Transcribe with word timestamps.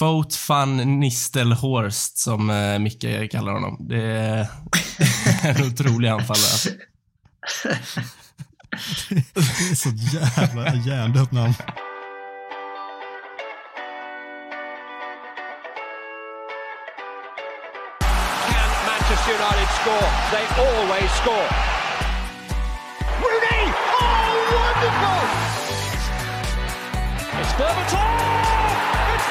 Vote 0.00 0.36
Fun 0.36 0.76
Nistelhorst, 0.76 2.18
som 2.18 2.50
uh, 2.50 2.78
Micke 2.78 3.30
kallar 3.30 3.52
honom. 3.52 3.76
Det 3.80 4.02
är 4.02 4.46
en 5.42 5.66
otrolig 5.66 6.08
anfallare. 6.08 6.76
det 9.08 9.70
är 9.70 9.74
så 9.74 9.88
jävla 9.88 10.74
hjärndött 10.74 11.32
namn. 11.32 11.54
Can 18.48 18.70
Manchester 18.86 19.32
United 19.32 19.68
score? 19.80 20.08
They 20.30 20.46
always 20.64 21.10
score. 21.22 21.48
Rooney! 23.22 23.72
Oh, 24.00 24.28
wonderful! 24.56 25.26
It's 27.40 27.52
Berbatov! 27.58 28.99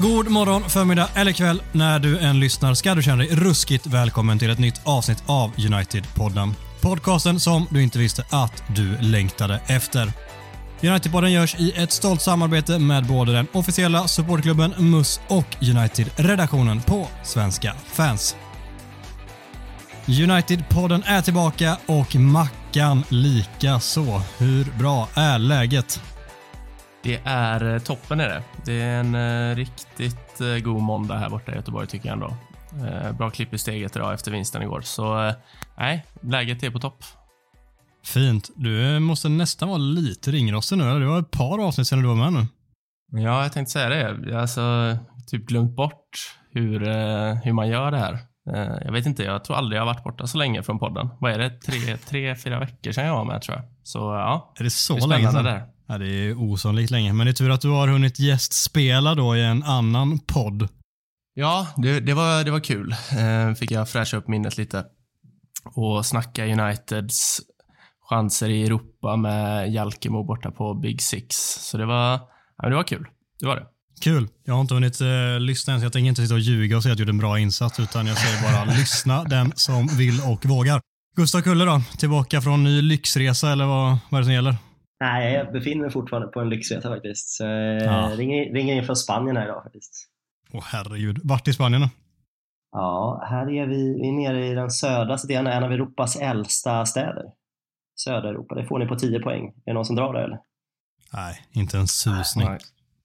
God 0.00 0.28
morgon, 0.28 0.70
förmiddag 0.70 1.08
eller 1.14 1.32
kväll. 1.32 1.62
När 1.72 1.98
du 1.98 2.18
än 2.18 2.40
lyssnar 2.40 2.74
ska 2.74 2.94
du 2.94 3.02
känna 3.02 3.16
dig 3.16 3.28
ruskigt 3.28 3.86
välkommen 3.86 4.38
till 4.38 4.50
ett 4.50 4.58
nytt 4.58 4.80
avsnitt 4.84 5.22
av 5.26 5.52
United-podden. 5.56 6.54
Podcasten 6.80 7.40
som 7.40 7.66
du 7.70 7.82
inte 7.82 7.98
visste 7.98 8.24
att 8.30 8.62
du 8.68 8.98
längtade 9.00 9.60
efter. 9.66 10.12
United-podden 10.80 11.28
görs 11.28 11.56
i 11.58 11.72
ett 11.76 11.92
stolt 11.92 12.22
samarbete 12.22 12.78
med 12.78 13.06
både 13.06 13.32
den 13.32 13.46
officiella 13.52 14.08
supportklubben 14.08 14.74
MUS 14.78 15.20
och 15.28 15.56
United-redaktionen 15.60 16.80
på 16.82 17.08
Svenska 17.24 17.74
fans. 17.86 18.36
United-podden 20.06 21.02
är 21.06 21.22
tillbaka 21.22 21.76
och 21.86 22.16
Mackan 22.16 23.02
lika 23.08 23.80
så. 23.80 24.22
Hur 24.38 24.64
bra 24.78 25.08
är 25.14 25.38
läget? 25.38 26.00
Det 27.02 27.20
är 27.24 27.74
eh, 27.74 27.78
toppen 27.78 28.20
är 28.20 28.28
det. 28.28 28.42
Det 28.64 28.80
är 28.80 29.00
en 29.00 29.14
uh, 29.14 29.56
riktigt 29.56 30.40
uh, 30.40 30.58
god 30.58 30.82
måndag 30.82 31.16
här 31.16 31.30
borta 31.30 31.52
i 31.52 31.54
Göteborg 31.54 31.86
tycker 31.86 32.08
jag 32.08 32.12
ändå. 32.12 32.36
Bra 33.18 33.30
klipp 33.30 33.54
i 33.54 33.58
steget 33.58 33.96
idag 33.96 34.14
efter 34.14 34.30
vinsten 34.30 34.62
igår. 34.62 34.80
Så 34.80 35.32
nej, 35.78 36.06
läget 36.22 36.62
är 36.62 36.70
på 36.70 36.78
topp. 36.78 37.04
Fint. 38.04 38.50
Du 38.56 38.98
måste 38.98 39.28
nästan 39.28 39.68
vara 39.68 39.78
lite 39.78 40.30
ringrostig 40.30 40.78
nu. 40.78 40.98
Det 40.98 41.06
var 41.06 41.18
ett 41.18 41.30
par 41.30 41.66
avsnitt 41.66 41.86
sedan 41.86 42.02
du 42.02 42.08
var 42.08 42.14
med 42.14 42.32
nu. 42.32 42.46
Ja, 43.22 43.42
jag 43.42 43.52
tänkte 43.52 43.72
säga 43.72 43.88
det. 43.88 44.28
Jag 44.28 44.34
har 44.34 44.40
alltså 44.40 44.96
typ 45.26 45.46
glömt 45.46 45.76
bort 45.76 46.36
hur, 46.52 46.80
hur 47.44 47.52
man 47.52 47.68
gör 47.68 47.90
det 47.90 47.98
här. 47.98 48.18
Jag 48.84 48.92
vet 48.92 49.06
inte, 49.06 49.22
jag 49.22 49.44
tror 49.44 49.56
aldrig 49.56 49.76
jag 49.76 49.86
har 49.86 49.94
varit 49.94 50.04
borta 50.04 50.26
så 50.26 50.38
länge 50.38 50.62
från 50.62 50.78
podden. 50.78 51.08
Vad 51.20 51.32
är 51.32 51.38
det? 51.38 51.50
Tre, 51.50 51.96
tre 51.96 52.36
fyra 52.36 52.58
veckor 52.58 52.92
sedan 52.92 53.06
jag 53.06 53.14
var 53.14 53.24
med 53.24 53.42
tror 53.42 53.56
jag. 53.56 53.64
Så 53.82 53.98
ja. 53.98 54.54
Är 54.58 54.64
det 54.64 54.70
så 54.70 54.94
det 54.94 55.02
är 55.02 55.06
länge 55.06 55.30
sedan? 55.30 55.44
Där. 55.44 55.66
Ja, 55.90 55.98
det 55.98 56.06
är 56.06 56.34
osannolikt 56.42 56.90
länge, 56.90 57.12
men 57.12 57.26
det 57.26 57.30
är 57.30 57.34
tur 57.34 57.50
att 57.50 57.60
du 57.60 57.68
har 57.68 57.88
hunnit 57.88 58.18
gästspela 58.18 59.14
då 59.14 59.36
i 59.36 59.44
en 59.44 59.62
annan 59.62 60.18
podd. 60.18 60.68
Ja, 61.34 61.66
det, 61.76 62.00
det, 62.00 62.14
var, 62.14 62.44
det 62.44 62.50
var 62.50 62.60
kul. 62.60 62.92
Eh, 62.92 63.54
fick 63.54 63.70
jag 63.70 63.88
fräscha 63.88 64.16
upp 64.16 64.28
minnet 64.28 64.56
lite 64.56 64.84
och 65.64 66.06
snacka 66.06 66.46
Uniteds 66.46 67.40
chanser 68.08 68.48
i 68.48 68.64
Europa 68.64 69.16
med 69.16 69.72
Jalkemo 69.72 70.24
borta 70.24 70.50
på 70.50 70.74
Big 70.74 71.02
Six. 71.02 71.36
Så 71.60 71.78
det 71.78 71.86
var, 71.86 72.20
ja, 72.62 72.68
det 72.68 72.74
var 72.74 72.82
kul. 72.82 73.06
Det 73.40 73.46
var 73.46 73.56
det. 73.56 73.66
Kul. 74.00 74.28
Jag 74.44 74.54
har 74.54 74.60
inte 74.60 74.74
hunnit 74.74 75.00
eh, 75.00 75.40
lyssna 75.40 75.72
än, 75.72 75.80
så 75.80 75.86
jag 75.86 75.92
tänker 75.92 76.08
inte 76.08 76.22
sitta 76.22 76.34
och 76.34 76.40
ljuga 76.40 76.76
och 76.76 76.82
säga 76.82 76.92
att 76.92 76.98
jag 76.98 77.06
gjorde 77.06 77.16
en 77.16 77.18
bra 77.18 77.38
insats, 77.38 77.80
utan 77.80 78.06
jag 78.06 78.18
säger 78.18 78.52
bara 78.52 78.64
lyssna 78.78 79.24
den 79.24 79.52
som 79.56 79.86
vill 79.86 80.20
och 80.20 80.46
vågar. 80.46 80.80
Gustav 81.16 81.40
Kulle 81.40 81.64
då, 81.64 81.82
tillbaka 81.98 82.40
från 82.40 82.64
ny 82.64 82.82
lyxresa 82.82 83.52
eller 83.52 83.66
vad, 83.66 83.98
vad 84.08 84.18
är 84.18 84.22
det 84.22 84.24
som 84.24 84.34
gäller? 84.34 84.56
Nej, 85.00 85.34
jag 85.34 85.52
befinner 85.52 85.82
mig 85.82 85.90
fortfarande 85.90 86.28
på 86.28 86.40
en 86.40 86.48
lyxresa 86.48 86.88
faktiskt. 86.88 87.28
Så 87.28 87.44
ja. 87.44 88.12
ringer, 88.16 88.52
ringer 88.52 88.76
in 88.76 88.84
från 88.84 88.96
Spanien 88.96 89.36
här 89.36 89.44
idag 89.44 89.62
faktiskt. 89.62 90.08
Åh 90.52 90.64
herregud. 90.64 91.20
Vart 91.24 91.48
i 91.48 91.52
Spanien 91.52 91.80
då? 91.80 91.88
Ja, 92.72 93.26
här 93.30 93.50
är 93.50 93.66
vi, 93.66 94.00
vi 94.00 94.08
är 94.08 94.12
nere 94.12 94.46
i 94.46 94.54
den 94.54 94.70
södraste 94.70 95.28
delen, 95.28 95.52
en 95.52 95.64
av 95.64 95.72
Europas 95.72 96.16
äldsta 96.16 96.86
städer. 96.86 97.24
Södereuropa. 97.96 98.54
Det 98.54 98.66
får 98.66 98.78
ni 98.78 98.86
på 98.86 98.96
10 98.96 99.20
poäng. 99.20 99.46
Är 99.46 99.52
det 99.64 99.72
någon 99.72 99.84
som 99.84 99.96
drar 99.96 100.12
det 100.12 100.24
eller? 100.24 100.40
Nej, 101.12 101.34
inte 101.50 101.78
en 101.78 101.86
susning. 101.86 102.48
Nej. 102.48 102.58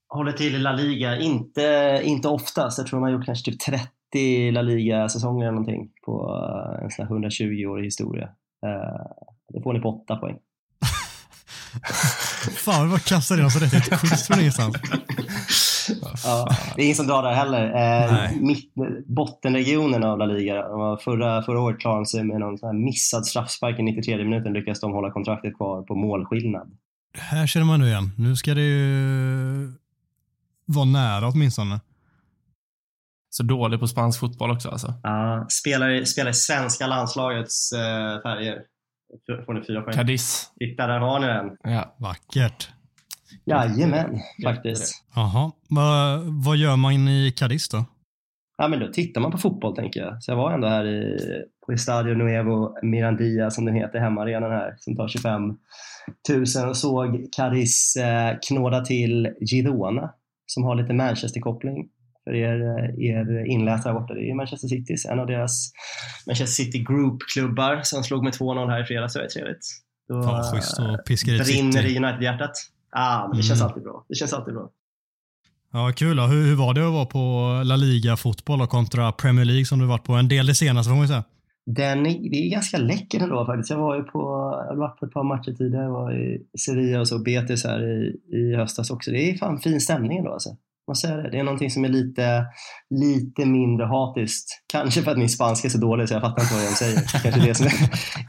Håller 0.08 0.32
till 0.32 0.56
i 0.56 0.60
La 0.60 0.72
Liga. 0.72 1.18
Inte, 1.18 2.02
inte 2.04 2.28
oftast. 2.28 2.78
Jag 2.78 2.88
tror 2.88 3.00
de 3.00 3.04
har 3.04 3.10
gjort 3.10 3.26
kanske 3.26 3.52
typ 3.52 3.60
30 3.60 4.52
La 4.52 4.62
Liga-säsonger 4.62 5.46
eller 5.46 5.52
någonting 5.52 5.90
på 6.06 6.44
en 6.82 6.92
sån 6.92 7.08
här 7.08 7.16
120-årig 7.16 7.86
historia. 7.86 8.30
Det 9.54 9.62
får 9.62 9.74
ni 9.74 9.80
på 9.80 9.90
8 9.90 10.16
poäng. 10.16 10.38
Fan 12.56 12.90
vad 12.90 13.04
kastar 13.04 13.40
in 13.40 13.46
oss 13.46 13.56
rätt 13.56 13.74
i 13.74 13.78
ett 13.78 14.00
quiz 14.00 14.28
från 14.28 14.40
ingenstans. 14.40 14.76
Ja, 16.24 16.56
det 16.76 16.82
är 16.82 16.86
ingen 16.86 16.96
som 16.96 17.08
drar 17.08 17.24
där 17.24 17.34
heller. 17.34 17.66
Eh, 17.66 18.32
mitt, 18.42 18.74
bottenregionen 19.08 20.04
av 20.04 20.18
La 20.18 20.26
Liga. 20.26 20.64
Förra, 21.04 21.44
förra 21.44 21.62
året 21.62 21.80
klarade 21.80 22.00
de 22.00 22.06
sig 22.06 22.24
med 22.24 22.40
någon 22.40 22.58
sån 22.58 22.84
missad 22.84 23.28
straffspark 23.28 23.80
i 23.80 23.84
93 23.84 24.18
minuten 24.18 24.54
lyckades 24.54 24.80
de 24.80 24.92
hålla 24.92 25.12
kontraktet 25.12 25.58
kvar 25.58 25.82
på 25.82 25.96
målskillnad. 25.96 26.78
Här 27.18 27.48
känner 27.48 27.66
man 27.66 27.80
nu 27.80 27.88
igen. 27.88 28.12
Nu 28.18 28.36
ska 28.36 28.54
det 28.54 28.62
ju 28.62 29.74
vara 30.66 30.86
nära 30.86 31.28
åtminstone. 31.28 31.80
Så 33.30 33.44
dålig 33.44 33.80
på 33.80 33.88
spansk 33.88 34.20
fotboll 34.20 34.52
också 34.52 34.70
alltså? 34.70 34.94
Ja, 35.04 35.46
spelar, 35.50 36.04
spelar 36.04 36.32
i 36.32 36.34
svenska 36.34 36.88
landslagets 36.88 37.72
eh, 37.72 38.22
färger 38.22 38.62
får 39.46 39.54
ni 39.54 39.64
fyra 39.68 39.82
poäng. 39.82 39.96
Cadiz. 39.96 40.52
Titta, 40.60 40.88
där 40.88 41.00
har 41.00 41.20
ni 41.20 41.28
den. 41.28 41.58
Ja. 41.64 41.96
Vackert. 41.98 42.70
Jajamän, 43.46 44.20
faktiskt. 44.44 45.06
Jaha. 45.16 45.52
Va, 45.70 46.20
vad 46.46 46.58
gör 46.58 46.76
man 46.76 47.08
i 47.08 47.32
Cadiz 47.32 47.70
då? 47.70 47.86
Ja, 48.58 48.68
men 48.68 48.80
då 48.80 48.88
tittar 48.88 49.22
man 49.22 49.32
på 49.32 49.38
fotboll 49.38 49.76
tänker 49.76 50.00
jag. 50.00 50.24
Så 50.24 50.32
jag 50.32 50.38
var 50.38 50.52
ändå 50.52 50.68
här 50.68 50.88
i, 50.88 51.20
på 51.66 51.72
Estadio 51.72 52.14
Nuevo 52.14 52.78
Mirandia 52.82 53.52
som 53.52 53.66
den 53.66 53.76
heter, 53.76 54.00
hemmaarenan 54.00 54.52
här, 54.52 54.76
som 54.78 54.96
tar 54.96 55.08
25 55.08 55.42
000 56.58 56.70
och 56.70 56.78
såg 56.78 57.28
Cadiz 57.36 57.96
eh, 57.96 58.36
knåda 58.48 58.82
till 58.82 59.30
Girona 59.52 60.14
som 60.46 60.64
har 60.64 60.76
lite 60.76 60.94
Manchester-koppling 60.94 61.90
för 62.26 62.36
er, 62.36 62.58
er 63.00 63.46
inläsare 63.46 63.94
borta. 63.94 64.14
Det 64.14 64.30
är 64.30 64.36
Manchester 64.36 64.68
Citys, 64.68 65.06
en 65.06 65.20
av 65.20 65.28
deras 65.28 65.72
Manchester 66.28 66.64
City 66.64 66.80
Group-klubbar 66.80 67.82
som 67.84 68.04
slog 68.04 68.24
med 68.24 68.34
2-0 68.34 68.70
här 68.70 68.84
i 68.84 68.86
fredags. 68.86 69.14
Det 69.14 69.20
var 69.20 69.28
trevligt. 69.28 69.66
Då 70.10 70.16
ja, 70.16 70.52
schysst 70.54 70.80
och 70.80 71.06
piskar 71.06 71.44
brinner 71.44 71.84
det 71.84 71.90
i 71.90 71.98
United-hjärtat. 71.98 72.52
Ah, 72.90 73.22
men 73.22 73.30
det 73.30 73.36
mm. 73.36 73.44
känns 73.44 73.62
alltid 73.62 73.84
bra. 73.84 74.06
Det 74.10 74.16
känns 74.16 74.34
alltid 74.34 74.54
bra. 74.54 74.70
Ja, 75.74 75.92
kul. 75.96 76.20
Hur, 76.20 76.46
hur 76.46 76.56
var 76.56 76.74
det 76.74 76.88
att 76.88 76.94
vara 76.94 77.06
på 77.06 77.62
La 77.66 77.76
Liga-fotboll 77.76 78.68
kontra 78.68 79.12
Premier 79.12 79.46
League 79.46 79.66
som 79.66 79.80
du 79.80 79.86
varit 79.86 80.04
på 80.04 80.14
en 80.14 80.28
del 80.28 80.46
det 80.46 80.56
senaste 80.56 80.90
får 80.90 80.96
man 80.96 81.04
ju 81.04 81.08
säga? 81.08 81.24
Den 81.66 82.06
är, 82.06 82.30
det 82.30 82.38
är 82.48 82.52
ganska 82.52 82.78
läcker 82.78 83.20
ändå 83.20 83.46
faktiskt. 83.46 83.70
Jag 83.70 83.78
var 83.78 83.96
ju 83.96 84.04
på, 84.04 84.20
jag 84.70 84.76
varit 84.76 85.00
på 85.00 85.06
ett 85.06 85.12
par 85.12 85.24
matcher 85.24 85.52
tidigare. 85.52 85.84
Jag 85.84 85.92
var 85.92 86.14
i 86.14 86.42
Sevilla 86.60 87.00
och 87.00 87.08
så 87.08 87.20
Betis 87.20 87.64
här 87.64 87.84
i, 87.84 88.20
i 88.38 88.56
höstas 88.56 88.90
också. 88.90 89.12
Det 89.12 89.30
är 89.30 89.38
fan 89.38 89.60
fin 89.60 89.82
stämning 89.82 90.18
ändå 90.18 90.34
alltså 90.34 90.58
man 90.88 90.96
säger 90.96 91.18
det. 91.18 91.30
det 91.30 91.40
är 91.40 91.44
någonting 91.44 91.70
som 91.70 91.86
är 91.86 91.90
lite, 91.90 92.46
lite 92.90 93.46
mindre 93.46 93.86
hatiskt. 93.86 94.64
Kanske 94.72 95.02
för 95.02 95.12
att 95.12 95.18
min 95.18 95.30
spanska 95.30 95.68
är 95.68 95.70
så 95.70 95.78
dålig 95.78 96.08
så 96.10 96.14
jag 96.14 96.22
fattar 96.22 96.42
inte 96.42 96.54
vad 96.54 96.64
de 96.64 96.68
säger. 96.68 96.96
Kanske 97.24 97.48
det 97.48 97.56
som 97.56 97.68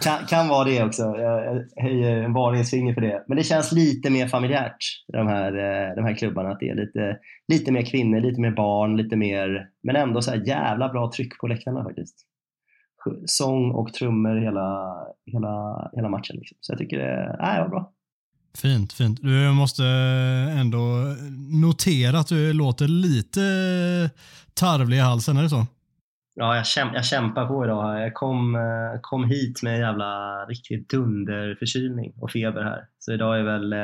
kan, 0.00 0.26
kan 0.26 0.48
vara 0.48 0.64
det 0.64 0.84
också. 0.84 1.02
Jag 1.02 1.64
höjer 1.82 2.22
en 2.22 2.32
varningens 2.32 2.70
finger 2.70 2.94
för 2.94 3.00
det. 3.00 3.24
Men 3.28 3.36
det 3.36 3.42
känns 3.42 3.72
lite 3.72 4.10
mer 4.10 4.28
familjärt, 4.28 4.76
de 5.12 5.26
här, 5.26 5.52
de 5.96 6.04
här 6.04 6.14
klubbarna. 6.14 6.50
Att 6.50 6.60
det 6.60 6.68
är 6.68 6.74
lite, 6.74 7.18
lite 7.48 7.72
mer 7.72 7.82
kvinnor, 7.82 8.20
lite 8.20 8.40
mer 8.40 8.50
barn, 8.50 8.96
lite 8.96 9.16
mer, 9.16 9.68
men 9.82 9.96
ändå 9.96 10.22
så 10.22 10.30
här 10.30 10.46
jävla 10.46 10.88
bra 10.88 11.10
tryck 11.16 11.38
på 11.40 11.46
läktarna 11.46 11.84
faktiskt. 11.84 12.16
Sång 13.26 13.70
och 13.70 13.92
trummor 13.92 14.36
hela, 14.36 14.96
hela, 15.32 15.88
hela 15.96 16.08
matchen. 16.08 16.36
Liksom. 16.36 16.56
Så 16.60 16.72
jag 16.72 16.78
tycker 16.78 16.98
det, 16.98 17.36
nej, 17.40 17.56
det 17.56 17.62
var 17.62 17.68
bra. 17.68 17.92
Fint, 18.56 18.92
fint. 18.92 19.22
Du 19.22 19.52
måste 19.52 19.84
ändå 20.58 21.14
notera 21.50 22.18
att 22.18 22.28
du 22.28 22.52
låter 22.52 22.88
lite 22.88 23.40
tarvlig 24.54 24.96
i 24.96 25.00
halsen, 25.00 25.36
är 25.36 25.42
det 25.42 25.50
så? 25.50 25.66
Ja, 26.38 26.56
jag, 26.56 26.66
käm, 26.66 26.88
jag 26.94 27.04
kämpar 27.04 27.46
på 27.46 27.64
idag. 27.64 28.02
Jag 28.02 28.14
kom, 28.14 28.54
eh, 28.54 29.00
kom 29.00 29.24
hit 29.24 29.62
med 29.62 29.74
en 29.74 29.80
jävla 29.80 30.44
riktig 30.44 30.88
dunderförkylning 30.88 32.12
och 32.20 32.30
feber 32.30 32.62
här. 32.62 32.84
Så 32.98 33.12
idag 33.12 33.38
är 33.38 33.42
väl 33.42 33.72
eh, 33.72 33.78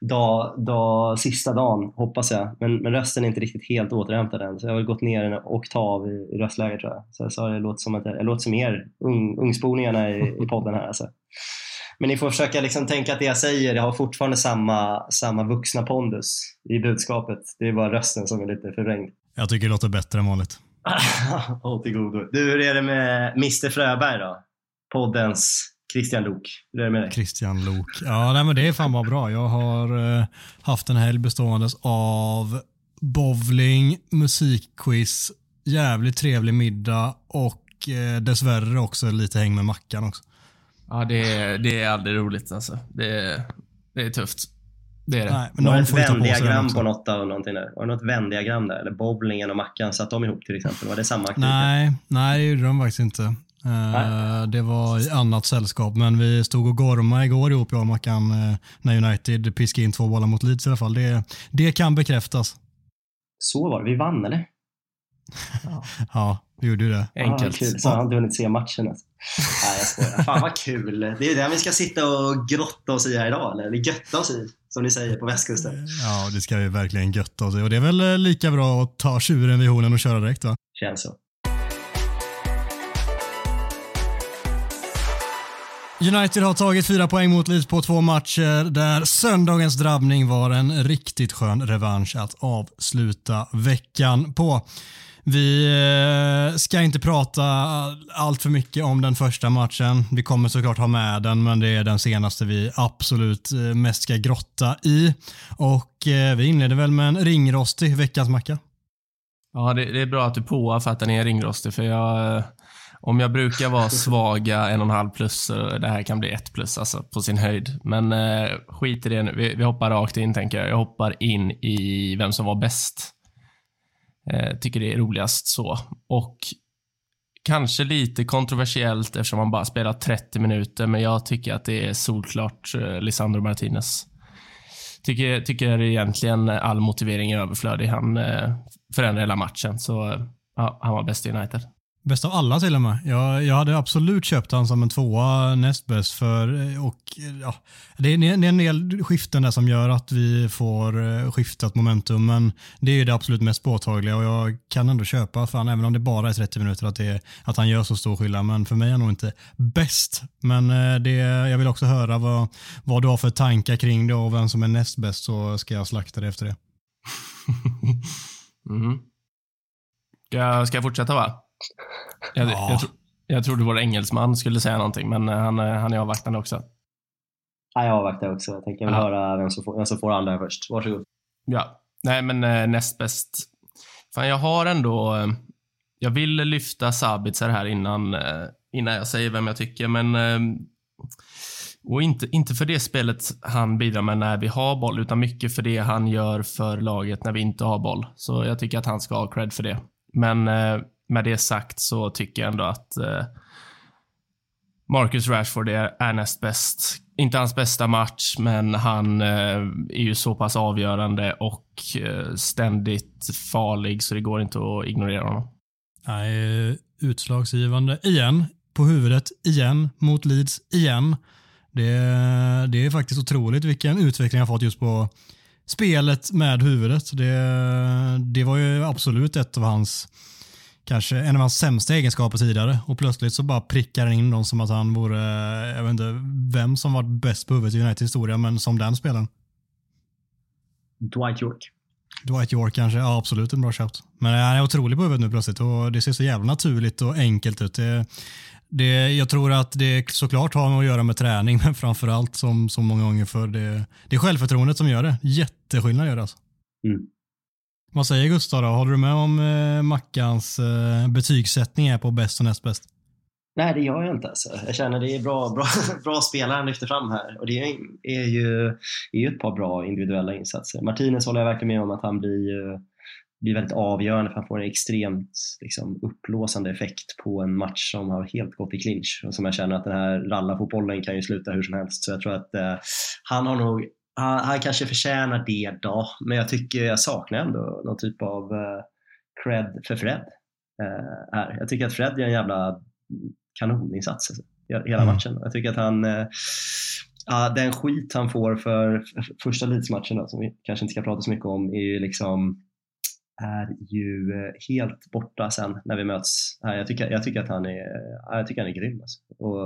dag, 0.00 0.64
dag, 0.66 1.18
sista 1.18 1.52
dagen, 1.52 1.92
hoppas 1.96 2.30
jag. 2.30 2.56
Men, 2.60 2.76
men 2.76 2.92
rösten 2.92 3.24
är 3.24 3.28
inte 3.28 3.40
riktigt 3.40 3.68
helt 3.68 3.92
återhämtad 3.92 4.42
än, 4.42 4.60
så 4.60 4.66
jag 4.66 4.74
har 4.74 4.82
gått 4.82 5.02
ner 5.02 5.24
en 5.24 5.38
oktav 5.44 6.08
i, 6.08 6.34
i 6.34 6.38
röstläge 6.38 6.78
tror 6.78 6.92
jag. 6.92 7.04
Så 7.10 7.22
jag 7.22 7.32
sa 7.32 7.48
det 7.48 7.58
låter 7.58 7.78
som 7.78 7.94
att 7.94 8.04
jag, 8.04 8.16
jag 8.16 8.24
låter 8.24 8.42
som 8.42 8.54
er 8.54 8.86
ung, 9.04 9.38
ungspolningarna 9.38 10.10
i, 10.10 10.36
i 10.42 10.46
podden 10.46 10.74
här. 10.74 10.86
Alltså. 10.86 11.08
Men 11.98 12.08
ni 12.08 12.16
får 12.16 12.30
försöka 12.30 12.60
liksom 12.60 12.86
tänka 12.86 13.12
att 13.12 13.18
det 13.18 13.24
jag 13.24 13.36
säger, 13.36 13.74
jag 13.74 13.82
har 13.82 13.92
fortfarande 13.92 14.36
samma, 14.36 15.10
samma 15.10 15.44
vuxna 15.44 15.82
pondus 15.82 16.40
i 16.70 16.78
budskapet. 16.78 17.38
Det 17.58 17.68
är 17.68 17.72
bara 17.72 17.92
rösten 17.92 18.26
som 18.26 18.40
är 18.40 18.46
lite 18.46 18.72
förvrängd. 18.72 19.10
Jag 19.34 19.48
tycker 19.48 19.66
det 19.66 19.72
låter 19.72 19.88
bättre 19.88 20.18
än 20.18 20.26
vanligt. 20.26 20.58
Håll 21.62 21.82
till 21.82 21.92
godo. 21.92 22.28
Du, 22.32 22.38
hur 22.38 22.60
är 22.60 22.74
det 22.74 22.82
med 22.82 23.32
Mr 23.32 23.70
Fröberg 23.70 24.18
då? 24.18 24.44
Poddens 24.92 25.70
Christian 25.92 26.24
Lok. 26.24 26.42
Hur 26.72 26.80
är 26.80 26.84
det 26.84 26.90
med 26.90 27.02
dig? 27.02 27.10
Christian 27.10 27.64
Lok. 27.64 27.86
Ja, 28.04 28.32
nej, 28.32 28.44
men 28.44 28.56
det 28.56 28.68
är 28.68 28.72
fan 28.72 28.92
bara 28.92 29.02
bra. 29.02 29.30
Jag 29.30 29.48
har 29.48 30.18
eh, 30.18 30.24
haft 30.62 30.88
en 30.88 30.96
helg 30.96 31.18
bestående 31.18 31.68
av 31.82 32.60
bowling, 33.00 33.98
musikquiz, 34.10 35.32
jävligt 35.64 36.16
trevlig 36.16 36.54
middag 36.54 37.14
och 37.28 37.88
eh, 37.88 38.20
dessvärre 38.20 38.80
också 38.80 39.10
lite 39.10 39.38
häng 39.38 39.54
med 39.54 39.64
Mackan 39.64 40.04
också. 40.04 40.22
Ja, 40.88 41.04
det 41.04 41.32
är, 41.32 41.58
det 41.58 41.82
är 41.82 41.90
aldrig 41.90 42.16
roligt 42.16 42.52
alltså. 42.52 42.78
Det 42.88 43.20
är, 43.20 43.42
det 43.94 44.02
är 44.02 44.10
tufft. 44.10 44.38
Det 45.06 45.20
är 45.20 45.24
det. 45.24 45.32
Nej, 45.32 45.50
men 45.54 45.64
Var 45.64 45.74
det 45.74 45.80
ett 45.80 45.90
på 45.90 45.96
vändiagram 45.96 46.64
också. 46.66 46.76
på 46.76 46.82
något 46.82 47.08
av 47.08 47.26
någonting 47.26 47.54
där? 47.54 47.70
Var 47.76 47.86
det 47.86 47.92
något 47.92 48.04
vändiagram 48.04 48.68
där? 48.68 48.76
Eller 48.80 48.90
bowlingen 48.90 49.50
och 49.50 49.56
Mackan, 49.56 49.92
satt 49.92 50.10
de 50.10 50.24
ihop 50.24 50.44
till 50.44 50.56
exempel? 50.56 50.88
Var 50.88 50.96
det 50.96 51.04
samma 51.04 51.22
aktivitet? 51.22 51.50
Nej, 51.50 51.92
nej 52.08 52.38
det 52.38 52.44
gjorde 52.44 52.62
de 52.62 52.78
faktiskt 52.80 53.00
inte. 53.00 53.22
Eh, 53.64 53.70
Nej. 53.70 54.48
det 54.48 54.62
var 54.62 55.06
i 55.06 55.10
annat 55.10 55.46
sällskap, 55.46 55.96
men 55.96 56.18
vi 56.18 56.44
stod 56.44 56.66
och 56.66 56.76
gormade 56.76 57.24
igår 57.24 57.52
ihop 57.52 57.68
jag 57.72 57.80
och 57.80 57.86
Mackan 57.86 58.30
eh, 58.30 58.56
när 58.82 58.96
United 58.96 59.54
piskade 59.56 59.84
in 59.84 59.92
två 59.92 60.08
bollar 60.08 60.26
mot 60.26 60.42
Leeds 60.42 60.66
i 60.66 60.68
alla 60.70 60.76
fall. 60.76 60.94
Det, 60.94 61.22
det 61.50 61.72
kan 61.72 61.94
bekräftas. 61.94 62.56
Så 63.38 63.70
var 63.70 63.84
det. 63.84 63.90
Vi 63.90 63.96
vann 63.96 64.24
eller? 64.24 64.46
Ja, 66.12 66.38
vi 66.60 66.68
gjorde 66.68 66.84
ju 66.84 66.90
det. 66.90 67.06
Enkelt. 67.14 67.54
Ah, 67.54 67.58
kul. 67.58 67.80
Så 67.80 67.88
har 67.88 67.96
han 67.96 68.04
inte 68.04 68.16
hunnit 68.16 68.36
se 68.36 68.48
matchen 68.48 68.88
alltså. 68.88 69.04
Nej, 69.64 69.78
jag 69.78 69.86
skojar. 69.86 70.22
Fan 70.22 70.40
vad 70.40 70.56
kul. 70.56 71.00
Det 71.00 71.30
är 71.30 71.36
det 71.36 71.48
vi 71.48 71.58
ska 71.58 71.72
sitta 71.72 72.06
och 72.08 72.48
grotta 72.48 72.92
oss 72.92 73.06
i 73.06 73.18
här 73.18 73.26
idag, 73.26 73.52
eller? 73.52 73.64
Eller 73.64 73.78
götta 73.78 74.18
oss 74.18 74.30
i, 74.30 74.48
som 74.68 74.82
ni 74.82 74.90
säger 74.90 75.16
på 75.16 75.26
västkusten. 75.26 75.86
Ja, 76.02 76.30
det 76.34 76.40
ska 76.40 76.56
vi 76.56 76.68
verkligen 76.68 77.12
götta 77.12 77.44
oss 77.44 77.54
i. 77.54 77.60
Och 77.60 77.70
det 77.70 77.76
är 77.76 77.80
väl 77.80 78.00
eh, 78.00 78.18
lika 78.18 78.50
bra 78.50 78.82
att 78.82 78.98
ta 78.98 79.20
tjuren 79.20 79.60
vid 79.60 79.68
hornen 79.68 79.92
och 79.92 80.00
köra 80.00 80.20
direkt 80.20 80.44
va? 80.44 80.56
Känns 80.80 81.02
så. 81.02 81.14
United 86.00 86.42
har 86.42 86.54
tagit 86.54 86.86
fyra 86.86 87.08
poäng 87.08 87.30
mot 87.30 87.48
Leeds 87.48 87.66
på 87.66 87.82
två 87.82 88.00
matcher 88.00 88.64
där 88.70 89.04
söndagens 89.04 89.74
drabbning 89.74 90.28
var 90.28 90.50
en 90.50 90.84
riktigt 90.84 91.32
skön 91.32 91.66
revansch 91.66 92.16
att 92.16 92.34
avsluta 92.38 93.46
veckan 93.52 94.34
på. 94.34 94.66
Vi 95.26 95.66
eh, 96.50 96.56
ska 96.56 96.82
inte 96.82 97.00
prata 97.00 97.42
allt 98.14 98.42
för 98.42 98.50
mycket 98.50 98.84
om 98.84 99.00
den 99.00 99.14
första 99.14 99.50
matchen. 99.50 100.04
Vi 100.12 100.22
kommer 100.22 100.48
såklart 100.48 100.78
ha 100.78 100.86
med 100.86 101.22
den, 101.22 101.42
men 101.42 101.60
det 101.60 101.68
är 101.68 101.84
den 101.84 101.98
senaste 101.98 102.44
vi 102.44 102.70
absolut 102.76 103.52
eh, 103.52 103.58
mest 103.58 104.02
ska 104.02 104.16
grotta 104.16 104.76
i. 104.82 105.14
Och 105.56 106.08
eh, 106.08 106.36
vi 106.36 106.46
inleder 106.46 106.76
väl 106.76 106.90
med 106.90 107.08
en 107.08 107.18
ringrostig 107.18 107.96
veckans 107.96 108.28
macka. 108.28 108.58
Ja, 109.52 109.74
det, 109.74 109.92
det 109.92 110.02
är 110.02 110.06
bra 110.06 110.26
att 110.26 110.34
du 110.34 110.42
påar 110.42 110.80
för 110.80 110.90
att 110.90 111.00
den 111.00 111.10
är 111.10 111.24
ringrostig, 111.24 111.74
för 111.74 111.82
jag... 111.82 112.42
Om 113.06 113.20
jag 113.20 113.32
brukar 113.32 113.68
vara 113.68 113.88
svaga 113.90 114.68
en 114.68 114.80
och 114.80 114.86
en 114.86 114.90
halv 114.90 115.10
plus, 115.10 115.40
så 115.40 115.78
det 115.78 115.88
här 115.88 116.02
kan 116.02 116.20
bli 116.20 116.30
ett 116.30 116.52
plus, 116.52 116.78
alltså 116.78 117.02
på 117.02 117.20
sin 117.20 117.38
höjd. 117.38 117.80
Men 117.84 118.12
eh, 118.12 118.48
skit 118.68 119.06
i 119.06 119.08
det 119.08 119.22
nu. 119.22 119.34
Vi, 119.36 119.54
vi 119.54 119.64
hoppar 119.64 119.90
rakt 119.90 120.16
in, 120.16 120.34
tänker 120.34 120.58
jag. 120.58 120.68
Jag 120.68 120.76
hoppar 120.76 121.22
in 121.22 121.50
i 121.50 122.16
vem 122.16 122.32
som 122.32 122.46
var 122.46 122.54
bäst. 122.60 123.13
Eh, 124.32 124.58
tycker 124.58 124.80
det 124.80 124.92
är 124.92 124.96
roligast 124.96 125.46
så. 125.46 125.78
Och 126.08 126.38
kanske 127.44 127.84
lite 127.84 128.24
kontroversiellt 128.24 129.16
eftersom 129.16 129.38
han 129.38 129.50
bara 129.50 129.64
spelat 129.64 130.00
30 130.00 130.38
minuter, 130.38 130.86
men 130.86 131.02
jag 131.02 131.26
tycker 131.26 131.54
att 131.54 131.64
det 131.64 131.86
är 131.86 131.92
solklart 131.92 132.74
eh, 132.74 133.00
Lisandro 133.00 133.42
Martinez. 133.42 134.06
Tycker, 135.02 135.40
tycker 135.40 135.80
egentligen 135.80 136.48
all 136.48 136.80
motivering 136.80 137.32
är 137.32 137.38
överflödig. 137.38 137.86
Han 137.86 138.16
eh, 138.16 138.56
förändrar 138.94 139.20
hela 139.20 139.36
matchen, 139.36 139.78
så 139.78 140.12
eh, 140.12 140.20
ja, 140.56 140.78
han 140.82 140.92
var 140.92 141.02
bäst 141.02 141.26
i 141.26 141.30
United. 141.30 141.60
Bäst 142.04 142.24
av 142.24 142.32
alla 142.32 142.60
till 142.60 142.74
och 142.74 142.80
med. 142.80 142.98
Jag, 143.04 143.44
jag 143.44 143.54
hade 143.54 143.78
absolut 143.78 144.24
köpt 144.24 144.52
han 144.52 144.66
som 144.66 144.82
en 144.82 144.88
tvåa 144.88 145.54
näst 145.54 145.86
bäst 145.86 146.12
för 146.12 146.72
eh, 146.72 146.86
och 146.86 146.98
eh, 147.18 147.40
ja, 147.40 147.54
det 147.96 148.08
är, 148.08 148.18
det 148.18 148.26
är 148.26 148.48
en 148.48 148.58
del 148.58 149.04
skiften 149.04 149.42
där 149.42 149.50
som 149.50 149.68
gör 149.68 149.88
att 149.88 150.12
vi 150.12 150.48
får 150.48 151.02
eh, 151.02 151.32
skiftat 151.32 151.74
momentum 151.74 152.26
men 152.26 152.52
det 152.80 152.90
är 152.90 152.96
ju 152.96 153.04
det 153.04 153.14
absolut 153.14 153.42
mest 153.42 153.62
påtagliga 153.62 154.16
och 154.16 154.24
jag 154.24 154.58
kan 154.68 154.88
ändå 154.88 155.04
köpa 155.04 155.46
för 155.46 155.58
han 155.58 155.68
även 155.68 155.84
om 155.84 155.92
det 155.92 155.98
bara 155.98 156.28
är 156.28 156.32
30 156.32 156.58
minuter 156.58 156.86
att, 156.86 156.96
det, 156.96 157.20
att 157.44 157.56
han 157.56 157.68
gör 157.68 157.82
så 157.82 157.96
stor 157.96 158.16
skillnad 158.16 158.44
men 158.44 158.66
för 158.66 158.74
mig 158.74 158.88
är 158.88 158.92
han 158.92 159.00
nog 159.00 159.10
inte 159.10 159.32
bäst. 159.56 160.22
Men 160.40 160.68
det, 161.02 161.10
jag 161.50 161.58
vill 161.58 161.66
också 161.66 161.86
höra 161.86 162.18
vad, 162.18 162.48
vad 162.84 163.02
du 163.02 163.08
har 163.08 163.16
för 163.16 163.30
tankar 163.30 163.76
kring 163.76 164.06
det 164.06 164.14
och 164.14 164.34
vem 164.34 164.48
som 164.48 164.62
är 164.62 164.68
näst 164.68 164.96
bäst 164.96 165.24
så 165.24 165.58
ska 165.58 165.74
jag 165.74 165.86
slakta 165.86 166.20
det 166.20 166.28
efter 166.28 166.46
det. 166.46 166.56
mm. 168.70 168.98
Ska, 170.26 170.66
ska 170.66 170.76
jag 170.76 170.82
fortsätta 170.82 171.14
va? 171.14 171.40
Jag, 172.34 172.46
Ja. 172.48 172.70
jag, 172.70 172.80
tro, 172.80 172.88
jag 173.26 173.44
trodde 173.44 173.64
vår 173.64 173.78
engelsman 173.78 174.36
skulle 174.36 174.60
säga 174.60 174.76
någonting, 174.78 175.08
men 175.08 175.28
eh, 175.28 175.36
han, 175.38 175.58
eh, 175.58 175.72
han 175.74 175.92
är 175.92 175.98
avvaktande 175.98 176.38
också. 176.38 176.62
Ja, 177.74 177.84
jag 177.84 177.94
avvaktar 177.98 178.32
också. 178.32 178.50
Jag 178.52 178.64
tänker 178.64 178.84
väl 178.84 178.94
Ja. 178.94 179.00
höra 179.00 179.36
vem 179.36 179.50
som, 179.50 179.64
får, 179.64 179.76
vem 179.76 179.86
som 179.86 179.98
får 179.98 180.12
andra 180.12 180.38
först. 180.38 180.70
Varsågod. 180.70 181.04
Ja, 181.46 181.80
nej 182.02 182.22
men 182.22 182.44
eh, 182.44 182.66
näst 182.66 182.98
bäst. 182.98 183.38
Fan, 184.14 184.28
jag 184.28 184.38
har 184.38 184.66
ändå... 184.66 185.14
Eh, 185.16 185.26
jag 185.98 186.10
vill 186.10 186.36
lyfta 186.36 186.92
Sabitzer 186.92 187.48
här 187.48 187.64
innan, 187.66 188.14
eh, 188.14 188.46
innan 188.72 188.94
jag 188.94 189.06
säger 189.08 189.30
vem 189.30 189.46
jag 189.46 189.56
tycker, 189.56 189.88
men... 189.88 190.14
Eh, 190.14 190.56
och 191.88 192.02
inte, 192.02 192.26
inte 192.32 192.54
för 192.54 192.64
det 192.64 192.80
spelet 192.80 193.22
han 193.42 193.78
bidrar 193.78 194.02
med 194.02 194.18
när 194.18 194.36
vi 194.36 194.46
har 194.46 194.76
boll, 194.80 195.00
utan 195.00 195.18
mycket 195.18 195.54
för 195.54 195.62
det 195.62 195.78
han 195.78 196.06
gör 196.08 196.42
för 196.42 196.76
laget 196.76 197.24
när 197.24 197.32
vi 197.32 197.40
inte 197.40 197.64
har 197.64 197.78
boll. 197.78 198.06
Så 198.16 198.44
jag 198.44 198.58
tycker 198.58 198.78
att 198.78 198.86
han 198.86 199.00
ska 199.00 199.14
ha 199.14 199.30
cred 199.30 199.52
för 199.52 199.62
det. 199.62 199.78
Men 200.12 200.48
eh, 200.48 200.80
med 201.14 201.24
det 201.24 201.38
sagt 201.38 201.80
så 201.80 202.10
tycker 202.10 202.42
jag 202.42 202.52
ändå 202.52 202.64
att 202.64 202.96
eh, 202.96 203.24
Marcus 204.88 205.28
Rashford 205.28 205.68
är, 205.68 205.90
är 205.98 206.12
näst 206.12 206.40
bäst. 206.40 206.96
Inte 207.16 207.38
hans 207.38 207.54
bästa 207.54 207.86
match, 207.86 208.38
men 208.38 208.74
han 208.74 209.20
eh, 209.20 209.56
är 209.88 210.02
ju 210.02 210.14
så 210.14 210.34
pass 210.34 210.56
avgörande 210.56 211.32
och 211.32 211.66
eh, 211.96 212.34
ständigt 212.34 213.30
farlig 213.52 214.02
så 214.02 214.14
det 214.14 214.20
går 214.20 214.42
inte 214.42 214.58
att 214.58 214.86
ignorera 214.86 215.24
honom. 215.24 215.48
Nej, 216.06 216.78
utslagsgivande 217.00 217.98
igen, 218.02 218.44
på 218.74 218.84
huvudet 218.84 219.28
igen, 219.44 219.90
mot 219.98 220.24
Leeds 220.24 220.60
igen. 220.72 221.16
Det, 221.72 221.92
det 222.68 222.86
är 222.86 222.90
faktiskt 222.90 223.20
otroligt 223.20 223.64
vilken 223.64 223.98
utveckling 223.98 224.38
han 224.38 224.46
fått 224.46 224.62
just 224.62 224.80
på 224.80 225.08
spelet 225.66 226.32
med 226.32 226.62
huvudet. 226.62 227.16
Det, 227.16 227.34
det 228.18 228.44
var 228.44 228.56
ju 228.56 228.84
absolut 228.84 229.36
ett 229.36 229.56
av 229.56 229.62
hans, 229.62 230.08
kanske 230.84 231.16
en 231.16 231.36
av 231.36 231.40
hans 231.40 231.58
sämsta 231.58 231.94
egenskaper 231.94 232.38
tidigare 232.38 232.78
och 232.86 232.98
plötsligt 232.98 233.34
så 233.34 233.42
bara 233.42 233.60
prickar 233.60 234.06
han 234.06 234.14
in 234.14 234.30
dem 234.30 234.44
som 234.44 234.60
att 234.60 234.70
han 234.70 234.94
vore, 234.94 235.18
jag 235.76 235.82
vet 235.82 235.90
inte 235.90 236.20
vem 236.52 236.76
som 236.76 236.92
var 236.92 237.02
bäst 237.02 237.48
på 237.48 237.54
huvudet 237.54 237.74
i 237.74 237.80
Uniteds 237.80 238.02
historia, 238.02 238.36
men 238.36 238.58
som 238.58 238.78
den 238.78 238.96
spelaren. 238.96 239.28
Dwight 240.98 241.42
York. 241.42 241.70
Dwight 242.22 242.52
York 242.52 242.74
kanske, 242.74 242.98
ja 242.98 243.18
absolut 243.18 243.52
en 243.52 243.60
bra 243.60 243.72
shout. 243.72 244.02
Men 244.18 244.32
han 244.32 244.56
är 244.56 244.62
otrolig 244.62 244.98
på 244.98 245.02
huvudet 245.02 245.20
nu 245.20 245.30
plötsligt 245.30 245.60
och 245.60 245.92
det 245.92 246.02
ser 246.02 246.12
så 246.12 246.22
jävla 246.22 246.46
naturligt 246.46 247.02
och 247.02 247.14
enkelt 247.14 247.62
ut. 247.62 247.74
Det, 247.74 248.06
det, 248.68 249.12
jag 249.12 249.28
tror 249.28 249.52
att 249.52 249.72
det 249.72 250.10
såklart 250.10 250.54
har 250.54 250.68
med 250.70 250.78
att 250.78 250.84
göra 250.84 251.02
med 251.02 251.16
träning, 251.16 251.60
men 251.64 251.74
framförallt 251.74 252.36
som 252.36 252.68
så 252.68 252.80
många 252.80 253.02
gånger 253.02 253.24
för 253.24 253.46
det, 253.46 253.84
det 254.08 254.16
är 254.16 254.20
självförtroendet 254.20 254.76
som 254.76 254.88
gör 254.88 255.02
det. 255.02 255.16
Jätteskillnad 255.22 256.06
gör 256.06 256.16
det 256.16 256.22
alltså. 256.22 256.36
Mm. 256.84 257.06
Vad 257.96 258.06
säger 258.06 258.28
Gustav 258.28 258.62
då? 258.62 258.68
Håller 258.68 258.90
du 258.90 258.98
med 258.98 259.14
om 259.14 259.38
eh, 259.38 259.82
Mackans 259.82 260.58
eh, 260.58 261.08
betygssättning 261.08 261.88
är 261.88 261.98
på 261.98 262.10
bäst 262.10 262.40
och 262.40 262.44
näst 262.44 262.62
bäst? 262.62 262.84
Nej, 263.56 263.74
det 263.74 263.80
gör 263.80 264.02
jag 264.02 264.16
inte. 264.16 264.28
Alltså. 264.28 264.48
Jag 264.66 264.74
känner 264.74 265.00
det 265.00 265.16
är 265.16 265.22
bra, 265.22 265.48
bra, 265.54 265.64
bra 266.04 266.20
spelare 266.20 266.56
han 266.56 266.66
lyfter 266.66 266.86
fram 266.86 267.10
här. 267.10 267.40
Och 267.40 267.46
det 267.46 267.58
är, 267.58 267.76
är, 268.02 268.24
ju, 268.24 268.66
är 269.12 269.18
ju 269.18 269.28
ett 269.28 269.38
par 269.38 269.52
bra 269.52 269.86
individuella 269.86 270.34
insatser. 270.34 270.82
Martinez 270.82 271.26
håller 271.26 271.40
jag 271.40 271.46
verkligen 271.46 271.68
med 271.68 271.82
om 271.82 271.90
att 271.90 272.02
han 272.02 272.20
blir, 272.20 272.80
blir 273.40 273.54
väldigt 273.54 273.72
avgörande 273.72 274.30
för 274.30 274.34
han 274.34 274.46
får 274.46 274.60
en 274.60 274.70
extremt 274.70 275.30
liksom, 275.60 276.00
upplåsande 276.02 276.70
effekt 276.70 277.16
på 277.24 277.42
en 277.42 277.56
match 277.56 277.92
som 277.92 278.10
har 278.10 278.28
helt 278.32 278.56
gått 278.56 278.74
i 278.74 278.78
clinch. 278.78 279.22
Och 279.26 279.34
som 279.34 279.44
jag 279.44 279.54
känner 279.54 279.76
att 279.76 279.84
den 279.84 279.96
här 279.96 280.20
rallarfotbollen 280.20 281.02
kan 281.02 281.16
ju 281.16 281.22
sluta 281.22 281.52
hur 281.52 281.62
som 281.62 281.78
helst. 281.78 282.04
Så 282.04 282.10
jag 282.10 282.20
tror 282.20 282.34
att 282.34 282.54
eh, 282.54 282.74
han 283.30 283.46
har 283.46 283.56
nog 283.56 283.88
han, 284.16 284.38
han 284.38 284.60
kanske 284.60 284.86
förtjänar 284.86 285.44
det 285.46 285.78
då, 285.82 286.08
men 286.26 286.38
jag 286.38 286.48
tycker 286.48 286.84
jag 286.84 287.00
saknar 287.00 287.38
ändå 287.38 287.82
någon 287.84 287.96
typ 287.98 288.22
av 288.22 288.52
eh, 288.52 288.82
cred 289.44 289.80
för 289.86 289.96
Fred. 289.96 290.24
eh, 290.82 291.38
är. 291.38 291.56
Jag 291.58 291.68
tycker 291.68 291.86
att 291.86 291.92
Fred 291.92 292.18
gör 292.18 292.26
en 292.26 292.32
jävla 292.32 292.80
kanoninsats 293.58 294.30
alltså, 294.30 294.42
hela 294.68 295.02
Mm. 295.02 295.14
matchen. 295.14 295.38
Jag 295.42 295.52
tycker 295.52 295.70
att 295.70 295.76
han, 295.76 296.04
eh, 296.04 296.26
ja, 297.26 297.48
den 297.48 297.72
skit 297.72 298.14
han 298.14 298.30
får 298.30 298.56
för 298.56 299.02
första 299.42 299.66
Leeds-matchen 299.66 300.28
som 300.28 300.40
vi 300.40 300.56
kanske 300.62 300.84
inte 300.84 300.92
ska 300.92 301.02
prata 301.02 301.20
så 301.20 301.30
mycket 301.30 301.46
om, 301.46 301.74
är 301.74 301.80
ju 301.80 301.98
liksom 301.98 302.64
är 303.42 303.68
ju 303.80 304.32
eh, 304.32 304.52
helt 304.68 305.10
borta 305.12 305.50
sen 305.50 305.80
när 305.84 305.96
vi 305.96 306.04
möts. 306.04 306.58
Eh, 306.66 306.74
jag 306.74 306.86
tycker, 306.86 307.10
jag 307.10 307.22
tycker 307.22 307.40
att 307.40 307.48
han 307.48 307.66
är, 307.66 307.70
eh, 307.70 308.36
jag 308.38 308.46
tycker 308.46 308.62
han 308.62 308.70
är 308.70 308.74
grym. 308.74 309.00
Alltså. 309.00 309.20
Och 309.38 309.60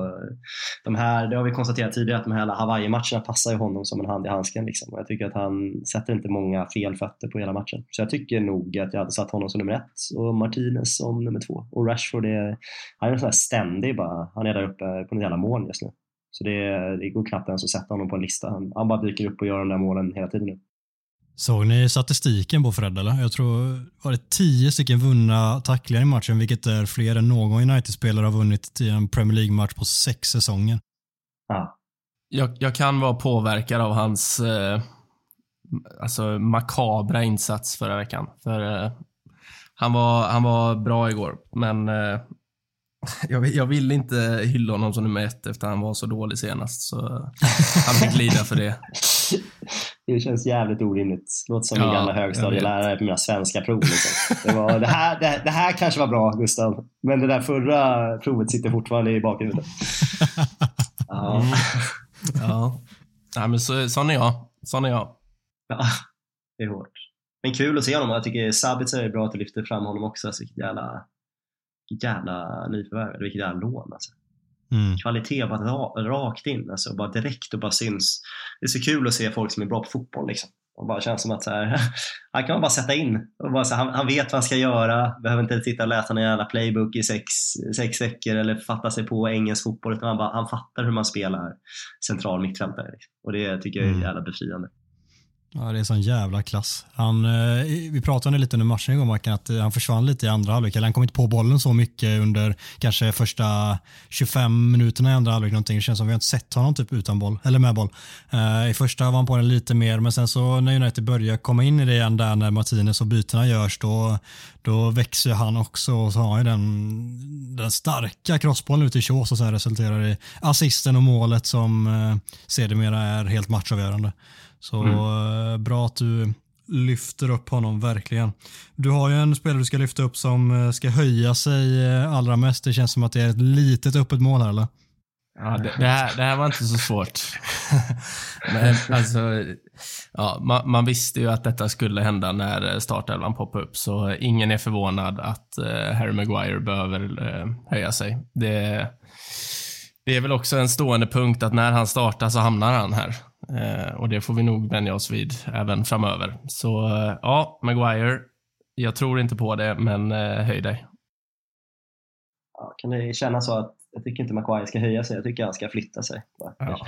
de 0.84 0.94
här, 0.94 1.26
det 1.26 1.36
har 1.36 1.44
vi 1.44 1.50
konstaterat 1.50 1.92
tidigare, 1.92 2.18
att 2.18 2.24
de 2.24 2.32
här 2.32 2.46
Hawaii-matcherna 2.46 3.20
passar 3.26 3.50
ju 3.50 3.56
honom 3.56 3.84
som 3.84 4.00
en 4.00 4.06
hand 4.06 4.26
i 4.26 4.28
handsken. 4.28 4.64
Liksom. 4.64 4.92
Och 4.92 4.98
jag 4.98 5.06
tycker 5.06 5.26
att 5.26 5.34
han 5.34 5.84
sätter 5.92 6.12
inte 6.12 6.28
många 6.28 6.66
fel 6.74 6.96
fötter 6.96 7.28
på 7.28 7.38
hela 7.38 7.52
matchen. 7.52 7.84
Så 7.90 8.02
jag 8.02 8.10
tycker 8.10 8.40
nog 8.40 8.78
att 8.78 8.92
jag 8.92 9.00
hade 9.00 9.12
satt 9.12 9.30
honom 9.30 9.48
som 9.48 9.58
nummer 9.58 9.72
ett 9.72 10.16
och 10.16 10.34
Martinez 10.34 10.96
som 10.96 11.24
nummer 11.24 11.40
två. 11.46 11.66
Och 11.72 11.86
Rashford 11.86 12.26
är, 12.26 12.56
han 12.98 13.08
är 13.08 13.12
en 13.12 13.18
sån 13.18 13.26
här 13.26 13.32
ständig 13.32 13.96
bara, 13.96 14.30
han 14.34 14.46
är 14.46 14.54
där 14.54 14.62
uppe 14.62 15.04
på 15.08 15.14
något 15.14 15.22
jävla 15.22 15.36
moln 15.36 15.66
just 15.66 15.82
nu. 15.82 15.90
Så 16.30 16.44
det, 16.44 16.96
det 16.96 17.10
går 17.10 17.24
knappt 17.24 17.48
ens 17.48 17.64
att 17.64 17.70
sätta 17.70 17.94
honom 17.94 18.08
på 18.08 18.16
en 18.16 18.22
lista. 18.22 18.50
Han, 18.50 18.72
han 18.74 18.88
bara 18.88 19.02
dyker 19.02 19.26
upp 19.26 19.40
och 19.40 19.46
gör 19.46 19.58
de 19.58 19.68
där 19.68 19.78
målen 19.78 20.12
hela 20.14 20.28
tiden 20.28 20.46
nu. 20.46 20.58
Såg 21.38 21.66
ni 21.66 21.88
statistiken 21.88 22.62
på 22.62 22.72
Fred 22.72 22.98
eller? 22.98 23.20
Jag 23.20 23.32
tror 23.32 23.86
var 24.02 24.12
det 24.12 24.30
tio 24.30 24.72
stycken 24.72 24.98
vunna 24.98 25.60
tacklingar 25.60 26.02
i 26.02 26.04
matchen, 26.04 26.38
vilket 26.38 26.66
är 26.66 26.86
fler 26.86 27.16
än 27.16 27.28
någon 27.28 27.70
United-spelare 27.70 28.24
har 28.24 28.32
vunnit 28.32 28.80
i 28.80 28.88
en 28.88 29.08
Premier 29.08 29.34
League-match 29.34 29.74
på 29.74 29.84
sex 29.84 30.28
säsonger. 30.28 30.80
Ja, 31.48 31.76
Jag, 32.28 32.56
jag 32.60 32.74
kan 32.74 33.00
vara 33.00 33.14
påverkad 33.14 33.80
av 33.80 33.92
hans 33.92 34.40
eh, 34.40 34.80
alltså 36.02 36.38
makabra 36.38 37.24
insats 37.24 37.76
förra 37.76 37.96
veckan. 37.96 38.26
För 38.42 38.84
eh, 38.84 38.92
han, 39.74 39.92
var, 39.92 40.28
han 40.28 40.42
var 40.42 40.76
bra 40.76 41.10
igår, 41.10 41.36
men 41.56 41.88
eh, 41.88 42.20
jag, 43.28 43.40
vill- 43.40 43.56
jag 43.56 43.66
vill 43.66 43.92
inte 43.92 44.40
hylla 44.44 44.72
honom 44.72 44.92
som 44.94 45.02
nummer 45.04 45.24
ett 45.24 45.46
efter 45.46 45.66
han 45.68 45.80
var 45.80 45.94
så 45.94 46.06
dålig 46.06 46.38
senast. 46.38 46.82
Så 46.82 47.30
han 47.86 47.94
fick 47.94 48.16
lida 48.18 48.44
för 48.44 48.56
det. 48.56 48.78
det 50.12 50.20
känns 50.20 50.46
jävligt 50.46 50.82
orimligt. 50.82 51.44
Låter 51.48 51.66
som 51.66 51.78
min 51.78 51.88
Ja, 51.88 51.94
gamla 51.94 52.14
jag 52.14 52.20
högstadielärare 52.22 52.96
på 52.96 53.04
mina 53.04 53.16
svenska 53.16 53.60
prov. 53.60 53.80
Liksom. 53.80 54.36
Det, 54.44 54.56
var, 54.56 54.78
det, 54.80 54.86
här, 54.86 55.20
det, 55.20 55.40
det 55.44 55.50
här 55.50 55.72
kanske 55.72 56.00
var 56.00 56.06
bra, 56.06 56.30
Gustav. 56.30 56.88
Men 57.02 57.20
det 57.20 57.26
där 57.26 57.40
förra 57.40 58.18
provet 58.18 58.50
sitter 58.50 58.70
fortfarande 58.70 59.10
i 59.10 59.20
bakhuvudet. 59.20 59.64
Ja, 61.08 61.36
Mm. 61.40 61.48
Ja. 62.48 62.80
Nej, 63.36 63.48
men 63.48 63.60
så, 63.60 63.88
sån 63.88 64.10
är 64.10 64.14
jag. 64.14 64.32
Sån 64.62 64.84
är 64.84 64.88
jag. 64.88 65.16
ja, 65.68 65.80
det 66.58 66.64
är 66.64 66.68
hårt. 66.68 66.92
Men 67.42 67.54
kul 67.54 67.78
att 67.78 67.84
se 67.84 67.96
honom. 67.96 68.10
Jag 68.10 68.22
tycker 68.24 68.50
Sabitzer 68.50 69.02
är 69.04 69.08
bra 69.08 69.26
att 69.26 69.32
du 69.32 69.38
lyfter 69.38 69.62
fram 69.62 69.84
honom 69.86 70.04
också. 70.04 70.32
Så 70.32 70.42
vilket 70.42 70.58
jävla, 70.58 71.04
vilket 71.90 72.02
jävla 72.04 72.68
nyförvärv. 72.68 73.20
Vilket 73.20 73.40
jävla 73.40 73.60
lån 73.60 73.92
alltså. 73.92 74.12
Mm. 74.72 74.96
kvalitet 74.96 75.46
bara 75.46 75.60
ra, 75.60 75.92
rakt 76.10 76.46
in, 76.46 76.70
alltså 76.70 76.96
bara 76.96 77.10
direkt 77.10 77.54
och 77.54 77.60
bara 77.60 77.70
syns. 77.70 78.20
Det 78.60 78.64
är 78.64 78.68
så 78.68 78.80
kul 78.80 79.06
att 79.06 79.14
se 79.14 79.30
folk 79.30 79.52
som 79.52 79.62
är 79.62 79.66
bra 79.66 79.82
på 79.82 79.90
fotboll 79.90 80.26
liksom. 80.28 80.50
Och 80.76 80.86
bara 80.86 81.00
känns 81.00 81.22
som 81.22 81.30
att 81.30 81.42
så 81.42 81.50
här, 81.50 81.80
han 82.32 82.42
kan 82.44 82.54
man 82.54 82.60
bara 82.60 82.70
sätta 82.70 82.94
in. 82.94 83.16
Och 83.44 83.52
bara 83.52 83.64
så 83.64 83.74
här, 83.74 83.84
han, 83.84 83.94
han 83.94 84.06
vet 84.06 84.24
vad 84.24 84.32
han 84.32 84.42
ska 84.42 84.56
göra, 84.56 85.14
behöver 85.22 85.42
inte 85.42 85.60
sitta 85.60 85.82
och 85.82 85.88
läsa 85.88 86.14
någon 86.14 86.22
jävla 86.22 86.44
playbook 86.44 86.96
i 86.96 87.02
sex, 87.02 87.24
sex 87.76 88.00
veckor 88.00 88.36
eller 88.36 88.56
fatta 88.56 88.90
sig 88.90 89.06
på 89.06 89.28
engelsk 89.28 89.62
fotboll, 89.64 89.92
utan 89.92 90.08
han, 90.08 90.16
bara, 90.16 90.32
han 90.32 90.48
fattar 90.48 90.84
hur 90.84 90.90
man 90.90 91.04
spelar 91.04 91.52
central 92.06 92.42
mittfältare. 92.42 92.90
Liksom. 92.92 93.12
Och 93.24 93.32
det 93.32 93.62
tycker 93.62 93.80
jag 93.80 93.86
är 93.88 93.92
Mm. 93.92 94.02
jävla 94.02 94.20
befriande. 94.22 94.68
Ja, 95.54 95.72
det 95.72 95.78
är 95.78 95.84
sån 95.84 96.00
jävla 96.00 96.42
klass. 96.42 96.86
Han, 96.94 97.24
eh, 97.24 97.64
vi 97.90 98.00
pratade 98.00 98.38
lite 98.38 98.56
under 98.56 98.66
matchen 98.66 98.94
igår, 98.94 99.04
Marken, 99.04 99.32
att 99.32 99.50
eh, 99.50 99.58
han 99.58 99.72
försvann 99.72 100.06
lite 100.06 100.26
i 100.26 100.28
andra 100.28 100.52
halvlek. 100.52 100.76
Eller 100.76 100.86
Han 100.86 100.92
kom 100.92 101.02
inte 101.02 101.14
på 101.14 101.26
bollen 101.26 101.60
så 101.60 101.72
mycket 101.72 102.20
under 102.20 102.54
kanske 102.78 103.12
första 103.12 103.78
25 104.08 104.70
minuterna 104.70 105.10
i 105.10 105.14
andra 105.14 105.32
halvlek. 105.32 105.52
Någonting. 105.52 105.76
Det 105.76 105.82
känns 105.82 105.98
som 105.98 106.06
vi 106.06 106.12
har 106.12 106.14
inte 106.14 106.26
sett 106.26 106.54
honom 106.54 106.74
typ 106.74 106.92
utan 106.92 107.18
boll, 107.18 107.38
eller 107.42 107.58
med 107.58 107.74
boll. 107.74 107.88
Eh, 108.30 108.70
I 108.70 108.74
första 108.74 109.04
var 109.04 109.12
han 109.12 109.26
på 109.26 109.36
den 109.36 109.48
lite 109.48 109.74
mer, 109.74 110.00
men 110.00 110.12
sen 110.12 110.28
så 110.28 110.60
när 110.60 110.76
United 110.76 111.04
börjar 111.04 111.36
komma 111.36 111.64
in 111.64 111.80
i 111.80 111.84
det 111.84 111.94
igen 111.94 112.16
där 112.16 112.36
när 112.36 112.50
Martinez 112.50 113.00
och 113.00 113.06
bytena 113.06 113.46
görs, 113.46 113.78
då, 113.78 114.18
då 114.62 114.90
växer 114.90 115.32
han 115.32 115.56
också 115.56 115.92
och 115.92 116.12
så 116.12 116.18
har 116.18 116.28
han 116.28 116.38
ju 116.38 116.44
den, 116.44 117.56
den 117.56 117.70
starka 117.70 118.38
crossbollen 118.38 118.86
ut 118.86 118.96
i 118.96 119.02
Chos 119.02 119.32
och 119.32 119.38
sen 119.38 119.52
resulterar 119.52 120.06
i 120.06 120.16
assisten 120.40 120.96
och 120.96 121.02
målet 121.02 121.46
som 121.46 121.86
eh, 121.86 122.34
sedermera 122.46 123.02
är 123.02 123.24
helt 123.24 123.48
matchavgörande. 123.48 124.12
Så 124.60 124.84
eh, 124.84 125.58
bra 125.58 125.86
att 125.86 125.96
du 125.96 126.34
lyfter 126.68 127.30
upp 127.30 127.48
honom, 127.48 127.80
verkligen. 127.80 128.32
Du 128.76 128.90
har 128.90 129.08
ju 129.08 129.14
en 129.14 129.34
spelare 129.34 129.58
du 129.58 129.64
ska 129.64 129.78
lyfta 129.78 130.02
upp 130.02 130.16
som 130.16 130.64
eh, 130.64 130.70
ska 130.70 130.88
höja 130.88 131.34
sig 131.34 131.86
eh, 131.86 132.12
allra 132.12 132.36
mest. 132.36 132.64
Det 132.64 132.72
känns 132.72 132.92
som 132.92 133.02
att 133.02 133.12
det 133.12 133.20
är 133.20 133.28
ett 133.28 133.40
litet 133.40 133.96
öppet 133.96 134.20
mål 134.20 134.40
här, 134.40 134.48
eller? 134.48 134.66
Ja, 135.40 135.58
det, 135.58 135.72
det, 135.78 135.86
här, 135.86 136.16
det 136.16 136.22
här 136.22 136.36
var 136.36 136.46
inte 136.46 136.64
så 136.64 136.78
svårt. 136.78 137.20
Men 138.52 138.76
alltså, 138.90 139.18
ja, 140.12 140.38
man, 140.42 140.70
man 140.70 140.84
visste 140.84 141.20
ju 141.20 141.30
att 141.30 141.44
detta 141.44 141.68
skulle 141.68 142.02
hända 142.02 142.32
när 142.32 142.78
startelvan 142.78 143.34
poppade 143.34 143.64
upp, 143.64 143.76
så 143.76 144.14
ingen 144.20 144.50
är 144.50 144.58
förvånad 144.58 145.20
att 145.20 145.58
eh, 145.58 145.94
Harry 145.94 146.12
Maguire 146.12 146.60
behöver 146.60 147.28
eh, 147.28 147.46
höja 147.70 147.92
sig. 147.92 148.18
Det, 148.34 148.86
det 150.06 150.16
är 150.16 150.20
väl 150.20 150.32
också 150.32 150.58
en 150.58 150.68
stående 150.68 151.06
punkt 151.06 151.42
att 151.42 151.52
när 151.52 151.72
han 151.72 151.86
startar 151.86 152.28
så 152.28 152.38
hamnar 152.38 152.72
han 152.72 152.92
här. 152.92 153.14
Eh, 153.56 153.94
och 153.94 154.08
det 154.08 154.20
får 154.20 154.34
vi 154.34 154.42
nog 154.42 154.70
vänja 154.70 154.94
oss 154.94 155.10
vid 155.10 155.32
även 155.54 155.84
framöver. 155.84 156.38
Så 156.46 156.86
eh, 156.88 157.18
ja, 157.22 157.60
Maguire, 157.62 158.20
jag 158.74 158.96
tror 158.96 159.20
inte 159.20 159.36
på 159.36 159.56
det, 159.56 159.74
men 159.78 160.12
eh, 160.12 160.44
höj 160.44 160.60
dig. 160.60 160.86
Ja, 162.58 162.74
kan 162.78 162.90
det 162.90 163.14
kännas 163.16 163.46
så 163.46 163.58
att 163.58 163.74
jag 163.90 164.04
tycker 164.04 164.22
inte 164.22 164.34
Maguire 164.34 164.66
ska 164.66 164.78
höja 164.78 165.04
sig, 165.04 165.16
jag 165.16 165.24
tycker 165.24 165.44
han 165.44 165.54
ska 165.54 165.68
flytta 165.68 166.02
sig. 166.02 166.22
Ja. 166.38 166.86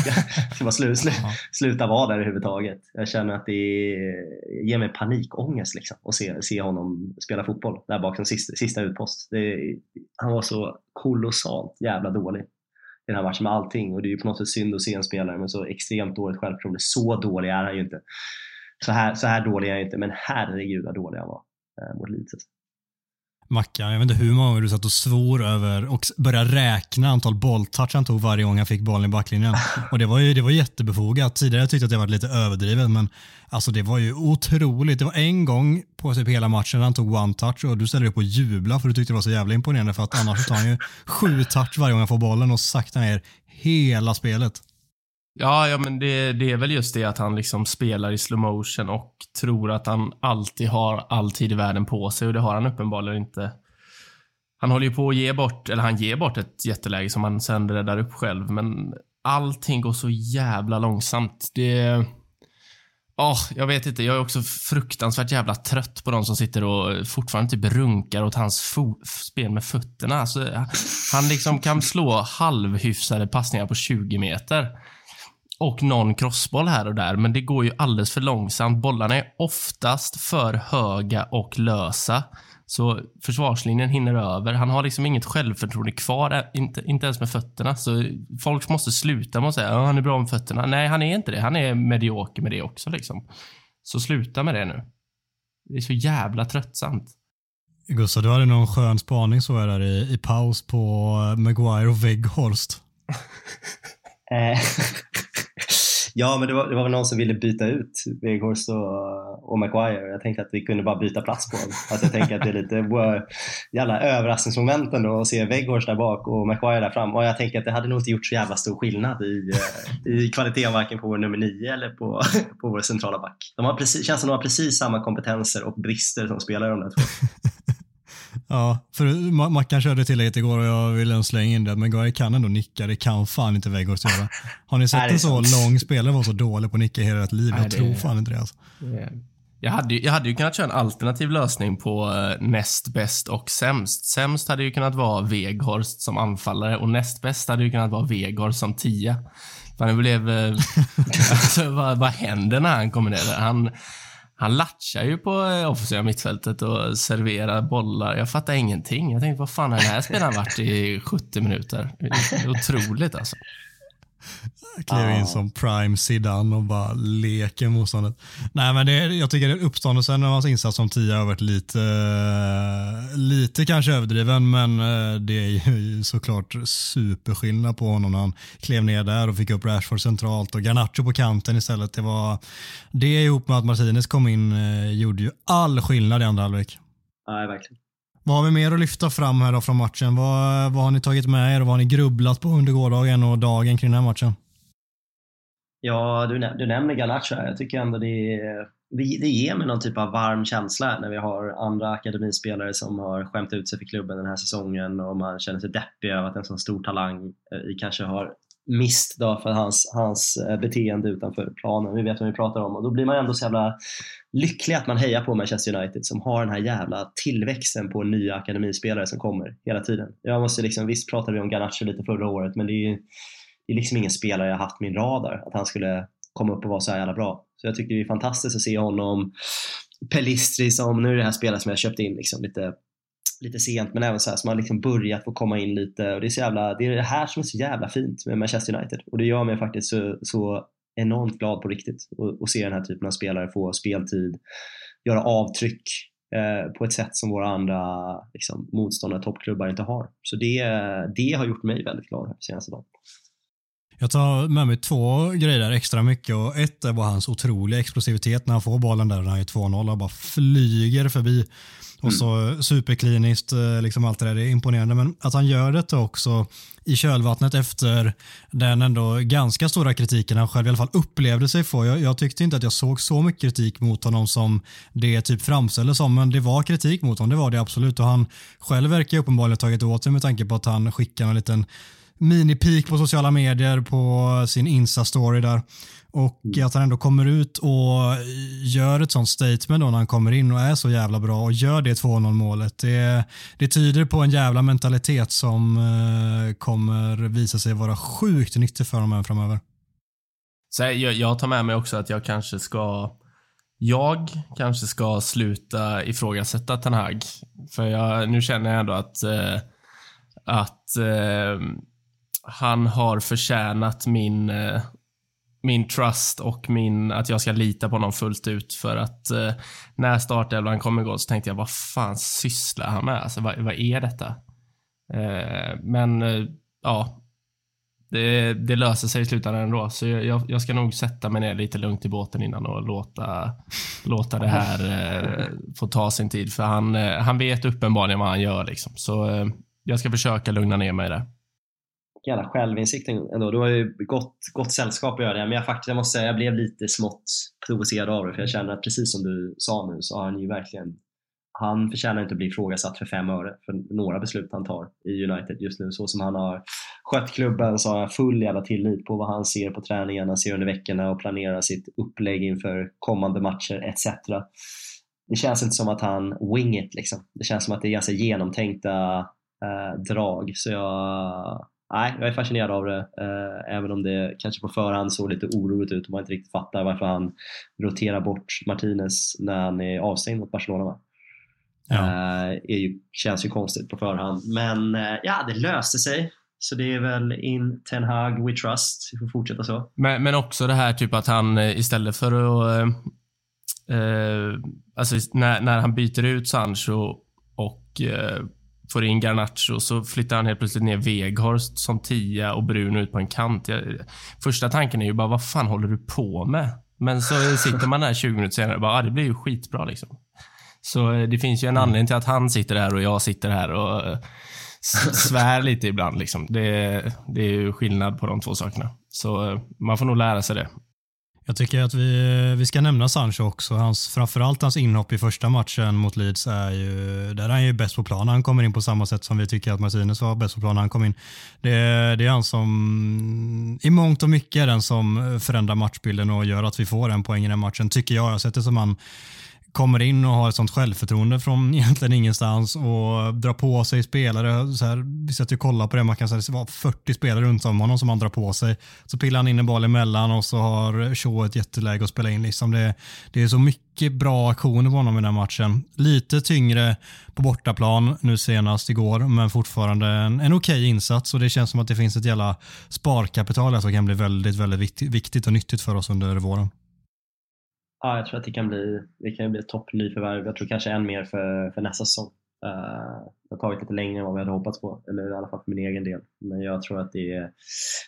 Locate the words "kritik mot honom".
273.40-274.26, 276.62-277.30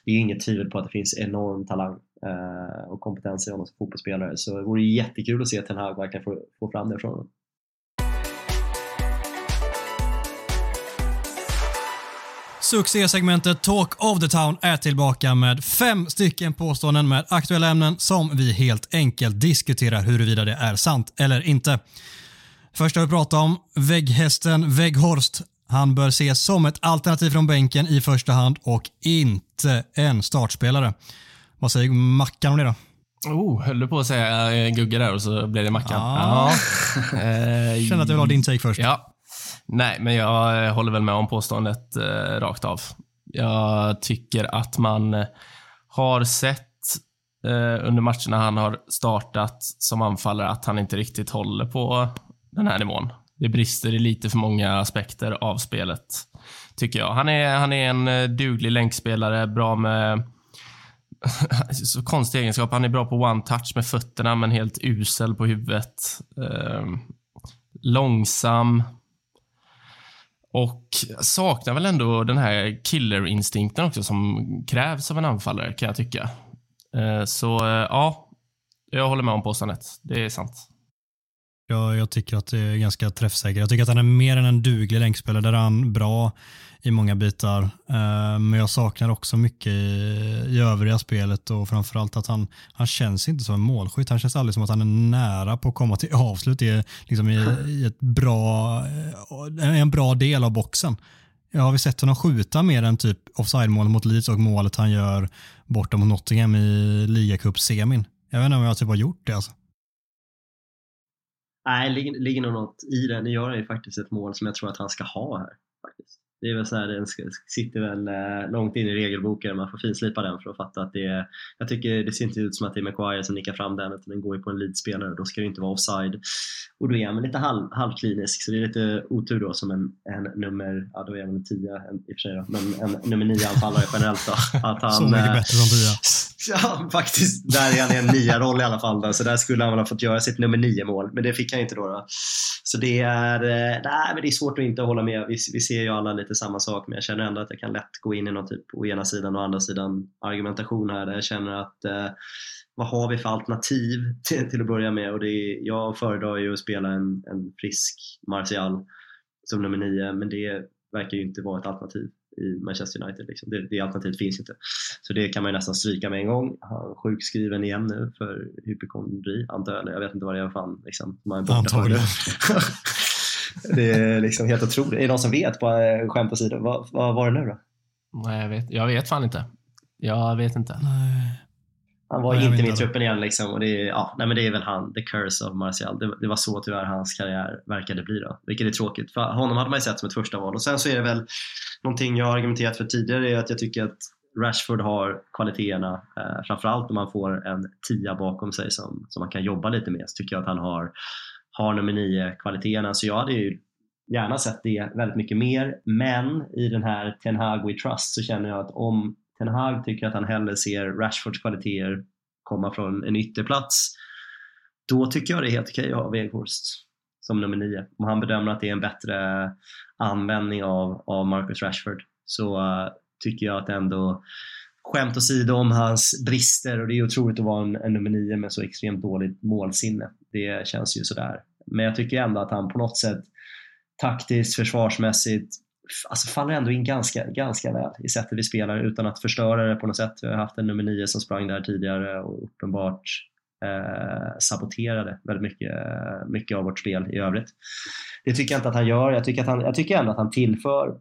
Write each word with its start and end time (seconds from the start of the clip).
det 0.05 0.11
är 0.11 0.19
inget 0.19 0.41
tvivel 0.41 0.71
på 0.71 0.79
att 0.79 0.85
det 0.85 0.91
finns 0.91 1.19
enorm 1.19 1.67
talang 1.67 2.01
uh, 2.27 2.89
och 2.89 3.01
kompetens 3.01 3.49
i 3.49 3.51
honom 3.51 3.67
som 3.67 3.77
fotbollsspelare. 3.79 4.33
Så 4.35 4.57
det 4.57 4.65
vore 4.65 4.83
jättekul 4.83 5.43
att 5.43 5.49
se 5.49 5.63
Ten 5.63 5.77
Hag 5.77 5.97
verkligen 5.97 6.25
få, 6.25 6.39
få 6.61 6.71
fram 6.71 6.89
det 6.89 6.99
från 6.99 7.11
honom. 7.11 7.31
Succésegmentet 12.71 13.63
Talk 13.63 14.05
of 14.05 14.21
the 14.21 14.29
Town 14.29 14.57
är 14.63 14.77
tillbaka 14.77 15.35
med 15.35 15.65
fem 15.65 16.07
stycken 16.07 16.53
påståenden 16.53 17.09
med 17.09 17.27
aktuella 17.29 17.69
ämnen 17.69 17.99
som 17.99 18.31
vi 18.37 18.53
helt 18.53 18.95
enkelt 18.95 19.41
diskuterar 19.41 20.03
huruvida 20.03 20.45
det 20.45 20.53
är 20.53 20.77
sant 20.77 21.13
eller 21.17 21.41
inte. 21.41 21.79
Första 22.75 23.01
vi 23.01 23.07
pratar 23.07 23.39
om, 23.39 23.57
vägghästen 23.75 24.71
Weghorst. 24.71 25.41
Han 25.69 25.95
bör 25.95 26.09
ses 26.09 26.41
som 26.41 26.67
ett 26.67 26.79
alternativ 26.83 27.31
från 27.31 27.47
bänken 27.47 27.87
i 27.87 28.01
första 28.01 28.33
hand 28.33 28.59
och 28.63 28.83
inte 29.05 29.85
en 29.95 30.23
startspelare. 30.23 30.95
Vad 31.59 31.73
säger 31.73 31.91
Mackan 31.91 32.53
om 32.53 32.59
det 32.59 32.65
då? 32.65 32.75
Oh, 33.31 33.63
höll 33.63 33.81
du 33.81 33.89
på 33.89 33.99
att 33.99 34.07
säga 34.07 34.67
eh, 34.67 34.75
Gugge 34.75 34.99
där 34.99 35.15
och 35.15 35.23
så 35.23 35.47
blev 35.47 35.65
det 35.65 35.71
Mackan? 35.71 36.01
Ja. 36.01 36.51
Eh, 37.13 37.19
Känner 37.89 38.03
att 38.03 38.09
jag 38.09 38.15
vill 38.15 38.17
ha 38.17 38.27
din 38.27 38.43
take 38.43 38.59
först. 38.59 38.81
Ja. 38.81 39.11
Nej, 39.73 39.97
men 40.01 40.15
jag 40.15 40.67
eh, 40.67 40.75
håller 40.75 40.93
väl 40.93 41.03
med 41.03 41.15
om 41.15 41.29
påståendet 41.29 41.97
eh, 41.97 42.41
rakt 42.41 42.65
av. 42.65 42.81
Jag 43.25 44.03
tycker 44.03 44.55
att 44.55 44.79
man 44.79 45.15
eh, 45.15 45.27
har 45.89 46.25
sett 46.25 46.61
eh, 47.45 47.87
under 47.89 48.01
matcherna 48.01 48.39
han 48.39 48.57
har 48.57 48.79
startat 48.89 49.63
som 49.63 50.03
anfallare 50.03 50.49
att 50.49 50.65
han 50.65 50.79
inte 50.79 50.97
riktigt 50.97 51.31
håller 51.31 51.65
på 51.65 52.09
den 52.51 52.67
här 52.67 52.79
nivån. 52.79 53.13
Det 53.37 53.49
brister 53.49 53.95
i 53.95 53.99
lite 53.99 54.31
för 54.31 54.39
många 54.39 54.79
aspekter 54.79 55.33
av 55.33 55.57
spelet, 55.57 56.07
tycker 56.77 56.99
jag. 56.99 57.13
Han 57.13 57.29
är, 57.29 57.57
han 57.57 57.73
är 57.73 57.91
en 57.91 58.09
eh, 58.09 58.29
duglig 58.29 58.71
länkspelare, 58.71 59.47
bra 59.47 59.77
med 59.77 60.23
så 61.71 62.03
konstig 62.05 62.39
egenskap. 62.39 62.73
Han 62.73 62.85
är 62.85 62.89
bra 62.89 63.07
på 63.07 63.17
one 63.17 63.43
touch 63.43 63.73
med 63.75 63.87
fötterna, 63.87 64.35
men 64.35 64.51
helt 64.51 64.79
usel 64.83 65.35
på 65.35 65.47
huvudet. 65.47 66.21
Eh, 66.37 66.85
långsam. 67.83 68.83
Och 70.53 70.89
saknar 71.21 71.75
väl 71.75 71.87
ändå 71.87 72.25
den 72.25 72.39
här 72.39 72.85
killerinstinkten 72.85 73.85
också 73.85 74.03
som 74.03 74.47
krävs 74.69 75.11
av 75.11 75.19
en 75.19 75.25
anfallare, 75.25 75.73
kan 75.73 75.87
jag 75.87 75.97
tycka. 75.97 76.31
Eh, 76.97 77.25
så 77.25 77.67
eh, 77.67 77.87
ja, 77.91 78.29
jag 78.91 79.09
håller 79.09 79.23
med 79.23 79.35
om 79.35 79.43
påståendet. 79.43 79.85
Det 80.03 80.25
är 80.25 80.29
sant. 80.29 80.53
Jag, 81.71 81.97
jag 81.97 82.11
tycker 82.11 82.37
att 82.37 82.47
det 82.47 82.59
är 82.59 82.77
ganska 82.77 83.11
träffsäkert. 83.11 83.61
Jag 83.61 83.69
tycker 83.69 83.83
att 83.83 83.89
han 83.89 83.99
är 83.99 84.03
mer 84.03 84.37
än 84.37 84.45
en 84.45 84.63
duglig 84.63 85.01
länkspelare. 85.01 85.43
Där 85.43 85.53
är 85.53 85.57
han 85.57 85.93
bra 85.93 86.33
i 86.83 86.91
många 86.91 87.15
bitar. 87.15 87.63
Eh, 87.63 88.39
men 88.39 88.53
jag 88.53 88.71
saknar 88.71 89.09
också 89.09 89.37
mycket 89.37 89.67
i, 89.67 90.45
i 90.49 90.59
övriga 90.59 90.99
spelet 90.99 91.51
och 91.51 91.69
framförallt 91.69 92.17
att 92.17 92.27
han, 92.27 92.49
han 92.73 92.87
känns 92.87 93.29
inte 93.29 93.45
som 93.45 93.55
en 93.55 93.61
målskytt. 93.61 94.09
Han 94.09 94.19
känns 94.19 94.37
aldrig 94.37 94.55
som 94.55 94.63
att 94.63 94.69
han 94.69 94.81
är 94.81 94.85
nära 95.11 95.57
på 95.57 95.69
att 95.69 95.75
komma 95.75 95.97
till 95.97 96.13
avslut 96.13 96.63
i, 96.63 96.83
liksom 97.05 97.31
i, 97.31 97.37
i 97.69 97.85
ett 97.85 98.01
bra, 98.01 98.79
eh, 99.61 99.81
en 99.81 99.91
bra 99.91 100.15
del 100.15 100.45
av 100.45 100.51
boxen. 100.51 100.97
Jag 101.53 101.63
har 101.63 101.73
vi 101.73 101.79
sett 101.79 102.01
honom 102.01 102.17
skjuta 102.17 102.63
mer 102.63 102.83
än 102.83 102.97
typ 102.97 103.19
offside-målet 103.35 103.91
mot 103.91 104.05
Leeds 104.05 104.29
och 104.29 104.41
målet 104.41 104.77
han 104.77 104.91
gör 104.91 105.29
borta 105.67 105.97
mot 105.97 106.09
Nottingham 106.09 106.55
i 106.55 107.07
ligacup-semin. 107.07 108.05
Jag 108.31 108.39
vet 108.39 108.47
inte 108.47 108.57
om 108.57 108.63
jag 108.63 108.79
typ 108.79 108.89
har 108.89 108.95
gjort 108.95 109.21
det 109.25 109.33
alltså. 109.33 109.53
Nej, 111.65 111.91
ligger, 111.91 112.21
ligger 112.21 112.41
nog 112.41 112.53
något 112.53 112.85
i 112.93 113.07
det. 113.07 113.23
Nu 113.23 113.31
gör 113.31 113.49
han 113.49 113.59
ju 113.59 113.67
faktiskt 113.67 113.99
ett 113.99 114.11
mål 114.11 114.35
som 114.35 114.47
jag 114.47 114.55
tror 114.55 114.71
att 114.71 114.79
han 114.79 114.89
ska 114.89 115.05
ha 115.05 115.39
här. 115.39 115.51
Faktiskt. 115.83 116.21
Det 116.41 116.51
är 116.51 116.55
väl 116.55 116.67
så 116.67 116.77
här, 116.77 116.87
den 116.87 117.07
sitter 117.47 117.81
väl 117.81 118.09
eh, 118.09 118.51
långt 118.51 118.77
in 118.77 118.87
i 118.87 118.95
regelboken, 118.95 119.57
man 119.57 119.71
får 119.71 119.79
finslipa 119.79 120.23
den 120.23 120.39
för 120.39 120.51
att 120.51 120.57
fatta 120.57 120.83
att 120.83 120.93
det 120.93 121.07
är, 121.07 121.27
jag 121.59 121.69
tycker 121.69 122.05
det 122.05 122.13
ser 122.13 122.25
inte 122.25 122.41
ut 122.41 122.55
som 122.55 122.67
att 122.67 122.75
det 122.75 122.81
är 122.81 122.83
Maguire 122.83 123.25
som 123.25 123.35
nickar 123.35 123.53
fram 123.53 123.77
den, 123.77 123.93
utan 123.93 124.05
den 124.07 124.21
går 124.21 124.37
ju 124.37 124.43
på 124.43 124.51
en 124.51 124.59
leadspelare, 124.59 125.15
då 125.15 125.25
ska 125.25 125.41
det 125.41 125.47
inte 125.47 125.61
vara 125.61 125.73
offside. 125.73 126.21
Och 126.81 126.89
då 126.89 126.97
är 126.97 127.07
han 127.07 127.23
lite 127.23 127.39
halv, 127.39 127.69
halvklinisk, 127.73 128.43
så 128.43 128.51
det 128.51 128.57
är 128.57 128.67
lite 128.67 129.05
otur 129.11 129.41
då 129.41 129.55
som 129.55 129.71
en, 129.71 129.93
en 130.15 130.41
nummer, 130.41 130.91
ja 130.93 131.05
då 131.05 131.17
är 131.17 131.21
han 131.21 131.31
en 131.31 131.45
tia 131.45 131.77
en, 131.77 131.97
i 131.97 132.13
och 132.13 132.17
för 132.17 132.21
sig 132.21 132.35
då, 132.35 132.45
men 132.49 132.91
en 132.91 133.11
nummer 133.11 133.25
nio 133.25 133.49
anfallare 133.49 133.85
generellt 133.93 134.27
då. 134.27 134.33
Att 134.69 134.83
han, 134.83 134.93
Så 134.93 135.05
mycket 135.05 135.27
eh, 135.27 135.33
bättre 135.33 135.57
som 135.57 135.79
tia. 135.79 135.93
Ja, 136.49 136.89
faktiskt. 136.93 137.53
Där 137.53 137.79
är 137.79 137.83
han 137.83 137.93
i 137.93 137.99
en 137.99 138.07
nia-roll 138.07 138.61
i 138.61 138.65
alla 138.65 138.79
fall. 138.79 139.01
Då, 139.01 139.13
så 139.13 139.25
där 139.25 139.37
skulle 139.37 139.65
han 139.65 139.73
väl 139.73 139.79
ha 139.79 139.87
fått 139.87 140.03
göra 140.03 140.21
sitt 140.21 140.39
nummer 140.39 140.59
nio-mål. 140.59 141.11
Men 141.13 141.23
det 141.23 141.33
fick 141.33 141.53
han 141.53 141.61
inte 141.61 141.75
då. 141.75 141.87
då. 141.87 142.05
Så 142.63 142.79
det 142.79 143.01
är, 143.01 143.43
eh, 143.43 143.81
nej, 143.85 144.15
men 144.15 144.23
det 144.23 144.29
är 144.29 144.31
svårt 144.31 144.59
att 144.59 144.65
inte 144.65 144.83
hålla 144.83 145.03
med. 145.03 145.27
Vi, 145.29 145.37
vi 145.53 145.61
ser 145.61 145.83
ju 145.83 145.89
alla 145.89 146.13
lite 146.13 146.35
samma 146.35 146.61
sak, 146.61 146.89
men 146.89 146.95
jag 146.95 147.05
känner 147.05 147.25
ändå 147.25 147.41
att 147.41 147.51
jag 147.51 147.61
kan 147.61 147.73
lätt 147.73 147.91
gå 148.01 148.15
in 148.15 148.29
i 148.29 148.33
någon 148.33 148.47
typ 148.47 148.65
å 148.73 148.87
ena 148.87 149.05
sidan 149.05 149.37
och 149.37 149.43
andra 149.43 149.61
sidan 149.61 150.11
argumentation 150.21 150.91
här. 150.91 151.07
Där 151.07 151.13
jag 151.13 151.25
känner 151.25 151.53
att 151.53 151.85
eh, 151.85 152.07
vad 152.75 152.89
har 152.89 153.11
vi 153.11 153.19
för 153.19 153.29
alternativ 153.29 153.99
till, 154.29 154.51
till 154.51 154.61
att 154.61 154.67
börja 154.67 154.91
med? 154.91 155.13
Och 155.13 155.21
det 155.21 155.29
är, 155.29 155.67
jag 155.67 155.99
föredrar 155.99 156.37
ju 156.37 156.53
att 156.53 156.59
spela 156.59 156.89
en, 156.89 157.23
en 157.27 157.53
frisk 157.61 157.97
Martial 158.27 158.85
som 159.45 159.63
nummer 159.63 159.79
nio, 159.79 160.13
men 160.13 160.29
det 160.29 160.63
verkar 160.93 161.17
ju 161.17 161.23
inte 161.23 161.43
vara 161.43 161.61
ett 161.61 161.67
alternativ 161.67 162.11
i 162.37 162.65
Manchester 162.65 163.03
United. 163.03 163.27
Liksom. 163.29 163.51
Det, 163.51 163.69
det 163.69 163.81
alternativet 163.81 164.19
finns 164.19 164.39
inte. 164.39 164.53
Så 165.03 165.13
det 165.13 165.29
kan 165.29 165.43
man 165.43 165.53
ju 165.53 165.57
nästan 165.57 165.75
stryka 165.75 166.11
med 166.11 166.21
en 166.21 166.27
gång. 166.27 166.57
Han 166.61 166.95
sjukskriven 166.95 167.65
igen 167.65 167.87
nu 167.87 168.13
för 168.19 168.49
hypokondri, 168.65 169.47
antar 169.49 169.73
jag. 169.73 169.89
Jag 169.95 170.01
vet 170.01 170.15
inte 170.15 170.27
vad 170.27 170.35
det 170.35 170.41
är 170.41 170.51
fan, 170.51 170.83
liksom, 170.85 171.21
man 171.25 171.39
är 171.39 171.43
borta 171.43 171.59
Antagligen. 171.59 172.03
det. 173.75 173.91
är 173.91 174.21
liksom 174.21 174.47
helt 174.47 174.63
otroligt. 174.63 174.93
Är 174.93 175.03
det 175.03 175.09
någon 175.09 175.19
som 175.19 175.31
vet, 175.31 175.61
på 175.61 175.69
eh, 175.69 176.09
skämt 176.09 176.33
åsido, 176.33 176.59
vad, 176.59 176.89
vad 176.93 177.15
var 177.15 177.31
det 177.31 177.41
nu 177.41 177.47
då? 177.47 177.61
Nej, 178.13 178.43
jag 178.43 178.49
vet, 178.49 178.71
jag 178.71 178.87
vet 178.87 179.09
fan 179.09 179.25
inte. 179.25 179.45
Jag 179.97 180.37
vet 180.37 180.57
inte. 180.57 180.79
Nej. 180.83 181.41
Han 182.13 182.23
var 182.23 182.35
Nej, 182.35 182.45
inte 182.45 182.63
med 182.63 182.73
i 182.73 182.77
truppen 182.77 183.03
igen 183.03 183.21
liksom. 183.21 183.53
Och 183.53 183.61
det, 183.61 183.83
är, 183.83 183.87
ja, 183.87 184.15
nej, 184.19 184.27
men 184.27 184.37
det 184.37 184.47
är 184.47 184.51
väl 184.51 184.63
han, 184.63 184.93
the 184.93 185.03
curse 185.03 185.45
of 185.45 185.55
Martial. 185.55 185.99
Det, 185.99 186.17
det 186.21 186.29
var 186.29 186.37
så 186.37 186.61
tyvärr 186.61 186.85
hans 186.85 187.15
karriär 187.15 187.61
verkade 187.67 188.03
bli 188.03 188.21
då. 188.21 188.39
Vilket 188.47 188.67
är 188.67 188.71
tråkigt. 188.71 189.13
För 189.13 189.21
honom 189.21 189.57
hade 189.57 189.71
man 189.71 189.77
ju 189.77 189.81
sett 189.81 190.01
som 190.01 190.07
ett 190.07 190.15
första 190.15 190.39
val. 190.39 190.55
Och 190.55 190.63
sen 190.63 190.79
så 190.79 190.89
är 190.89 190.95
det 190.95 191.03
väl 191.03 191.27
någonting 191.85 192.17
jag 192.17 192.27
har 192.27 192.37
argumenterat 192.37 192.77
för 192.77 192.85
tidigare 192.85 193.31
är 193.31 193.39
att 193.39 193.51
jag 193.51 193.59
tycker 193.59 193.85
att 193.85 193.99
Rashford 194.39 194.81
har 194.81 195.23
kvaliteterna. 195.33 196.03
Eh, 196.17 196.43
framförallt 196.47 196.91
om 196.91 196.95
man 196.95 197.11
får 197.11 197.47
en 197.47 197.65
tia 197.89 198.15
bakom 198.15 198.53
sig 198.53 198.71
som, 198.71 199.07
som 199.09 199.21
man 199.21 199.31
kan 199.31 199.43
jobba 199.43 199.69
lite 199.69 199.91
med. 199.91 200.05
Så 200.07 200.23
tycker 200.23 200.37
jag 200.37 200.43
att 200.43 200.49
han 200.49 200.59
har, 200.59 200.93
har 201.53 201.75
nummer 201.75 201.93
nio 201.93 202.37
kvaliteterna. 202.39 202.95
Så 202.95 203.07
jag 203.07 203.17
hade 203.17 203.33
ju 203.33 203.59
gärna 204.13 204.39
sett 204.39 204.61
det 204.63 204.93
väldigt 204.95 205.17
mycket 205.17 205.37
mer. 205.37 205.75
Men 205.85 206.43
i 206.57 206.69
den 206.69 206.83
här 206.83 207.17
Ten 207.23 207.37
Hag 207.37 207.67
We 207.67 207.75
Trust 207.75 208.15
så 208.15 208.23
känner 208.23 208.49
jag 208.49 208.59
att 208.59 208.71
om 208.71 209.17
Ten 209.39 209.49
Hag 209.49 209.85
tycker 209.85 210.07
att 210.07 210.15
han 210.15 210.25
hellre 210.25 210.57
ser 210.57 210.87
Rashfords 210.87 211.43
kvaliteter 211.43 212.05
komma 212.43 212.75
från 212.75 213.05
en 213.05 213.17
ytterplats, 213.17 213.95
då 214.89 215.07
tycker 215.07 215.35
jag 215.35 215.43
det 215.43 215.49
är 215.49 215.53
helt 215.53 215.69
okej 215.69 215.93
att 215.93 215.99
ha 215.99 216.11
Weghorst 216.11 216.65
som 217.31 217.41
nummer 217.41 217.57
nio. 217.57 217.87
Om 217.99 218.05
han 218.05 218.21
bedömer 218.21 218.53
att 218.53 218.61
det 218.61 218.69
är 218.69 218.73
en 218.73 218.81
bättre 218.81 219.51
användning 219.99 220.65
av, 220.65 221.05
av 221.07 221.27
Marcus 221.27 221.63
Rashford 221.63 222.03
så 222.25 222.61
uh, 222.61 222.89
tycker 223.25 223.47
jag 223.47 223.63
att 223.63 223.69
ändå 223.69 224.23
skämt 224.83 225.17
åsido 225.17 225.55
om 225.55 225.71
hans 225.71 226.25
brister 226.27 226.81
och 226.81 226.89
det 226.89 226.99
är 226.99 227.05
otroligt 227.05 227.39
att 227.39 227.45
vara 227.45 227.63
en, 227.63 227.77
en 227.77 227.93
nummer 227.93 228.11
nio 228.11 228.37
med 228.37 228.53
så 228.53 228.63
extremt 228.63 229.03
dåligt 229.03 229.43
målsinne. 229.43 230.11
Det 230.33 230.69
känns 230.69 230.97
ju 230.97 231.05
sådär. 231.05 231.41
Men 231.67 231.85
jag 231.85 231.97
tycker 231.97 232.23
ändå 232.23 232.41
att 232.41 232.51
han 232.51 232.69
på 232.69 232.79
något 232.79 232.99
sätt 232.99 233.21
taktiskt, 234.03 234.57
försvarsmässigt 234.57 235.55
alltså 236.09 236.29
faller 236.29 236.55
ändå 236.55 236.71
in 236.71 236.85
ganska, 236.85 237.27
ganska 237.27 237.73
väl 237.73 237.91
i 238.05 238.09
sättet 238.09 238.39
vi 238.39 238.43
spelar 238.43 238.85
utan 238.85 239.07
att 239.07 239.23
förstöra 239.23 239.69
det 239.69 239.77
på 239.77 239.87
något 239.87 239.97
sätt. 239.97 240.15
Vi 240.23 240.29
har 240.29 240.35
haft 240.35 240.59
en 240.59 240.67
nummer 240.67 240.83
nio 240.83 241.07
som 241.07 241.21
sprang 241.21 241.47
där 241.47 241.61
tidigare 241.61 242.21
och 242.21 242.45
uppenbart 242.45 243.03
eh, 243.65 244.29
saboterade 244.39 245.21
väldigt 245.25 245.43
mycket, 245.43 245.73
mycket 246.29 246.57
av 246.57 246.65
vårt 246.65 246.79
spel 246.79 247.07
i 247.11 247.19
övrigt. 247.19 247.49
Det 248.25 248.33
tycker 248.33 248.55
jag 248.55 248.59
inte 248.59 248.69
att 248.69 248.75
han 248.75 248.87
gör. 248.87 249.13
Jag 249.13 249.25
tycker, 249.25 249.43
att 249.43 249.49
han, 249.49 249.61
jag 249.61 249.75
tycker 249.75 249.99
ändå 249.99 250.11
att 250.11 250.19
han 250.19 250.31
tillför 250.31 250.97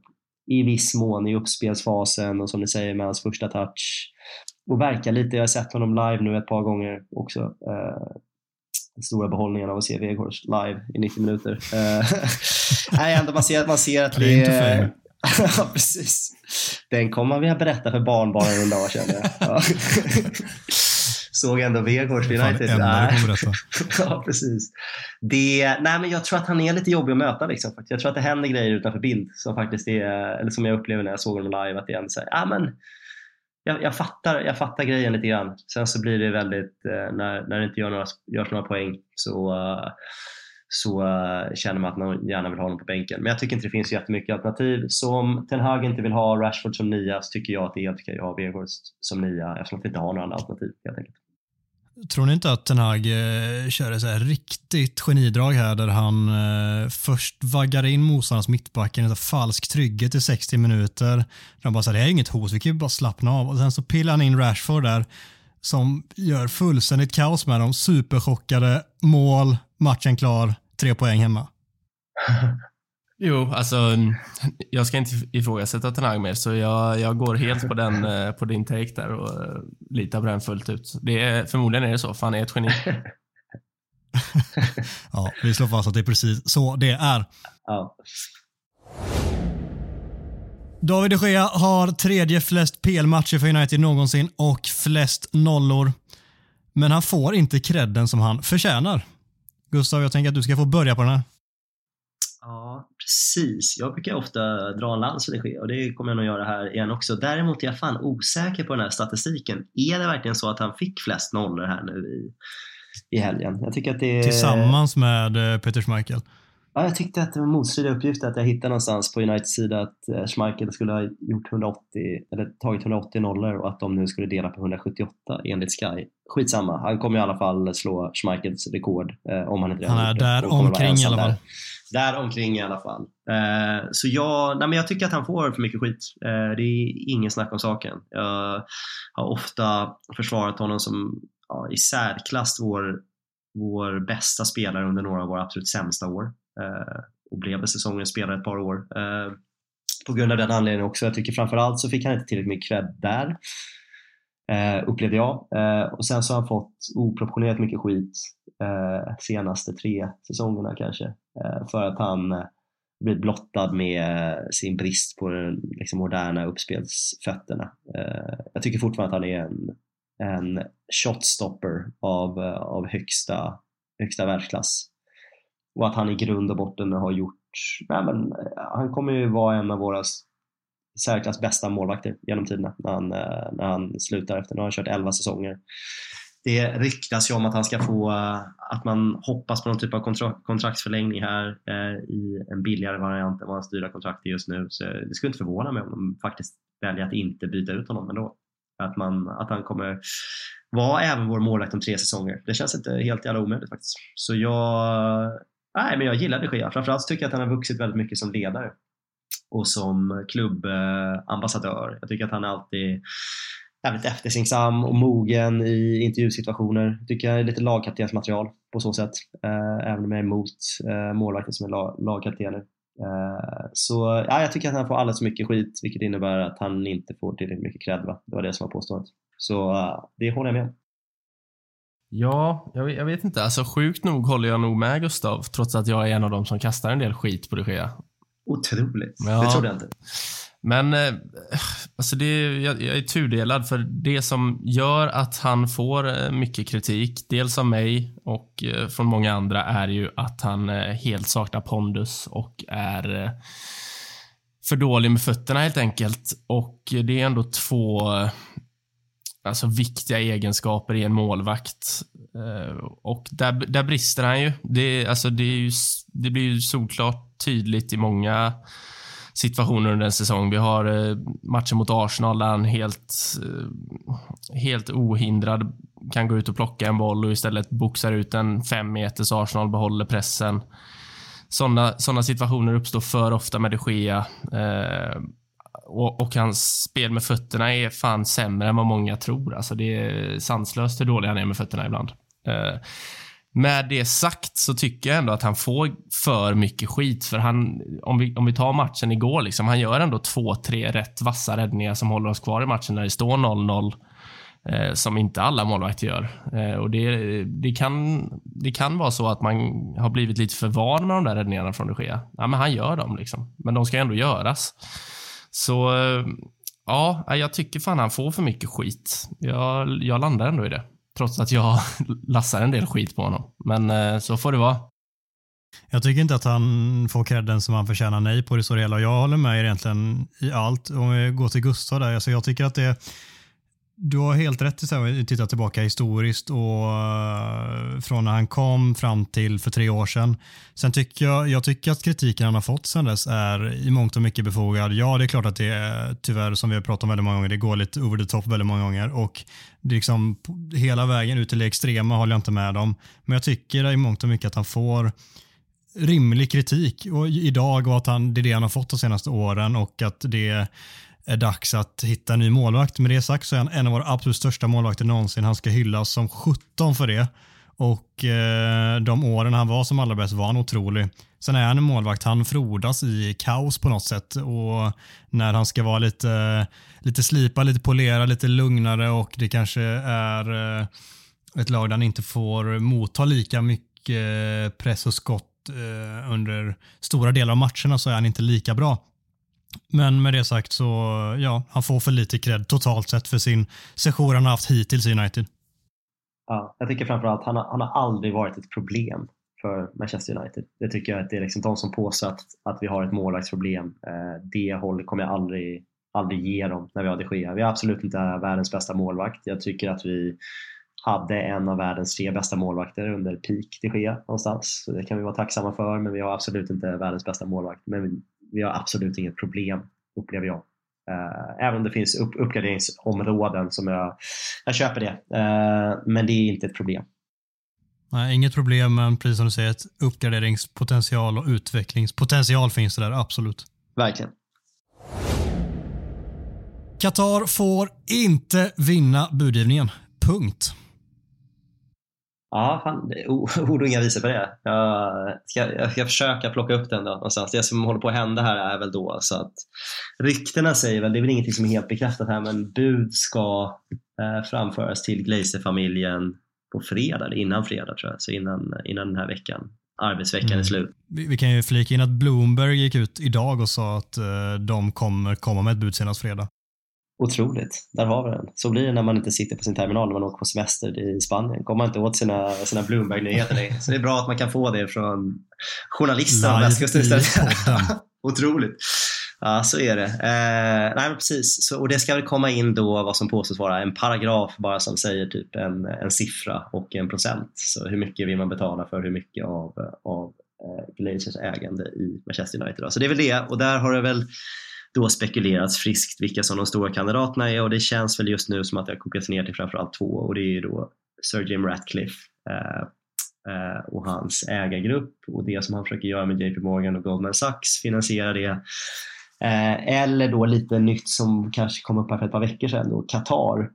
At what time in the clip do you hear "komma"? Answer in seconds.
465.35-465.61, 482.23-482.49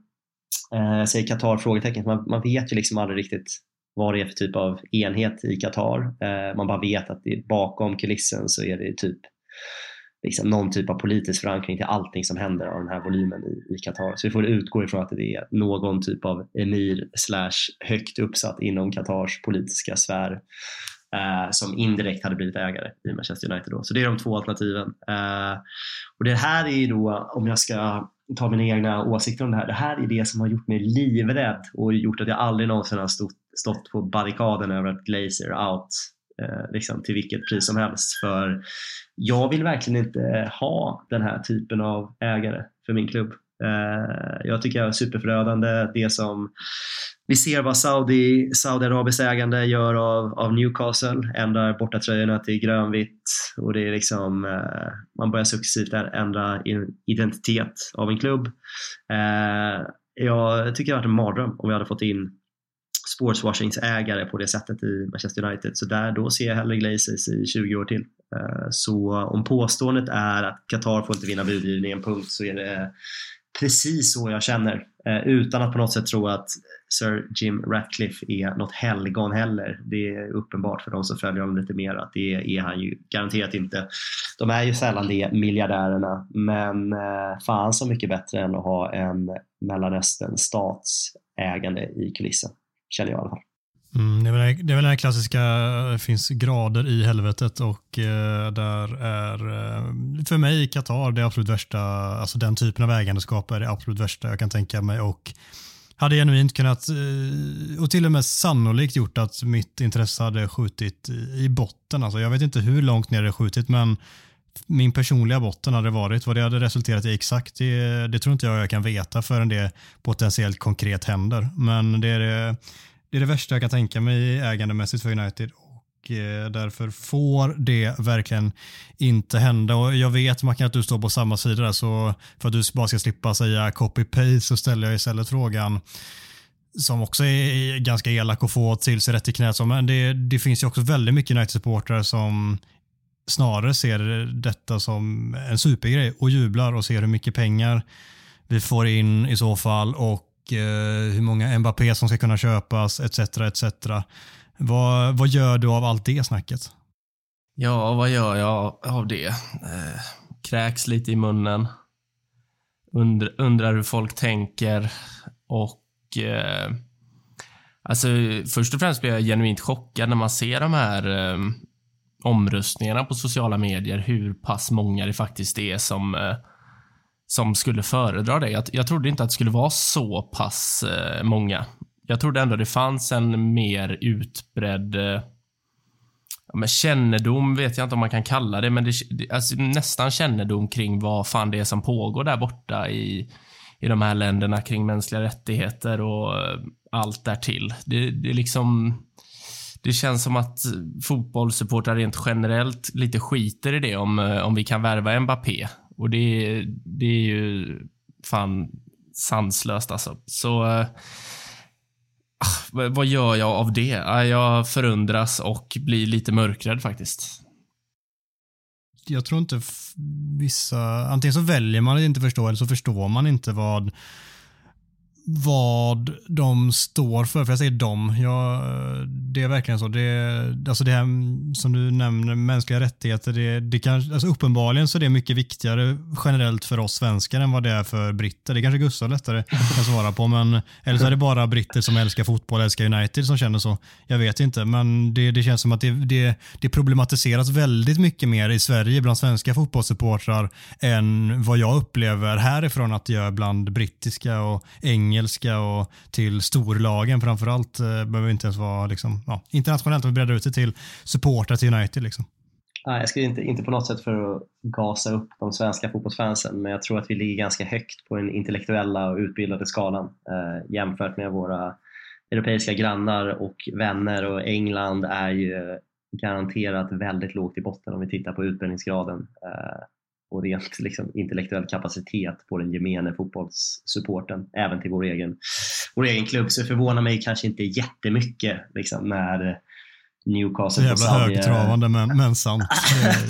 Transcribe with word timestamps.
Jag 0.70 1.08
säger 1.08 1.26
Qatar 1.26 1.56
frågetecken, 1.56 2.04
man, 2.04 2.24
man 2.26 2.42
vet 2.42 2.72
ju 2.72 2.76
liksom 2.76 2.98
aldrig 2.98 3.18
riktigt 3.18 3.46
vad 3.94 4.14
det 4.14 4.20
är 4.20 4.24
för 4.24 4.32
typ 4.32 4.56
av 4.56 4.80
enhet 4.92 5.44
i 5.44 5.56
Qatar. 5.56 6.00
Eh, 6.00 6.56
man 6.56 6.66
bara 6.66 6.80
vet 6.80 7.10
att 7.10 7.20
det, 7.24 7.46
bakom 7.48 7.96
kulissen 7.96 8.48
så 8.48 8.64
är 8.64 8.76
det 8.76 8.96
typ 8.96 9.18
liksom 10.24 10.50
någon 10.50 10.70
typ 10.70 10.90
av 10.90 10.94
politisk 10.94 11.40
förankring 11.40 11.76
till 11.76 11.86
allting 11.86 12.24
som 12.24 12.36
händer 12.36 12.66
av 12.66 12.80
den 12.80 12.88
här 12.88 13.00
volymen 13.00 13.42
i, 13.44 13.78
Qatar. 13.84 14.12
Så 14.16 14.26
vi 14.26 14.30
får 14.30 14.44
utgå 14.44 14.84
ifrån 14.84 15.02
att 15.02 15.10
det 15.10 15.34
är 15.34 15.48
någon 15.50 16.02
typ 16.02 16.24
av 16.24 16.48
emir 16.58 17.08
slash 17.14 17.50
högt 17.80 18.18
uppsatt 18.18 18.56
inom 18.60 18.92
Qatars 18.92 19.42
politiska 19.42 19.96
sfär 19.96 20.32
eh, 21.16 21.48
som 21.50 21.78
indirekt 21.78 22.24
hade 22.24 22.36
blivit 22.36 22.56
ägare 22.56 22.90
i 23.08 23.12
Manchester 23.12 23.52
United. 23.52 23.72
Då. 23.72 23.82
Så 23.82 23.94
det 23.94 24.02
är 24.02 24.06
de 24.06 24.18
två 24.18 24.36
alternativen. 24.36 24.94
Eh, 25.08 25.58
och 26.18 26.24
det 26.24 26.34
här 26.34 26.64
är 26.64 26.76
ju 26.76 26.86
då, 26.86 27.30
om 27.34 27.46
jag 27.46 27.58
ska 27.58 28.08
ta 28.36 28.50
mina 28.50 28.64
egna 28.64 29.04
åsikter 29.04 29.44
om 29.44 29.50
det 29.50 29.56
här, 29.56 29.66
det 29.66 29.72
här 29.72 30.02
är 30.02 30.06
det 30.06 30.28
som 30.28 30.40
har 30.40 30.48
gjort 30.48 30.68
mig 30.68 30.78
livrädd 30.78 31.62
och 31.74 31.94
gjort 31.94 32.20
att 32.20 32.28
jag 32.28 32.38
aldrig 32.38 32.68
någonsin 32.68 32.98
har 32.98 33.06
stått, 33.06 33.32
stått 33.56 33.90
på 33.92 34.02
barrikaden 34.02 34.70
över 34.70 34.88
att 34.88 35.04
Glazer 35.04 35.70
out 35.70 35.88
eh, 36.42 36.72
liksom 36.72 37.02
till 37.02 37.14
vilket 37.14 37.48
pris 37.48 37.66
som 37.66 37.76
helst. 37.76 38.20
För 38.20 38.62
jag 39.14 39.50
vill 39.50 39.62
verkligen 39.62 40.04
inte 40.04 40.50
ha 40.60 41.06
den 41.10 41.22
här 41.22 41.38
typen 41.38 41.80
av 41.80 42.16
ägare 42.20 42.62
för 42.86 42.92
min 42.92 43.08
klubb. 43.08 43.32
Eh, 43.64 44.40
jag 44.44 44.62
tycker 44.62 44.80
det 44.80 44.86
är 44.88 44.92
superförödande 44.92 45.68
det 45.94 46.12
som 46.12 46.50
vi 47.26 47.36
ser 47.36 47.62
vad 47.62 47.76
Saudi, 47.76 48.50
Saudiarabiens 48.54 49.20
ägande 49.20 49.64
gör 49.64 49.94
av, 49.94 50.38
av 50.38 50.52
Newcastle, 50.52 51.32
ändrar 51.34 51.78
bortatröjorna 51.78 52.38
till 52.38 52.60
grönvitt 52.60 53.22
och 53.56 53.72
det 53.72 53.88
är 53.88 53.92
liksom, 53.92 54.44
eh, 54.44 54.92
man 55.18 55.30
börjar 55.30 55.44
successivt 55.44 55.92
ändra 55.92 56.62
identitet 57.06 57.72
av 57.94 58.10
en 58.10 58.18
klubb. 58.18 58.46
Eh, 59.12 59.86
jag 60.14 60.74
tycker 60.74 60.92
det 60.92 60.96
hade 60.96 61.08
varit 61.08 61.10
en 61.10 61.24
mardröm 61.24 61.56
om 61.58 61.68
vi 61.68 61.72
hade 61.72 61.86
fått 61.86 62.02
in 62.02 62.30
sportswashingsägare 63.14 64.24
på 64.24 64.38
det 64.38 64.48
sättet 64.48 64.82
i 64.82 65.06
Manchester 65.12 65.44
United. 65.44 65.76
Så 65.76 65.86
där, 65.86 66.12
då 66.12 66.30
ser 66.30 66.44
jag 66.44 66.56
hellre 66.56 66.76
Glazers 66.76 67.28
i 67.28 67.46
20 67.46 67.76
år 67.76 67.84
till. 67.84 68.04
Eh, 68.36 68.66
så 68.70 69.24
om 69.24 69.44
påståendet 69.44 70.08
är 70.08 70.42
att 70.42 70.64
Qatar 70.66 71.02
får 71.02 71.16
inte 71.16 71.26
vinna 71.26 71.44
budgivningen, 71.44 72.02
punkt, 72.02 72.30
så 72.30 72.44
är 72.44 72.54
det 72.54 72.74
eh, 72.74 72.86
precis 73.60 74.14
så 74.14 74.30
jag 74.30 74.42
känner. 74.42 74.86
Eh, 75.06 75.26
utan 75.26 75.62
att 75.62 75.72
på 75.72 75.78
något 75.78 75.92
sätt 75.92 76.06
tro 76.06 76.28
att 76.28 76.46
Sir 76.88 77.26
Jim 77.40 77.62
Ratcliffe 77.62 78.26
är 78.28 78.54
något 78.54 78.72
helgon 78.72 79.32
heller. 79.32 79.80
Det 79.84 80.08
är 80.08 80.28
uppenbart 80.32 80.82
för 80.82 80.90
de 80.90 81.04
som 81.04 81.16
följer 81.16 81.40
honom 81.40 81.56
lite 81.56 81.74
mer 81.74 81.94
att 81.94 82.10
det 82.14 82.34
är 82.34 82.60
han 82.60 82.80
ju 82.80 82.98
garanterat 83.10 83.54
inte. 83.54 83.88
De 84.38 84.50
är 84.50 84.62
ju 84.62 84.74
sällan 84.74 85.08
det, 85.08 85.32
miljardärerna, 85.32 86.28
men 86.34 86.94
fan 87.46 87.72
så 87.72 87.86
mycket 87.86 88.08
bättre 88.08 88.40
än 88.40 88.54
att 88.54 88.64
ha 88.64 88.92
en 88.92 89.30
Mellanöstern 89.60 90.36
statsägande 90.36 91.82
i 91.82 92.12
kulissen, 92.16 92.50
känner 92.94 93.10
jag 93.10 93.18
i 93.18 93.20
alla 93.20 93.30
fall. 93.30 93.38
Mm, 93.94 94.24
det, 94.24 94.30
är 94.30 94.32
väl, 94.32 94.66
det 94.66 94.72
är 94.72 94.74
väl 94.74 94.84
den 94.84 94.90
här 94.90 94.96
klassiska, 94.96 95.40
det 95.92 95.98
finns 95.98 96.28
grader 96.28 96.88
i 96.88 97.04
helvetet 97.04 97.60
och 97.60 97.98
eh, 97.98 98.52
där 98.52 99.02
är 99.02 99.38
eh, 99.38 100.24
för 100.24 100.38
mig 100.38 100.68
Qatar 100.68 101.12
det 101.12 101.26
absolut 101.26 101.48
värsta, 101.48 101.80
alltså 101.80 102.38
den 102.38 102.56
typen 102.56 102.84
av 102.84 102.90
ägandeskap 102.90 103.50
är 103.50 103.60
det 103.60 103.70
absolut 103.70 104.00
värsta 104.00 104.28
jag 104.28 104.38
kan 104.38 104.50
tänka 104.50 104.82
mig 104.82 105.00
och 105.00 105.32
hade 105.96 106.16
genuint 106.16 106.54
kunnat 106.54 106.88
eh, 106.88 107.82
och 107.82 107.90
till 107.90 108.06
och 108.06 108.12
med 108.12 108.24
sannolikt 108.24 108.96
gjort 108.96 109.18
att 109.18 109.42
mitt 109.42 109.80
intresse 109.80 110.22
hade 110.22 110.48
skjutit 110.48 111.08
i 111.36 111.48
botten. 111.48 112.02
Alltså 112.02 112.20
jag 112.20 112.30
vet 112.30 112.42
inte 112.42 112.60
hur 112.60 112.82
långt 112.82 113.10
ner 113.10 113.22
det 113.22 113.32
skjutit 113.32 113.68
men 113.68 113.96
min 114.66 114.92
personliga 114.92 115.40
botten 115.40 115.74
hade 115.74 115.90
varit. 115.90 116.26
Vad 116.26 116.36
det 116.36 116.42
hade 116.42 116.60
resulterat 116.60 117.04
i 117.04 117.14
exakt, 117.14 117.58
det, 117.58 118.06
det 118.08 118.18
tror 118.18 118.32
inte 118.32 118.46
jag 118.46 118.58
jag 118.58 118.70
kan 118.70 118.82
veta 118.82 119.22
förrän 119.22 119.48
det 119.48 119.72
potentiellt 120.02 120.58
konkret 120.58 121.04
händer. 121.04 121.48
Men 121.56 122.00
det 122.00 122.08
är 122.08 122.18
det, 122.18 122.56
det 123.10 123.16
är 123.18 123.20
det 123.20 123.26
värsta 123.26 123.54
jag 123.54 123.62
kan 123.62 123.70
tänka 123.70 124.00
mig 124.00 124.40
ägandemässigt 124.40 125.02
för 125.02 125.18
United 125.18 125.50
och 126.04 126.10
eh, 126.10 126.50
därför 126.50 126.90
får 126.90 127.54
det 127.58 127.94
verkligen 127.98 128.52
inte 128.98 129.38
hända. 129.38 129.76
Och 129.76 129.96
jag 129.96 130.10
vet 130.10 130.42
Mackan 130.42 130.66
att 130.66 130.72
du 130.72 130.82
står 130.82 130.98
på 130.98 131.10
samma 131.10 131.36
sida 131.36 131.62
där 131.62 131.72
så 131.72 132.14
för 132.38 132.48
att 132.48 132.52
du 132.52 132.62
bara 132.72 132.88
ska 132.88 132.98
slippa 132.98 133.34
säga 133.34 133.70
copy-paste 133.70 134.40
så 134.40 134.56
ställer 134.56 134.86
jag 134.86 134.94
istället 134.94 135.28
frågan 135.28 135.80
som 136.78 137.02
också 137.02 137.24
är 137.24 137.78
ganska 137.78 138.10
elak 138.10 138.44
att 138.44 138.50
få 138.50 138.76
till 138.76 139.00
sig 139.00 139.14
rätt 139.14 139.28
i 139.28 139.32
knät. 139.32 139.66
Men 139.66 139.86
det, 139.86 140.12
det 140.12 140.38
finns 140.38 140.62
ju 140.62 140.66
också 140.66 140.80
väldigt 140.80 141.14
mycket 141.14 141.36
United-supportrar 141.36 142.02
som 142.02 142.58
snarare 143.26 143.74
ser 143.74 143.98
detta 144.42 144.80
som 144.80 145.34
en 145.50 145.58
supergrej 145.58 146.14
och 146.18 146.30
jublar 146.30 146.72
och 146.72 146.84
ser 146.84 147.00
hur 147.00 147.08
mycket 147.08 147.34
pengar 147.34 147.82
vi 148.48 148.60
får 148.60 148.86
in 148.86 149.26
i 149.26 149.36
så 149.36 149.56
fall 149.56 149.94
och 149.94 150.30
Eh, 150.52 151.12
hur 151.14 151.22
många 151.22 151.58
Mbappé 151.58 151.94
som 151.94 152.08
ska 152.08 152.18
kunna 152.18 152.36
köpas 152.36 153.00
etc. 153.00 153.18
etc. 153.18 153.64
Vad, 154.56 155.18
vad 155.18 155.28
gör 155.28 155.58
du 155.58 155.68
av 155.68 155.84
allt 155.84 156.04
det 156.04 156.24
snacket? 156.24 156.70
Ja, 157.54 157.94
vad 157.94 158.10
gör 158.10 158.36
jag 158.36 158.78
av 158.86 159.06
det? 159.06 159.26
Eh, 159.26 160.00
kräks 160.42 160.86
lite 160.86 161.12
i 161.12 161.16
munnen. 161.16 161.66
Undr, 162.92 163.34
undrar 163.38 163.74
hur 163.74 163.82
folk 163.82 164.14
tänker 164.14 164.92
och 165.48 166.18
eh, 166.18 166.72
Alltså, 167.88 168.08
först 168.54 168.74
och 168.74 168.80
främst 168.80 169.00
blir 169.00 169.10
jag 169.10 169.22
genuint 169.22 169.60
chockad 169.60 170.08
när 170.08 170.16
man 170.16 170.30
ser 170.30 170.60
de 170.60 170.72
här 170.72 171.32
eh, 171.32 171.38
omröstningarna 172.24 173.04
på 173.04 173.14
sociala 173.14 173.58
medier, 173.58 173.98
hur 173.98 174.34
pass 174.34 174.70
många 174.70 175.06
det 175.06 175.12
faktiskt 175.12 175.58
är 175.58 175.78
som 175.78 176.14
eh, 176.14 176.36
som 177.26 177.54
skulle 177.54 177.82
föredra 177.82 178.38
det. 178.38 178.50
Jag, 178.50 178.64
jag 178.72 178.86
trodde 178.86 179.08
inte 179.08 179.22
att 179.22 179.28
det 179.28 179.34
skulle 179.34 179.50
vara 179.50 179.70
så 179.70 180.22
pass 180.22 180.82
eh, 180.82 181.22
många. 181.22 181.66
Jag 182.06 182.20
trodde 182.20 182.40
ändå 182.40 182.56
det 182.56 182.66
fanns 182.66 183.12
en 183.12 183.54
mer 183.54 183.98
utbredd 184.00 184.94
eh, 184.94 185.20
men 186.54 186.68
kännedom 186.68 187.54
vet 187.54 187.78
jag 187.78 187.84
inte 187.84 187.94
om 187.94 188.00
man 188.00 188.10
kan 188.10 188.22
kalla 188.22 188.60
det, 188.60 188.70
men 188.70 188.84
det, 188.84 188.92
alltså, 189.30 189.56
nästan 189.56 190.10
kännedom 190.10 190.68
kring 190.68 191.00
vad 191.00 191.26
fan 191.26 191.50
det 191.50 191.58
är 191.58 191.64
som 191.64 191.82
pågår 191.82 192.24
där 192.24 192.36
borta 192.36 192.88
i, 192.88 193.30
i 193.80 193.88
de 193.88 194.02
här 194.02 194.14
länderna 194.14 194.60
kring 194.60 194.86
mänskliga 194.86 195.22
rättigheter 195.22 196.00
och 196.00 196.38
eh, 196.38 196.58
allt 196.92 197.24
därtill. 197.24 197.74
Det, 197.86 198.10
det 198.10 198.32
liksom 198.32 198.98
det 199.84 199.92
känns 199.92 200.22
som 200.22 200.36
att 200.36 200.58
fotbollssupportrar 201.02 201.96
rent 201.96 202.16
generellt 202.26 202.94
lite 202.94 203.20
skiter 203.20 203.72
i 203.72 203.80
det 203.80 203.96
om, 203.96 204.18
eh, 204.18 204.38
om 204.38 204.54
vi 204.54 204.64
kan 204.64 204.82
värva 204.82 205.20
Mbappé. 205.20 205.68
Och 205.96 206.10
det, 206.10 206.62
det 206.84 207.06
är 207.06 207.24
ju 207.24 207.78
fan 208.24 208.68
sanslöst 209.12 209.90
alltså. 209.90 210.16
Så 210.26 210.66
äh, 210.66 210.86
vad 212.72 213.06
gör 213.06 213.36
jag 213.36 213.50
av 213.50 213.72
det? 213.72 213.94
Ah, 213.94 214.24
jag 214.24 214.68
förundras 214.68 215.40
och 215.40 215.76
blir 215.80 216.06
lite 216.06 216.32
mörkrädd 216.32 216.82
faktiskt. 216.82 217.40
Jag 219.06 219.24
tror 219.24 219.40
inte 219.40 219.60
vissa, 220.38 221.06
antingen 221.06 221.34
så 221.34 221.40
väljer 221.40 221.80
man 221.80 221.96
att 221.96 222.02
inte 222.02 222.20
förstå 222.20 222.48
eller 222.48 222.56
så 222.56 222.66
förstår 222.66 223.08
man 223.08 223.26
inte 223.26 223.52
vad 223.52 223.92
vad 225.26 226.10
de 226.26 226.72
står 226.72 227.24
för. 227.24 227.44
För 227.44 227.52
jag 227.52 227.58
säger 227.58 227.70
de. 227.70 228.16
Ja, 228.22 228.62
det 229.06 229.42
är 229.42 229.48
verkligen 229.48 229.78
så. 229.78 229.88
Det, 229.88 230.68
alltså 230.68 230.84
det 230.84 230.90
här 230.90 231.04
som 231.54 231.72
du 231.72 231.90
nämner, 231.90 232.34
mänskliga 232.34 232.80
rättigheter. 232.80 233.32
Det, 233.32 233.60
det 233.60 233.78
kan, 233.78 234.12
alltså 234.12 234.26
uppenbarligen 234.26 234.88
så 234.88 234.98
är 234.98 235.00
det 235.00 235.08
mycket 235.08 235.36
viktigare 235.36 235.98
generellt 236.24 236.64
för 236.64 236.78
oss 236.78 236.94
svenskar 236.94 237.40
än 237.40 237.52
vad 237.52 237.62
det 237.62 237.70
är 237.70 237.84
för 237.84 238.12
britter. 238.12 238.54
Det 238.54 238.62
kanske 238.62 238.78
Gustav 238.78 239.10
lättare 239.10 239.42
kan 239.74 239.84
svara 239.84 240.12
på. 240.12 240.26
Men, 240.26 240.60
eller 240.82 240.98
så 240.98 241.06
är 241.06 241.10
det 241.10 241.16
bara 241.16 241.46
britter 241.46 241.80
som 241.80 241.96
älskar 241.96 242.24
fotboll, 242.24 242.60
älskar 242.60 242.84
United 242.84 243.26
som 243.26 243.36
känner 243.38 243.58
så. 243.58 243.78
Jag 244.06 244.18
vet 244.18 244.40
inte, 244.40 244.64
men 244.64 245.14
det, 245.14 245.30
det 245.30 245.42
känns 245.42 245.60
som 245.60 245.72
att 245.72 245.80
det, 245.80 245.90
det, 245.90 246.34
det 246.60 246.68
problematiseras 246.68 247.48
väldigt 247.48 248.00
mycket 248.00 248.28
mer 248.28 248.50
i 248.50 248.58
Sverige 248.58 249.00
bland 249.00 249.18
svenska 249.18 249.54
fotbollssupportrar 249.54 250.50
än 250.80 251.42
vad 251.42 251.58
jag 251.58 251.76
upplever 251.76 252.36
härifrån 252.36 252.92
att 252.92 253.04
det 253.04 253.12
gör 253.12 253.30
bland 253.30 253.72
brittiska 253.72 254.40
och 254.40 254.64
engelska 254.82 255.13
engelska 255.14 255.58
och 255.58 255.92
till 256.10 256.40
storlagen 256.40 257.20
framförallt. 257.20 257.80
Eh, 257.80 258.04
behöver 258.04 258.30
inte 258.30 258.46
ens 258.46 258.56
vara 258.56 258.86
liksom, 258.86 259.22
ja, 259.26 259.42
internationellt, 259.50 260.04
om 260.04 260.10
vi 260.10 260.14
breddar 260.14 260.34
ut 260.34 260.44
det 260.44 260.52
till 260.52 260.72
supportrar 261.04 261.56
till 261.56 261.74
United. 261.74 262.02
Liksom. 262.02 262.24
Nej, 262.86 263.00
jag 263.00 263.08
ska 263.08 263.20
inte, 263.20 263.42
inte 263.42 263.62
på 263.62 263.70
något 263.70 263.86
sätt 263.86 264.00
för 264.00 264.36
att 264.36 264.42
gasa 264.62 265.12
upp 265.12 265.28
de 265.40 265.52
svenska 265.52 265.88
fotbollsfansen, 265.88 266.62
men 266.62 266.72
jag 266.72 266.82
tror 266.82 266.98
att 266.98 267.10
vi 267.10 267.14
ligger 267.14 267.36
ganska 267.36 267.64
högt 267.64 268.08
på 268.08 268.16
den 268.16 268.30
intellektuella 268.30 269.10
och 269.10 269.18
utbildade 269.18 269.66
skalan 269.66 270.04
eh, 270.04 270.72
jämfört 270.72 271.16
med 271.16 271.30
våra 271.30 271.74
europeiska 272.30 272.72
grannar 272.72 273.28
och 273.28 273.56
vänner 273.72 274.24
och 274.24 274.42
England 274.42 275.04
är 275.04 275.30
ju 275.30 275.78
garanterat 276.22 276.92
väldigt 276.92 277.34
lågt 277.34 277.58
i 277.58 277.60
botten 277.60 277.94
om 277.94 278.00
vi 278.00 278.08
tittar 278.08 278.32
på 278.32 278.44
utbildningsgraden. 278.44 279.26
Eh, 279.42 279.82
och 280.34 280.42
rent 280.42 280.78
liksom, 280.78 281.10
intellektuell 281.14 281.66
kapacitet 281.66 282.36
på 282.48 282.58
den 282.58 282.72
gemene 282.72 283.14
fotbollssupporten, 283.14 284.46
även 284.52 284.80
till 284.80 284.90
vår 284.90 285.04
egen, 285.04 285.36
vår 285.94 286.06
egen 286.06 286.26
klubb. 286.26 286.50
Så 286.50 286.60
det 286.60 286.66
förvånar 286.66 287.02
mig 287.02 287.20
kanske 287.20 287.46
inte 287.46 287.62
jättemycket 287.62 288.60
liksom, 288.74 289.08
när 289.08 289.60
Newcastle. 290.26 290.82
Så 290.82 290.88
jävla 290.88 291.18
högtravande 291.18 291.88
men, 291.88 292.16
men 292.16 292.34
sant. 292.34 292.62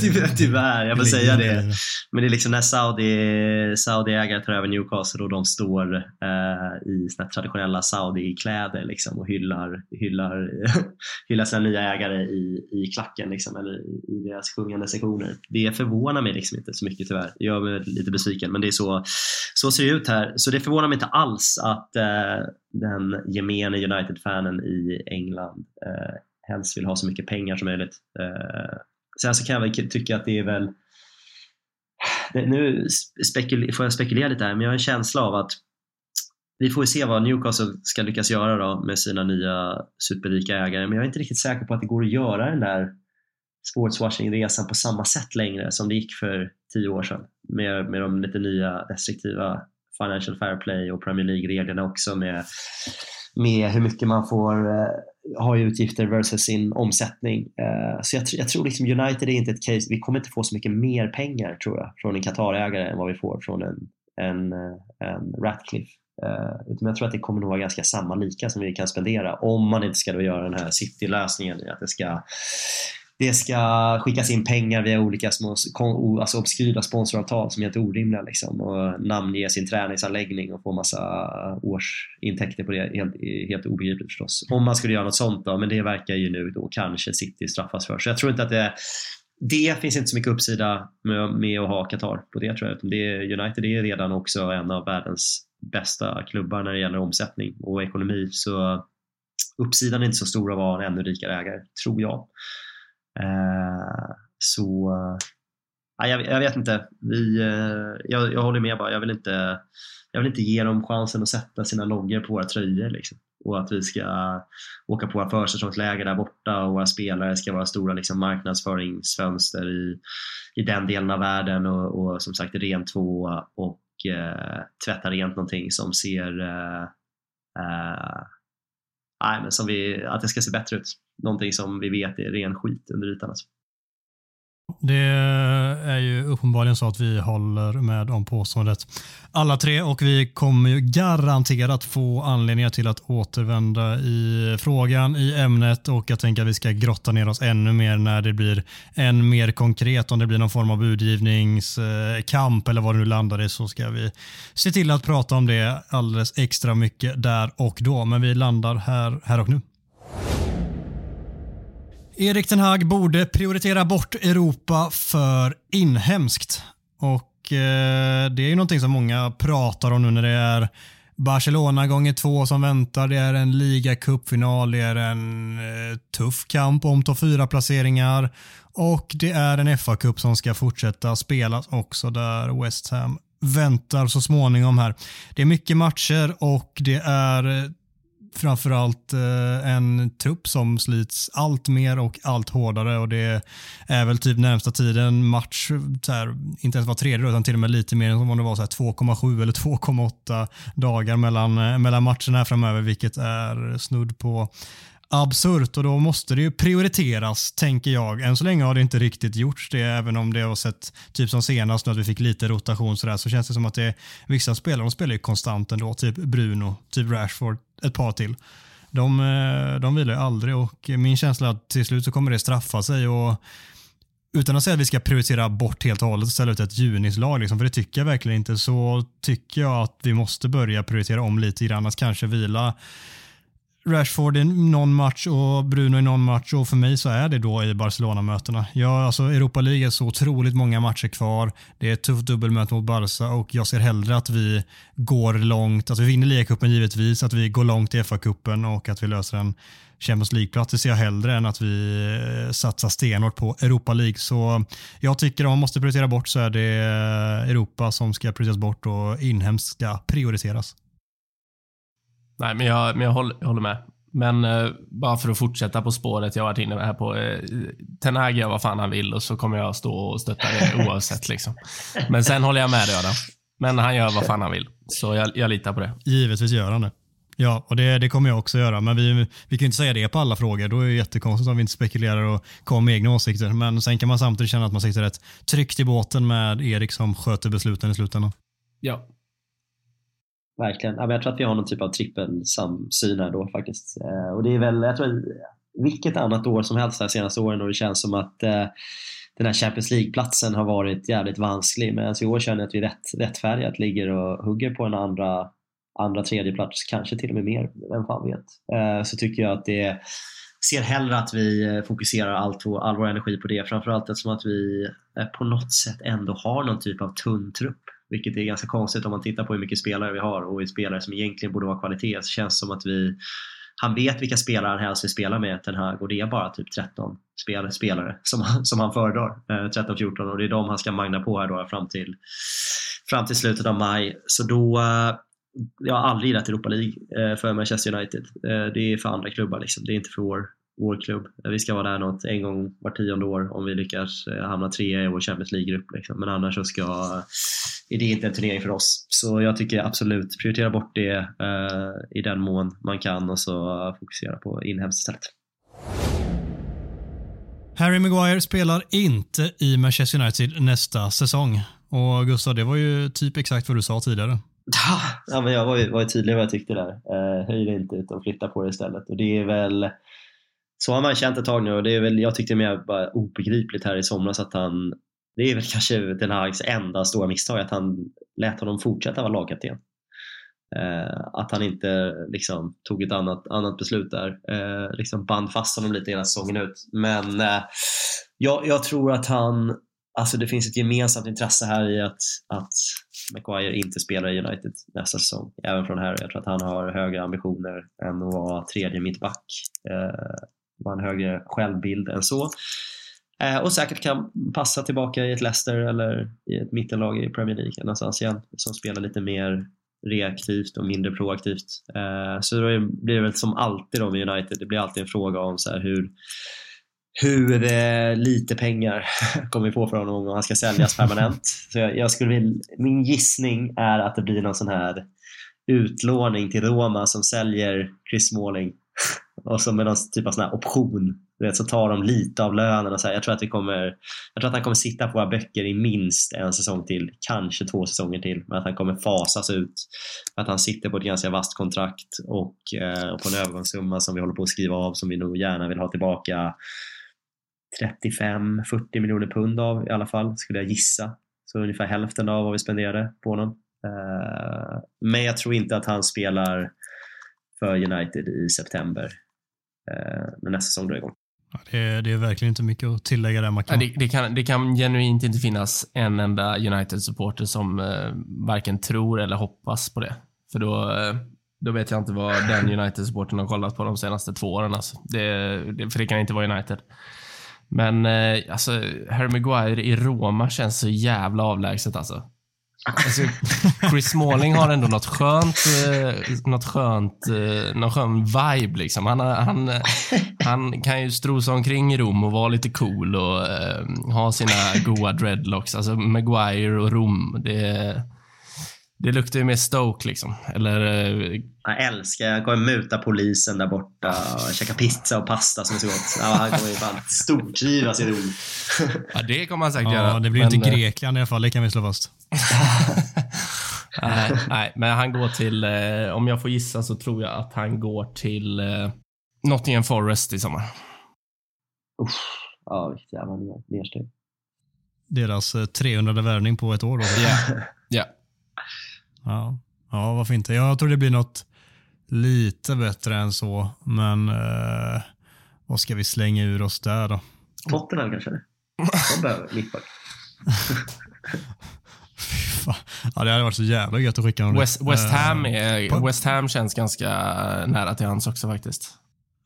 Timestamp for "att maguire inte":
392.54-394.00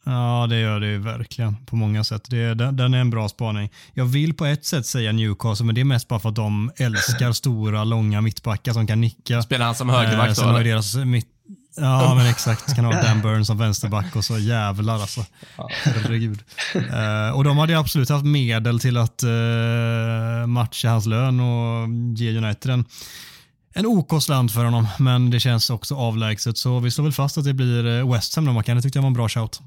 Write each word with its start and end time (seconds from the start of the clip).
Ja, 0.05 0.47
det 0.51 0.61
gör 0.61 0.81
det 0.81 0.87
ju 0.87 0.99
verkligen 0.99 1.57
på 1.67 1.77
många 1.77 2.05
sätt. 2.05 2.31
Det, 2.31 2.55
den 2.55 2.95
är 2.95 2.99
en 2.99 3.11
bra 3.11 3.29
spaning. 3.29 3.71
Jag 3.95 4.05
vill 4.05 4.35
på 4.35 4.47
ett 4.47 4.65
sätt 4.65 4.87
säga 4.87 5.13
Newcastle, 5.13 5.67
men 5.67 5.75
det 5.75 5.81
är 5.81 5.85
mest 5.85 6.09
bara 6.09 6.21
för 6.21 6.29
att 6.29 6.35
de 6.35 6.71
älskar 6.77 7.33
stora, 7.33 7.85
långa 7.85 8.21
mittbackar 8.21 8.73
som 8.73 8.87
kan 8.87 9.01
nicka. 9.01 9.43
Spelar 9.43 9.67
han 9.67 9.75
som 9.75 9.89
högerback 9.89 10.39
eh, 10.39 10.53
då? 10.53 10.59
Deras 10.59 10.97
mitt, 10.97 11.29
Ja, 11.81 12.15
men 12.15 12.27
exakt. 12.27 12.75
Kan 12.75 12.85
ha 12.85 12.93
Dan 12.93 13.23
Burns 13.23 13.47
som 13.47 13.59
vänsterback 13.59 14.17
och 14.17 14.25
så 14.25 14.39
jävlar 14.39 14.95
alltså. 14.95 15.25
Herregud. 15.85 16.43
Uh, 16.75 17.37
och 17.37 17.45
de 17.45 17.59
hade 17.59 17.79
absolut 17.79 18.09
haft 18.09 18.25
medel 18.25 18.81
till 18.81 18.97
att 18.97 19.23
uh, 19.25 20.47
matcha 20.47 20.89
hans 20.89 21.07
lön 21.07 21.41
och 21.41 21.89
ge 22.17 22.39
United 22.39 22.73
en, 22.73 22.85
en 23.75 23.87
OK 23.87 24.23
slant 24.23 24.53
för 24.53 24.65
honom. 24.65 24.87
Men 24.99 25.31
det 25.31 25.41
känns 25.41 25.71
också 25.71 25.95
avlägset, 25.95 26.59
så 26.59 26.81
vi 26.81 26.91
slår 26.91 27.05
väl 27.05 27.13
fast 27.13 27.39
att 27.39 27.45
det 27.45 27.55
blir 27.55 27.87
eh, 27.87 28.13
West 28.13 28.37
Ham 28.37 28.45
då, 28.45 28.53
Mackan. 28.53 28.77
Det 28.77 28.83
tyckte 28.83 28.99
jag 28.99 29.03
var 29.03 29.09
en 29.09 29.15
bra 29.15 29.29
shout. 29.29 29.61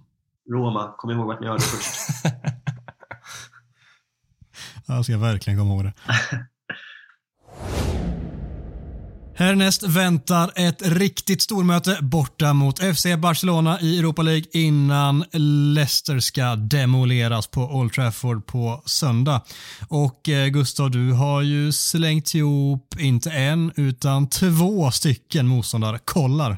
Roma, 0.49 0.93
kom 0.97 1.12
ihåg 1.12 1.28
vart 1.28 1.41
ni 1.41 1.47
hörde 1.47 1.62
först. 1.62 2.26
jag 4.86 5.05
ska 5.05 5.18
verkligen 5.18 5.59
komma 5.59 5.74
ihåg 5.74 5.84
det. 5.84 5.93
Härnäst 9.42 9.84
väntar 9.84 10.52
ett 10.56 10.98
riktigt 10.98 11.42
stormöte 11.42 11.98
borta 12.02 12.54
mot 12.54 12.80
FC 12.80 13.06
Barcelona 13.18 13.80
i 13.82 14.00
Europa 14.00 14.22
League 14.22 14.44
innan 14.54 15.24
Leicester 15.76 16.20
ska 16.20 16.56
demoleras 16.56 17.48
på 17.48 17.62
Old 17.62 17.94
Trafford 17.94 18.46
på 18.46 18.84
söndag. 18.86 19.42
Och 19.89 20.30
eh, 20.30 20.48
Gustav, 20.48 20.92
du 20.92 21.12
har 21.12 21.42
ju 21.42 21.72
slängt 21.72 22.36
ihop 22.36 22.96
inte 23.00 23.32
en 23.32 23.72
utan 23.76 24.30
två 24.30 24.92
stycken 24.92 25.48
motståndare. 25.48 26.00
Kollar. 26.06 26.58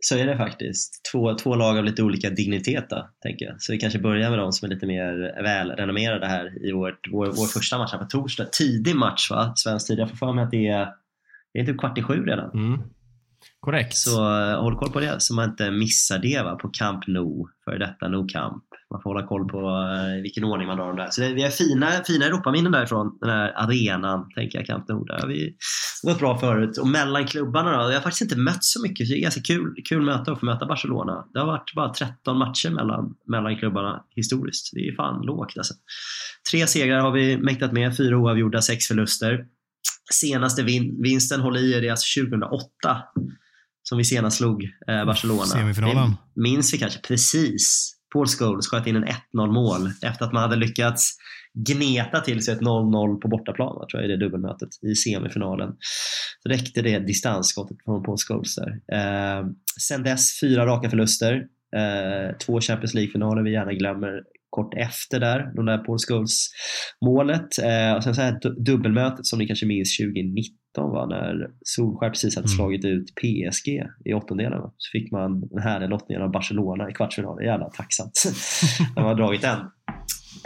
Så 0.00 0.16
är 0.16 0.26
det 0.26 0.36
faktiskt. 0.36 1.00
Två, 1.12 1.34
två 1.34 1.54
lag 1.54 1.78
av 1.78 1.84
lite 1.84 2.02
olika 2.02 2.30
dignitet 2.30 2.90
då, 2.90 3.08
tänker 3.22 3.44
jag. 3.44 3.54
Så 3.58 3.72
vi 3.72 3.78
kanske 3.78 3.98
börjar 3.98 4.30
med 4.30 4.38
de 4.38 4.52
som 4.52 4.70
är 4.70 4.74
lite 4.74 4.86
mer 4.86 5.42
välrenommerade 5.42 6.26
här 6.26 6.68
i 6.68 6.72
vårt, 6.72 7.08
vår, 7.12 7.26
vår 7.26 7.46
första 7.46 7.78
match 7.78 7.92
här 7.92 7.98
på 7.98 8.04
torsdag. 8.04 8.44
Tidig 8.44 8.96
match 8.96 9.30
va? 9.30 9.52
Svensk 9.56 9.86
tid. 9.86 9.98
Jag 9.98 10.10
får 10.10 10.16
för 10.16 10.32
mig 10.32 10.44
att 10.44 10.50
det 10.50 10.68
är, 10.68 10.88
det 11.52 11.60
är 11.60 11.64
typ 11.64 11.78
kvart 11.78 11.98
i 11.98 12.02
sju 12.02 12.24
redan. 12.24 12.50
Mm. 12.50 12.80
Korrekt. 13.60 13.96
Så 13.96 14.24
uh, 14.24 14.60
håll 14.60 14.76
koll 14.76 14.92
på 14.92 15.00
det 15.00 15.16
så 15.18 15.34
man 15.34 15.50
inte 15.50 15.70
missar 15.70 16.18
det 16.18 16.42
va, 16.44 16.56
på 16.56 16.68
Camp 16.68 17.06
Nou, 17.06 17.48
för 17.64 17.78
detta 17.78 18.08
Nou 18.08 18.28
Camp. 18.28 18.64
Man 18.90 19.02
får 19.02 19.10
hålla 19.10 19.26
koll 19.26 19.48
på 19.48 19.58
uh, 19.58 20.22
vilken 20.22 20.44
ordning 20.44 20.68
man 20.68 20.76
drar 20.76 20.86
dem 20.86 20.96
där. 20.96 21.08
Så 21.10 21.20
det, 21.20 21.34
vi 21.34 21.42
har 21.42 21.50
fina, 21.50 21.86
fina 22.06 22.26
Europaminnen 22.26 22.72
därifrån, 22.72 23.18
den 23.20 23.30
här 23.30 23.52
arenan, 23.56 24.28
tänker 24.34 24.58
jag, 24.58 24.66
Camp 24.66 24.88
Nou. 24.88 25.04
Där 25.04 25.20
har 25.20 25.28
vi 25.28 25.56
gått 26.02 26.18
bra 26.18 26.38
förut. 26.38 26.78
Och 26.78 26.86
mellan 26.86 27.26
klubbarna 27.26 27.70
då, 27.70 27.90
jag 27.90 27.96
har 27.96 28.02
faktiskt 28.02 28.22
inte 28.22 28.38
mött 28.38 28.64
så 28.64 28.82
mycket, 28.82 29.06
så 29.06 29.12
det 29.12 29.18
är 29.18 29.22
ganska 29.22 29.40
kul, 29.40 29.74
kul 29.88 30.02
möte 30.02 30.32
att 30.32 30.40
få 30.40 30.46
möta 30.46 30.66
Barcelona. 30.66 31.24
Det 31.32 31.38
har 31.38 31.46
varit 31.46 31.74
bara 31.74 31.92
13 31.92 32.38
matcher 32.38 32.70
mellan, 32.70 33.14
mellan 33.26 33.56
klubbarna 33.56 34.04
historiskt. 34.16 34.70
Det 34.72 34.88
är 34.88 34.94
fan 34.94 35.22
lågt 35.22 35.58
alltså. 35.58 35.74
Tre 36.50 36.66
segrar 36.66 37.00
har 37.00 37.12
vi 37.12 37.38
mäktat 37.38 37.72
med, 37.72 37.96
fyra 37.96 38.18
oavgjorda, 38.18 38.62
sex 38.62 38.86
förluster. 38.86 39.46
Senaste 40.14 40.62
vin 40.62 41.02
vinsten 41.02 41.40
håller 41.40 41.60
i 41.60 41.74
är 41.74 41.80
det 41.80 41.90
alltså 41.90 42.20
2008 42.20 42.68
som 43.82 43.98
vi 43.98 44.04
senast 44.04 44.36
slog 44.36 44.64
eh, 44.64 45.04
Barcelona. 45.04 45.44
Semifinalen. 45.44 46.10
Det 46.34 46.40
minns 46.40 46.74
vi 46.74 46.78
kanske 46.78 47.00
precis. 47.00 47.94
Paul 48.12 48.26
Scholes 48.26 48.66
sköt 48.66 48.86
in 48.86 48.96
en 48.96 49.04
1-0 49.04 49.14
mål 49.52 49.90
efter 50.02 50.24
att 50.24 50.32
man 50.32 50.42
hade 50.42 50.56
lyckats 50.56 51.16
gneta 51.54 52.20
till 52.20 52.44
sig 52.44 52.54
ett 52.54 52.60
0-0 52.60 53.20
på 53.20 53.28
bortaplan, 53.28 53.86
tror 53.90 54.02
jag, 54.02 54.04
i 54.04 54.12
det 54.12 54.24
dubbelmötet 54.24 54.68
i 54.82 54.94
semifinalen. 54.94 55.68
Så 56.42 56.48
räckte 56.48 56.82
det 56.82 56.98
distansskottet 56.98 57.76
från 57.84 58.02
Paul 58.02 58.16
Scholes 58.18 58.54
där. 58.56 58.70
Eh, 58.92 59.46
sen 59.88 60.02
dess 60.02 60.40
fyra 60.40 60.66
raka 60.66 60.90
förluster. 60.90 61.32
Eh, 61.76 62.36
två 62.46 62.60
Champions 62.60 62.94
League-finaler 62.94 63.42
vi 63.42 63.52
gärna 63.52 63.72
glömmer 63.72 64.22
kort 64.50 64.74
efter 64.74 65.20
där, 65.20 65.52
de 65.56 65.66
där 65.66 65.78
Paul 65.78 65.98
Scholes 65.98 66.48
målet. 67.04 67.58
Eh, 67.58 67.96
och 67.96 68.04
sen 68.04 68.14
så 68.14 68.22
här 68.22 68.64
dubbelmötet 68.64 69.26
som 69.26 69.38
ni 69.38 69.46
kanske 69.46 69.66
minns 69.66 69.96
2019 69.96 70.54
va, 70.74 71.06
när 71.06 71.50
Solskjaer 71.62 72.10
precis 72.10 72.36
hade 72.36 72.48
mm. 72.48 72.56
slagit 72.56 72.84
ut 72.84 73.14
PSG 73.14 73.68
i 74.04 74.14
åttondelen. 74.14 74.60
Så 74.76 74.90
fick 74.92 75.12
man 75.12 75.40
den 75.40 75.62
här 75.62 75.88
lottningen 75.88 76.22
av 76.22 76.30
Barcelona 76.30 76.90
i 76.90 76.92
kvartsfinalen. 76.92 77.46
Jävla 77.46 77.70
tacksamt. 77.70 78.22
de 78.94 79.04
har 79.04 79.14
dragit 79.14 79.42
den. 79.42 79.58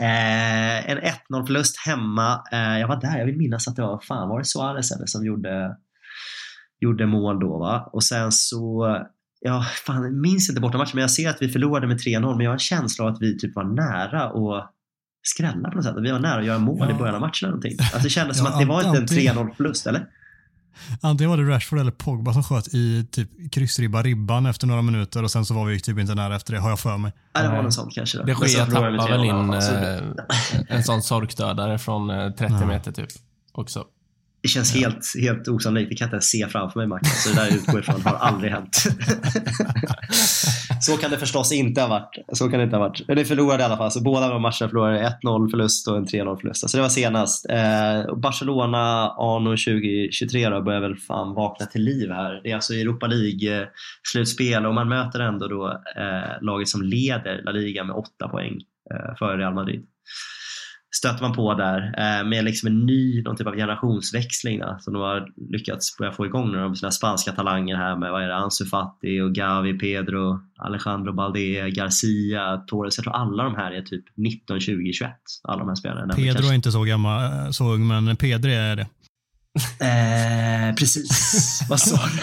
Eh, 0.00 0.90
en 0.90 0.98
1-0 0.98 1.46
förlust 1.46 1.86
hemma. 1.86 2.42
Eh, 2.52 2.78
jag 2.78 2.88
var 2.88 3.00
där, 3.00 3.18
jag 3.18 3.26
vill 3.26 3.36
minnas 3.36 3.68
att 3.68 3.76
det 3.76 3.82
var, 3.82 4.00
fan 4.00 4.28
var 4.28 4.38
det 4.38 4.44
Suarez 4.44 4.92
eller 4.92 5.06
som 5.06 5.26
gjorde, 5.26 5.76
gjorde 6.80 7.06
mål 7.06 7.40
då 7.40 7.58
va? 7.58 7.90
Och 7.92 8.04
sen 8.04 8.32
så 8.32 8.96
Ja, 9.44 9.66
fan, 9.86 10.02
jag 10.02 10.12
minns 10.12 10.48
inte 10.48 10.60
borta 10.60 10.78
matchen, 10.78 10.90
men 10.94 11.02
jag 11.02 11.10
ser 11.10 11.30
att 11.30 11.42
vi 11.42 11.48
förlorade 11.48 11.86
med 11.86 11.96
3-0, 11.96 12.36
men 12.36 12.40
jag 12.40 12.50
har 12.50 12.54
en 12.54 12.58
känsla 12.58 13.04
av 13.04 13.12
att 13.12 13.22
vi 13.22 13.38
typ 13.38 13.56
var 13.56 13.64
nära 13.64 14.22
att 14.22 14.70
skrälla 15.22 15.70
på 15.70 15.76
något 15.76 15.84
sätt. 15.84 15.94
Vi 16.02 16.10
var 16.10 16.18
nära 16.18 16.40
att 16.40 16.46
göra 16.46 16.58
mål 16.58 16.78
ja. 16.80 16.90
i 16.90 16.94
början 16.94 17.14
av 17.14 17.20
matchen 17.20 17.46
eller 17.46 17.56
någonting. 17.56 17.76
Alltså, 17.80 17.98
det 17.98 18.10
kändes 18.10 18.38
ja, 18.38 18.44
som 18.44 18.52
att 18.52 18.60
det 18.60 18.66
var 18.66 18.96
inte 18.96 18.98
en 18.98 19.34
3-0 19.34 19.54
förlust, 19.56 19.86
eller? 19.86 20.06
Antingen 21.00 21.30
var 21.30 21.36
det 21.36 21.50
Rashford 21.50 21.78
eller 21.78 21.90
Pogba 21.90 22.32
som 22.32 22.42
sköt 22.42 22.74
i 22.74 23.06
typ 23.10 23.52
kryssribba 23.52 24.02
ribban 24.02 24.46
efter 24.46 24.66
några 24.66 24.82
minuter 24.82 25.22
och 25.22 25.30
sen 25.30 25.44
så 25.44 25.54
var 25.54 25.66
vi 25.66 25.80
typ 25.80 25.98
inte 25.98 26.14
nära 26.14 26.36
efter 26.36 26.52
det, 26.52 26.60
har 26.60 26.68
jag 26.68 26.80
för 26.80 26.96
mig. 26.96 27.12
Ja, 27.32 27.42
det 27.42 27.48
var 27.48 27.62
något 27.62 27.74
sånt 27.74 27.94
kanske. 27.94 28.18
Då. 28.18 28.24
Det 28.24 28.34
sker 28.34 28.66
tappar 28.66 28.90
väl 28.90 29.24
in 29.24 29.54
eh, 29.54 30.76
en 30.76 30.84
sån 30.84 31.02
sorkdödare 31.02 31.78
från 31.78 32.32
30 32.32 32.44
eh, 32.44 32.66
meter 32.66 32.92
typ 32.92 33.08
också. 33.52 33.84
Det 34.42 34.48
känns 34.48 34.74
helt, 34.74 35.06
helt 35.20 35.48
osannolikt. 35.48 35.90
Det 35.90 35.96
kan 35.96 36.04
jag 36.04 36.08
inte 36.08 36.14
ens 36.14 36.30
se 36.30 36.48
framför 36.48 36.80
mig 36.80 36.86
Marcus. 36.86 37.24
Så 37.24 37.28
det 37.28 37.34
där 37.34 37.56
utgår 37.56 37.80
ifrån 37.80 38.02
har 38.02 38.14
aldrig 38.14 38.52
hänt. 38.52 38.76
så 40.80 40.96
kan 40.96 41.10
det 41.10 41.18
förstås 41.18 41.52
inte 41.52 41.80
ha 41.80 41.88
varit. 41.88 42.18
Så 42.32 42.48
kan 42.48 42.58
det 42.58 42.64
inte 42.64 42.76
ha 42.76 42.88
varit. 42.88 43.08
Men 43.08 43.16
det 43.16 43.24
förlorade 43.24 43.62
i 43.62 43.66
alla 43.66 43.76
fall. 43.76 43.90
Så 43.90 44.02
båda 44.02 44.28
de 44.28 44.42
matcherna 44.42 44.68
förlorade 44.68 45.18
1-0 45.22 45.50
förlust 45.50 45.88
och 45.88 45.96
en 45.96 46.06
3-0 46.06 46.40
förlust. 46.40 46.70
Så 46.70 46.76
det 46.76 46.82
var 46.82 46.88
senast. 46.88 47.50
Eh, 47.50 48.16
Barcelona 48.16 49.10
anno 49.10 49.50
2023 49.50 50.48
då 50.48 50.62
börjar 50.62 50.80
väl 50.80 50.96
fan 50.96 51.34
vakna 51.34 51.66
till 51.66 51.82
liv 51.82 52.10
här. 52.10 52.40
Det 52.42 52.50
är 52.50 52.54
alltså 52.54 52.74
Europa 52.74 53.06
League-slutspel 53.06 54.66
och 54.66 54.74
man 54.74 54.88
möter 54.88 55.20
ändå 55.20 55.48
då 55.48 55.68
eh, 55.96 56.42
laget 56.42 56.68
som 56.68 56.82
leder 56.82 57.42
La 57.44 57.52
Liga 57.52 57.84
med 57.84 57.96
8 57.96 58.28
poäng 58.28 58.60
eh, 58.90 59.16
före 59.18 59.38
Real 59.38 59.54
Madrid 59.54 59.86
stöter 60.96 61.22
man 61.22 61.32
på 61.32 61.54
där 61.54 61.94
eh, 61.98 62.28
med 62.28 62.44
liksom 62.44 62.66
en 62.66 62.86
ny 62.86 63.22
någon 63.22 63.36
typ 63.36 63.46
av 63.46 63.56
generationsväxling 63.56 64.58
då, 64.58 64.78
som 64.80 64.92
de 64.92 65.02
har 65.02 65.28
lyckats 65.50 65.96
börja 65.98 66.12
få 66.12 66.26
igång 66.26 66.52
nu. 66.52 66.58
De 66.58 66.76
sina 66.76 66.90
spanska 66.90 67.32
talanger 67.32 67.76
här 67.76 67.96
med 67.96 68.10
vad 68.10 68.22
är 68.22 68.28
det, 68.28 68.34
Ansu 68.34 68.66
Fati 68.66 69.20
och 69.20 69.34
Gavi, 69.34 69.78
Pedro, 69.78 70.40
Alejandro 70.58 71.12
Balde, 71.12 71.70
Garcia, 71.70 72.56
Torres. 72.66 72.98
Jag 72.98 73.04
tror 73.04 73.16
alla 73.16 73.44
de 73.44 73.54
här 73.54 73.72
är 73.72 73.82
typ 73.82 74.04
19, 74.16 74.60
20, 74.60 74.92
21. 74.92 75.10
Alla 75.44 75.58
de 75.58 75.68
här 75.68 75.76
spelarna. 75.76 76.14
Pedro 76.14 76.32
kanske... 76.32 76.52
är 76.52 76.54
inte 76.54 76.72
så 76.72 76.82
gammal, 76.82 77.24
eh, 77.24 77.50
så 77.50 77.72
ung, 77.72 77.86
men 77.86 78.16
Pedri 78.16 78.54
är 78.54 78.76
det. 78.76 78.86
Eh, 79.80 80.74
precis, 80.74 81.60
vad 81.68 81.80
sa 81.80 81.96
du? 81.96 82.22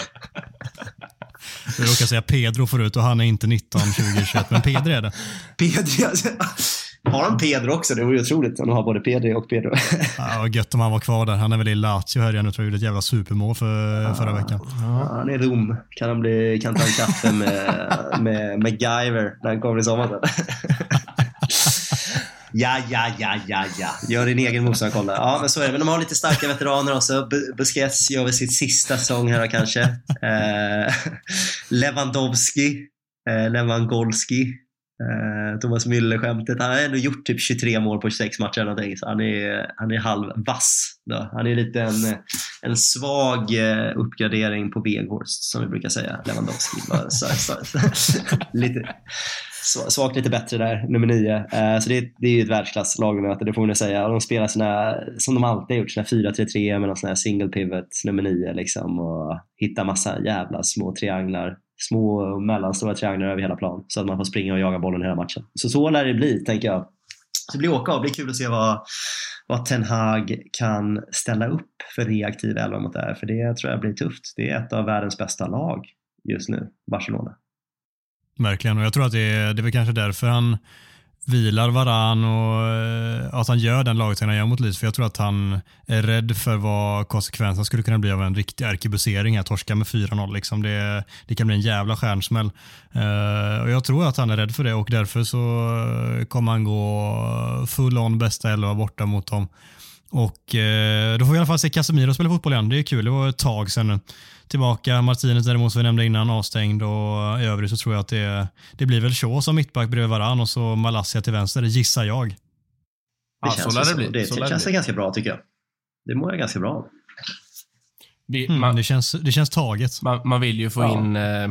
Du 1.76 1.82
råkar 1.82 2.06
säga 2.06 2.22
Pedro 2.22 2.66
förut 2.66 2.96
och 2.96 3.02
han 3.02 3.20
är 3.20 3.24
inte 3.24 3.46
19, 3.46 3.80
20, 3.80 4.24
21, 4.26 4.50
men 4.50 4.62
Pedri 4.62 4.92
är 4.92 5.02
det. 5.02 5.12
Pedri, 5.56 6.04
alltså. 6.04 6.28
Har 7.04 7.22
han 7.22 7.38
Pedro 7.38 7.72
också? 7.72 7.94
Det 7.94 8.04
vore 8.04 8.16
ju 8.16 8.22
otroligt 8.22 8.60
om 8.60 8.66
de 8.66 8.76
har 8.76 8.82
både 8.82 9.00
Pedri 9.00 9.34
och 9.34 9.48
Pedro. 9.48 9.72
ja, 10.18 10.46
gött 10.46 10.74
om 10.74 10.80
han 10.80 10.92
var 10.92 11.00
kvar 11.00 11.26
där. 11.26 11.36
Han 11.36 11.52
är 11.52 11.58
väl 11.58 11.68
i 11.68 11.74
Lazio 11.74 12.20
hörde 12.20 12.36
jag 12.38 12.44
nu 12.44 12.52
tror 12.52 12.64
jag 12.64 12.66
gjorde 12.66 12.76
ett 12.76 12.82
jävla 12.82 13.02
supermål 13.02 13.54
för, 13.54 14.02
ja, 14.02 14.14
förra 14.14 14.32
veckan. 14.32 14.60
Ja, 14.80 15.08
han 15.10 15.28
är 15.28 15.34
i 15.34 15.38
Rom. 15.38 15.76
Kan 15.90 16.08
han 16.08 16.20
bli, 16.20 16.60
kan 16.62 16.74
ta 16.74 16.82
en 16.82 16.92
kaffe 16.92 17.32
med, 17.32 18.60
med, 18.62 18.78
Guyver 18.78 19.32
när 19.42 19.50
han 19.50 19.60
kommer 19.60 19.80
i 19.80 19.82
sommar 19.82 20.08
Ja, 22.52 22.78
ja, 22.90 23.06
ja, 23.18 23.36
ja, 23.46 23.64
ja. 23.78 23.88
Gör 24.08 24.26
din 24.26 24.38
egen 24.38 24.64
motståndarkoll 24.64 25.06
Ja, 25.06 25.38
men 25.40 25.48
så 25.48 25.60
är 25.60 25.66
det. 25.66 25.72
Men 25.72 25.80
de 25.80 25.88
har 25.88 25.98
lite 25.98 26.14
starka 26.14 26.48
veteraner 26.48 26.96
också. 26.96 27.28
Busquets 27.56 28.10
gör 28.10 28.24
väl 28.24 28.32
sitt 28.32 28.56
sista 28.56 28.96
säsong 28.96 29.32
här 29.32 29.46
kanske. 29.46 29.80
Eh, 30.22 30.94
Lewandowski. 31.68 32.86
Eh, 33.30 33.50
Lewandowski 33.50 34.54
Eh, 35.00 35.58
Thomas 35.58 35.86
Müller-skämtet. 35.86 36.56
Han 36.58 36.70
har 36.70 36.78
ändå 36.78 36.96
gjort 36.96 37.26
typ 37.26 37.40
23 37.40 37.80
mål 37.80 38.00
på 38.00 38.10
26 38.10 38.38
matcher 38.38 38.60
eller 38.60 38.70
någonting, 38.70 38.96
så 38.96 39.08
han 39.08 39.20
är, 39.20 39.72
han 39.76 39.90
är 39.90 39.98
halvvass. 39.98 40.96
Han 41.32 41.46
är 41.46 41.54
lite 41.54 41.80
en, 41.82 42.16
en 42.62 42.76
svag 42.76 43.54
eh, 43.54 43.92
uppgradering 43.96 44.70
på 44.70 44.80
Weghorst 44.80 45.42
som 45.42 45.62
vi 45.62 45.68
brukar 45.68 45.88
säga, 45.88 46.20
Lewandowski. 46.26 46.80
så, 47.08 47.26
så, 47.26 47.54
lite, 48.52 48.94
svagt 49.88 50.16
lite 50.16 50.30
bättre 50.30 50.58
där, 50.58 50.88
nummer 50.88 51.06
nio. 51.06 51.36
Eh, 51.36 51.78
så 51.80 51.88
det, 51.88 52.00
det 52.18 52.26
är 52.26 52.32
ju 52.32 52.42
ett 52.42 52.50
världsklasslagmöte, 52.50 53.44
det 53.44 53.52
får 53.52 53.66
man 53.66 53.76
säga. 53.76 54.08
de 54.08 54.20
spelar 54.20 54.46
sina, 54.46 54.94
som 55.18 55.34
de 55.34 55.44
alltid 55.44 55.76
har 55.76 55.80
gjort, 55.80 55.90
sina 55.90 56.04
4-3-3 56.04 56.78
med 56.78 56.88
någon 56.88 56.96
sån 56.96 57.08
här 57.08 57.14
single 57.14 57.48
pivot, 57.48 57.88
nummer 58.04 58.22
nio 58.22 58.52
liksom 58.52 58.98
och 58.98 59.40
hittar 59.56 59.84
massa 59.84 60.24
jävla 60.24 60.62
små 60.62 60.94
trianglar 60.94 61.56
små 61.88 62.14
och 62.14 62.42
mellanstora 62.42 62.94
trianglar 62.94 63.28
över 63.28 63.42
hela 63.42 63.56
plan 63.56 63.84
så 63.88 64.00
att 64.00 64.06
man 64.06 64.16
får 64.16 64.24
springa 64.24 64.52
och 64.52 64.60
jaga 64.60 64.78
bollen 64.78 65.02
hela 65.02 65.14
matchen. 65.14 65.44
Så 65.54 65.68
så 65.68 65.90
lär 65.90 66.04
det 66.04 66.14
bli, 66.14 66.44
tänker 66.44 66.68
jag. 66.68 66.88
Så 67.50 67.52
det 67.52 67.58
blir 67.58 67.72
åka 67.72 67.92
av. 67.92 67.98
Det 67.98 68.02
blir 68.02 68.14
kul 68.14 68.30
att 68.30 68.36
se 68.36 68.48
vad, 68.48 68.80
vad 69.46 69.64
Ten 69.64 69.84
Hag 69.84 70.42
kan 70.52 71.02
ställa 71.12 71.46
upp 71.46 71.70
för 71.94 72.04
reaktiv 72.04 72.56
elva 72.56 72.78
mot 72.78 72.92
det 72.92 73.00
här, 73.00 73.14
för 73.14 73.26
det 73.26 73.56
tror 73.56 73.70
jag 73.72 73.80
blir 73.80 73.92
tufft. 73.92 74.34
Det 74.36 74.50
är 74.50 74.64
ett 74.64 74.72
av 74.72 74.84
världens 74.84 75.18
bästa 75.18 75.46
lag 75.46 75.86
just 76.24 76.48
nu, 76.48 76.68
Barcelona. 76.90 77.36
Verkligen, 78.38 78.78
och 78.78 78.84
jag 78.84 78.92
tror 78.92 79.04
att 79.06 79.12
det 79.12 79.32
är, 79.32 79.54
det 79.54 79.60
är 79.60 79.62
väl 79.62 79.72
kanske 79.72 79.92
därför 79.92 80.26
han 80.26 80.58
vilar 81.30 81.70
varann 81.70 82.24
och 82.24 83.40
att 83.40 83.48
han 83.48 83.58
gör 83.58 83.84
den 83.84 83.98
lagträning 83.98 84.30
han 84.30 84.38
gör 84.38 84.46
mot 84.46 84.60
Leeds. 84.60 84.78
För 84.78 84.86
jag 84.86 84.94
tror 84.94 85.06
att 85.06 85.16
han 85.16 85.60
är 85.86 86.02
rädd 86.02 86.36
för 86.36 86.56
vad 86.56 87.08
konsekvensen 87.08 87.64
skulle 87.64 87.82
kunna 87.82 87.98
bli 87.98 88.12
av 88.12 88.22
en 88.22 88.34
riktig 88.34 88.64
arkebusering 88.64 89.36
här. 89.36 89.42
Torska 89.42 89.74
med 89.74 89.86
4-0. 89.86 90.34
Liksom. 90.34 90.62
Det, 90.62 91.04
det 91.26 91.34
kan 91.34 91.46
bli 91.46 91.56
en 91.56 91.62
jävla 91.62 91.96
stjärnsmäll. 91.96 92.50
Uh, 92.96 93.62
och 93.62 93.70
jag 93.70 93.84
tror 93.84 94.06
att 94.06 94.16
han 94.16 94.30
är 94.30 94.36
rädd 94.36 94.54
för 94.54 94.64
det 94.64 94.74
och 94.74 94.88
därför 94.90 95.24
så 95.24 95.38
eh, 96.18 96.24
kommer 96.24 96.52
han 96.52 96.64
gå 96.64 97.66
full 97.68 97.98
on 97.98 98.18
bästa 98.18 98.50
elva 98.50 98.74
borta 98.74 99.06
mot 99.06 99.26
dem. 99.26 99.48
Och 100.10 100.54
uh, 100.54 101.18
då 101.18 101.26
får 101.26 101.32
vi 101.32 101.36
i 101.36 101.38
alla 101.38 101.46
fall 101.46 101.58
se 101.58 101.70
Casemiro 101.70 102.14
spela 102.14 102.28
fotboll 102.28 102.52
igen. 102.52 102.68
Det 102.68 102.78
är 102.78 102.82
kul. 102.82 103.04
Det 103.04 103.10
var 103.10 103.28
ett 103.28 103.38
tag 103.38 103.70
sedan 103.70 103.86
nu 103.86 103.98
tillbaka. 104.50 105.02
Martinez 105.02 105.46
däremot, 105.46 105.72
som 105.72 105.78
vi 105.78 105.82
nämnde 105.82 106.04
innan, 106.04 106.30
avstängd 106.30 106.82
och 106.82 107.40
i 107.40 107.44
övrigt 107.44 107.70
så 107.70 107.76
tror 107.76 107.94
jag 107.94 108.00
att 108.00 108.08
det, 108.08 108.48
det 108.72 108.86
blir 108.86 109.00
väl 109.00 109.12
Shaw 109.12 109.40
som 109.40 109.56
mittback 109.56 109.88
bredvid 109.88 110.10
varann 110.10 110.40
och 110.40 110.48
så 110.48 110.76
Malassia 110.76 111.22
till 111.22 111.32
vänster, 111.32 111.62
gissar 111.62 112.04
jag. 112.04 112.28
Det 112.28 112.36
ja, 113.40 113.50
känns 113.50 113.74
så 113.74 113.80
lär 113.80 113.90
det 113.90 113.94
bli. 113.94 114.06
Det, 114.06 114.40
det 114.40 114.48
känns 114.48 114.64
det 114.64 114.72
ganska 114.72 114.92
bra 114.92 115.12
tycker 115.12 115.30
jag. 115.30 115.38
Det 116.04 116.14
mår 116.14 116.30
jag 116.30 116.38
ganska 116.38 116.60
bra 116.60 116.86
vi, 118.30 118.46
mm, 118.46 118.60
man, 118.60 118.76
det, 118.76 118.82
känns, 118.82 119.12
det 119.12 119.32
känns 119.32 119.50
taget. 119.50 120.02
Man, 120.02 120.20
man 120.24 120.40
vill 120.40 120.60
ju 120.60 120.70
få 120.70 120.82
ja. 120.82 120.98
in 120.98 121.16
eh, 121.16 121.50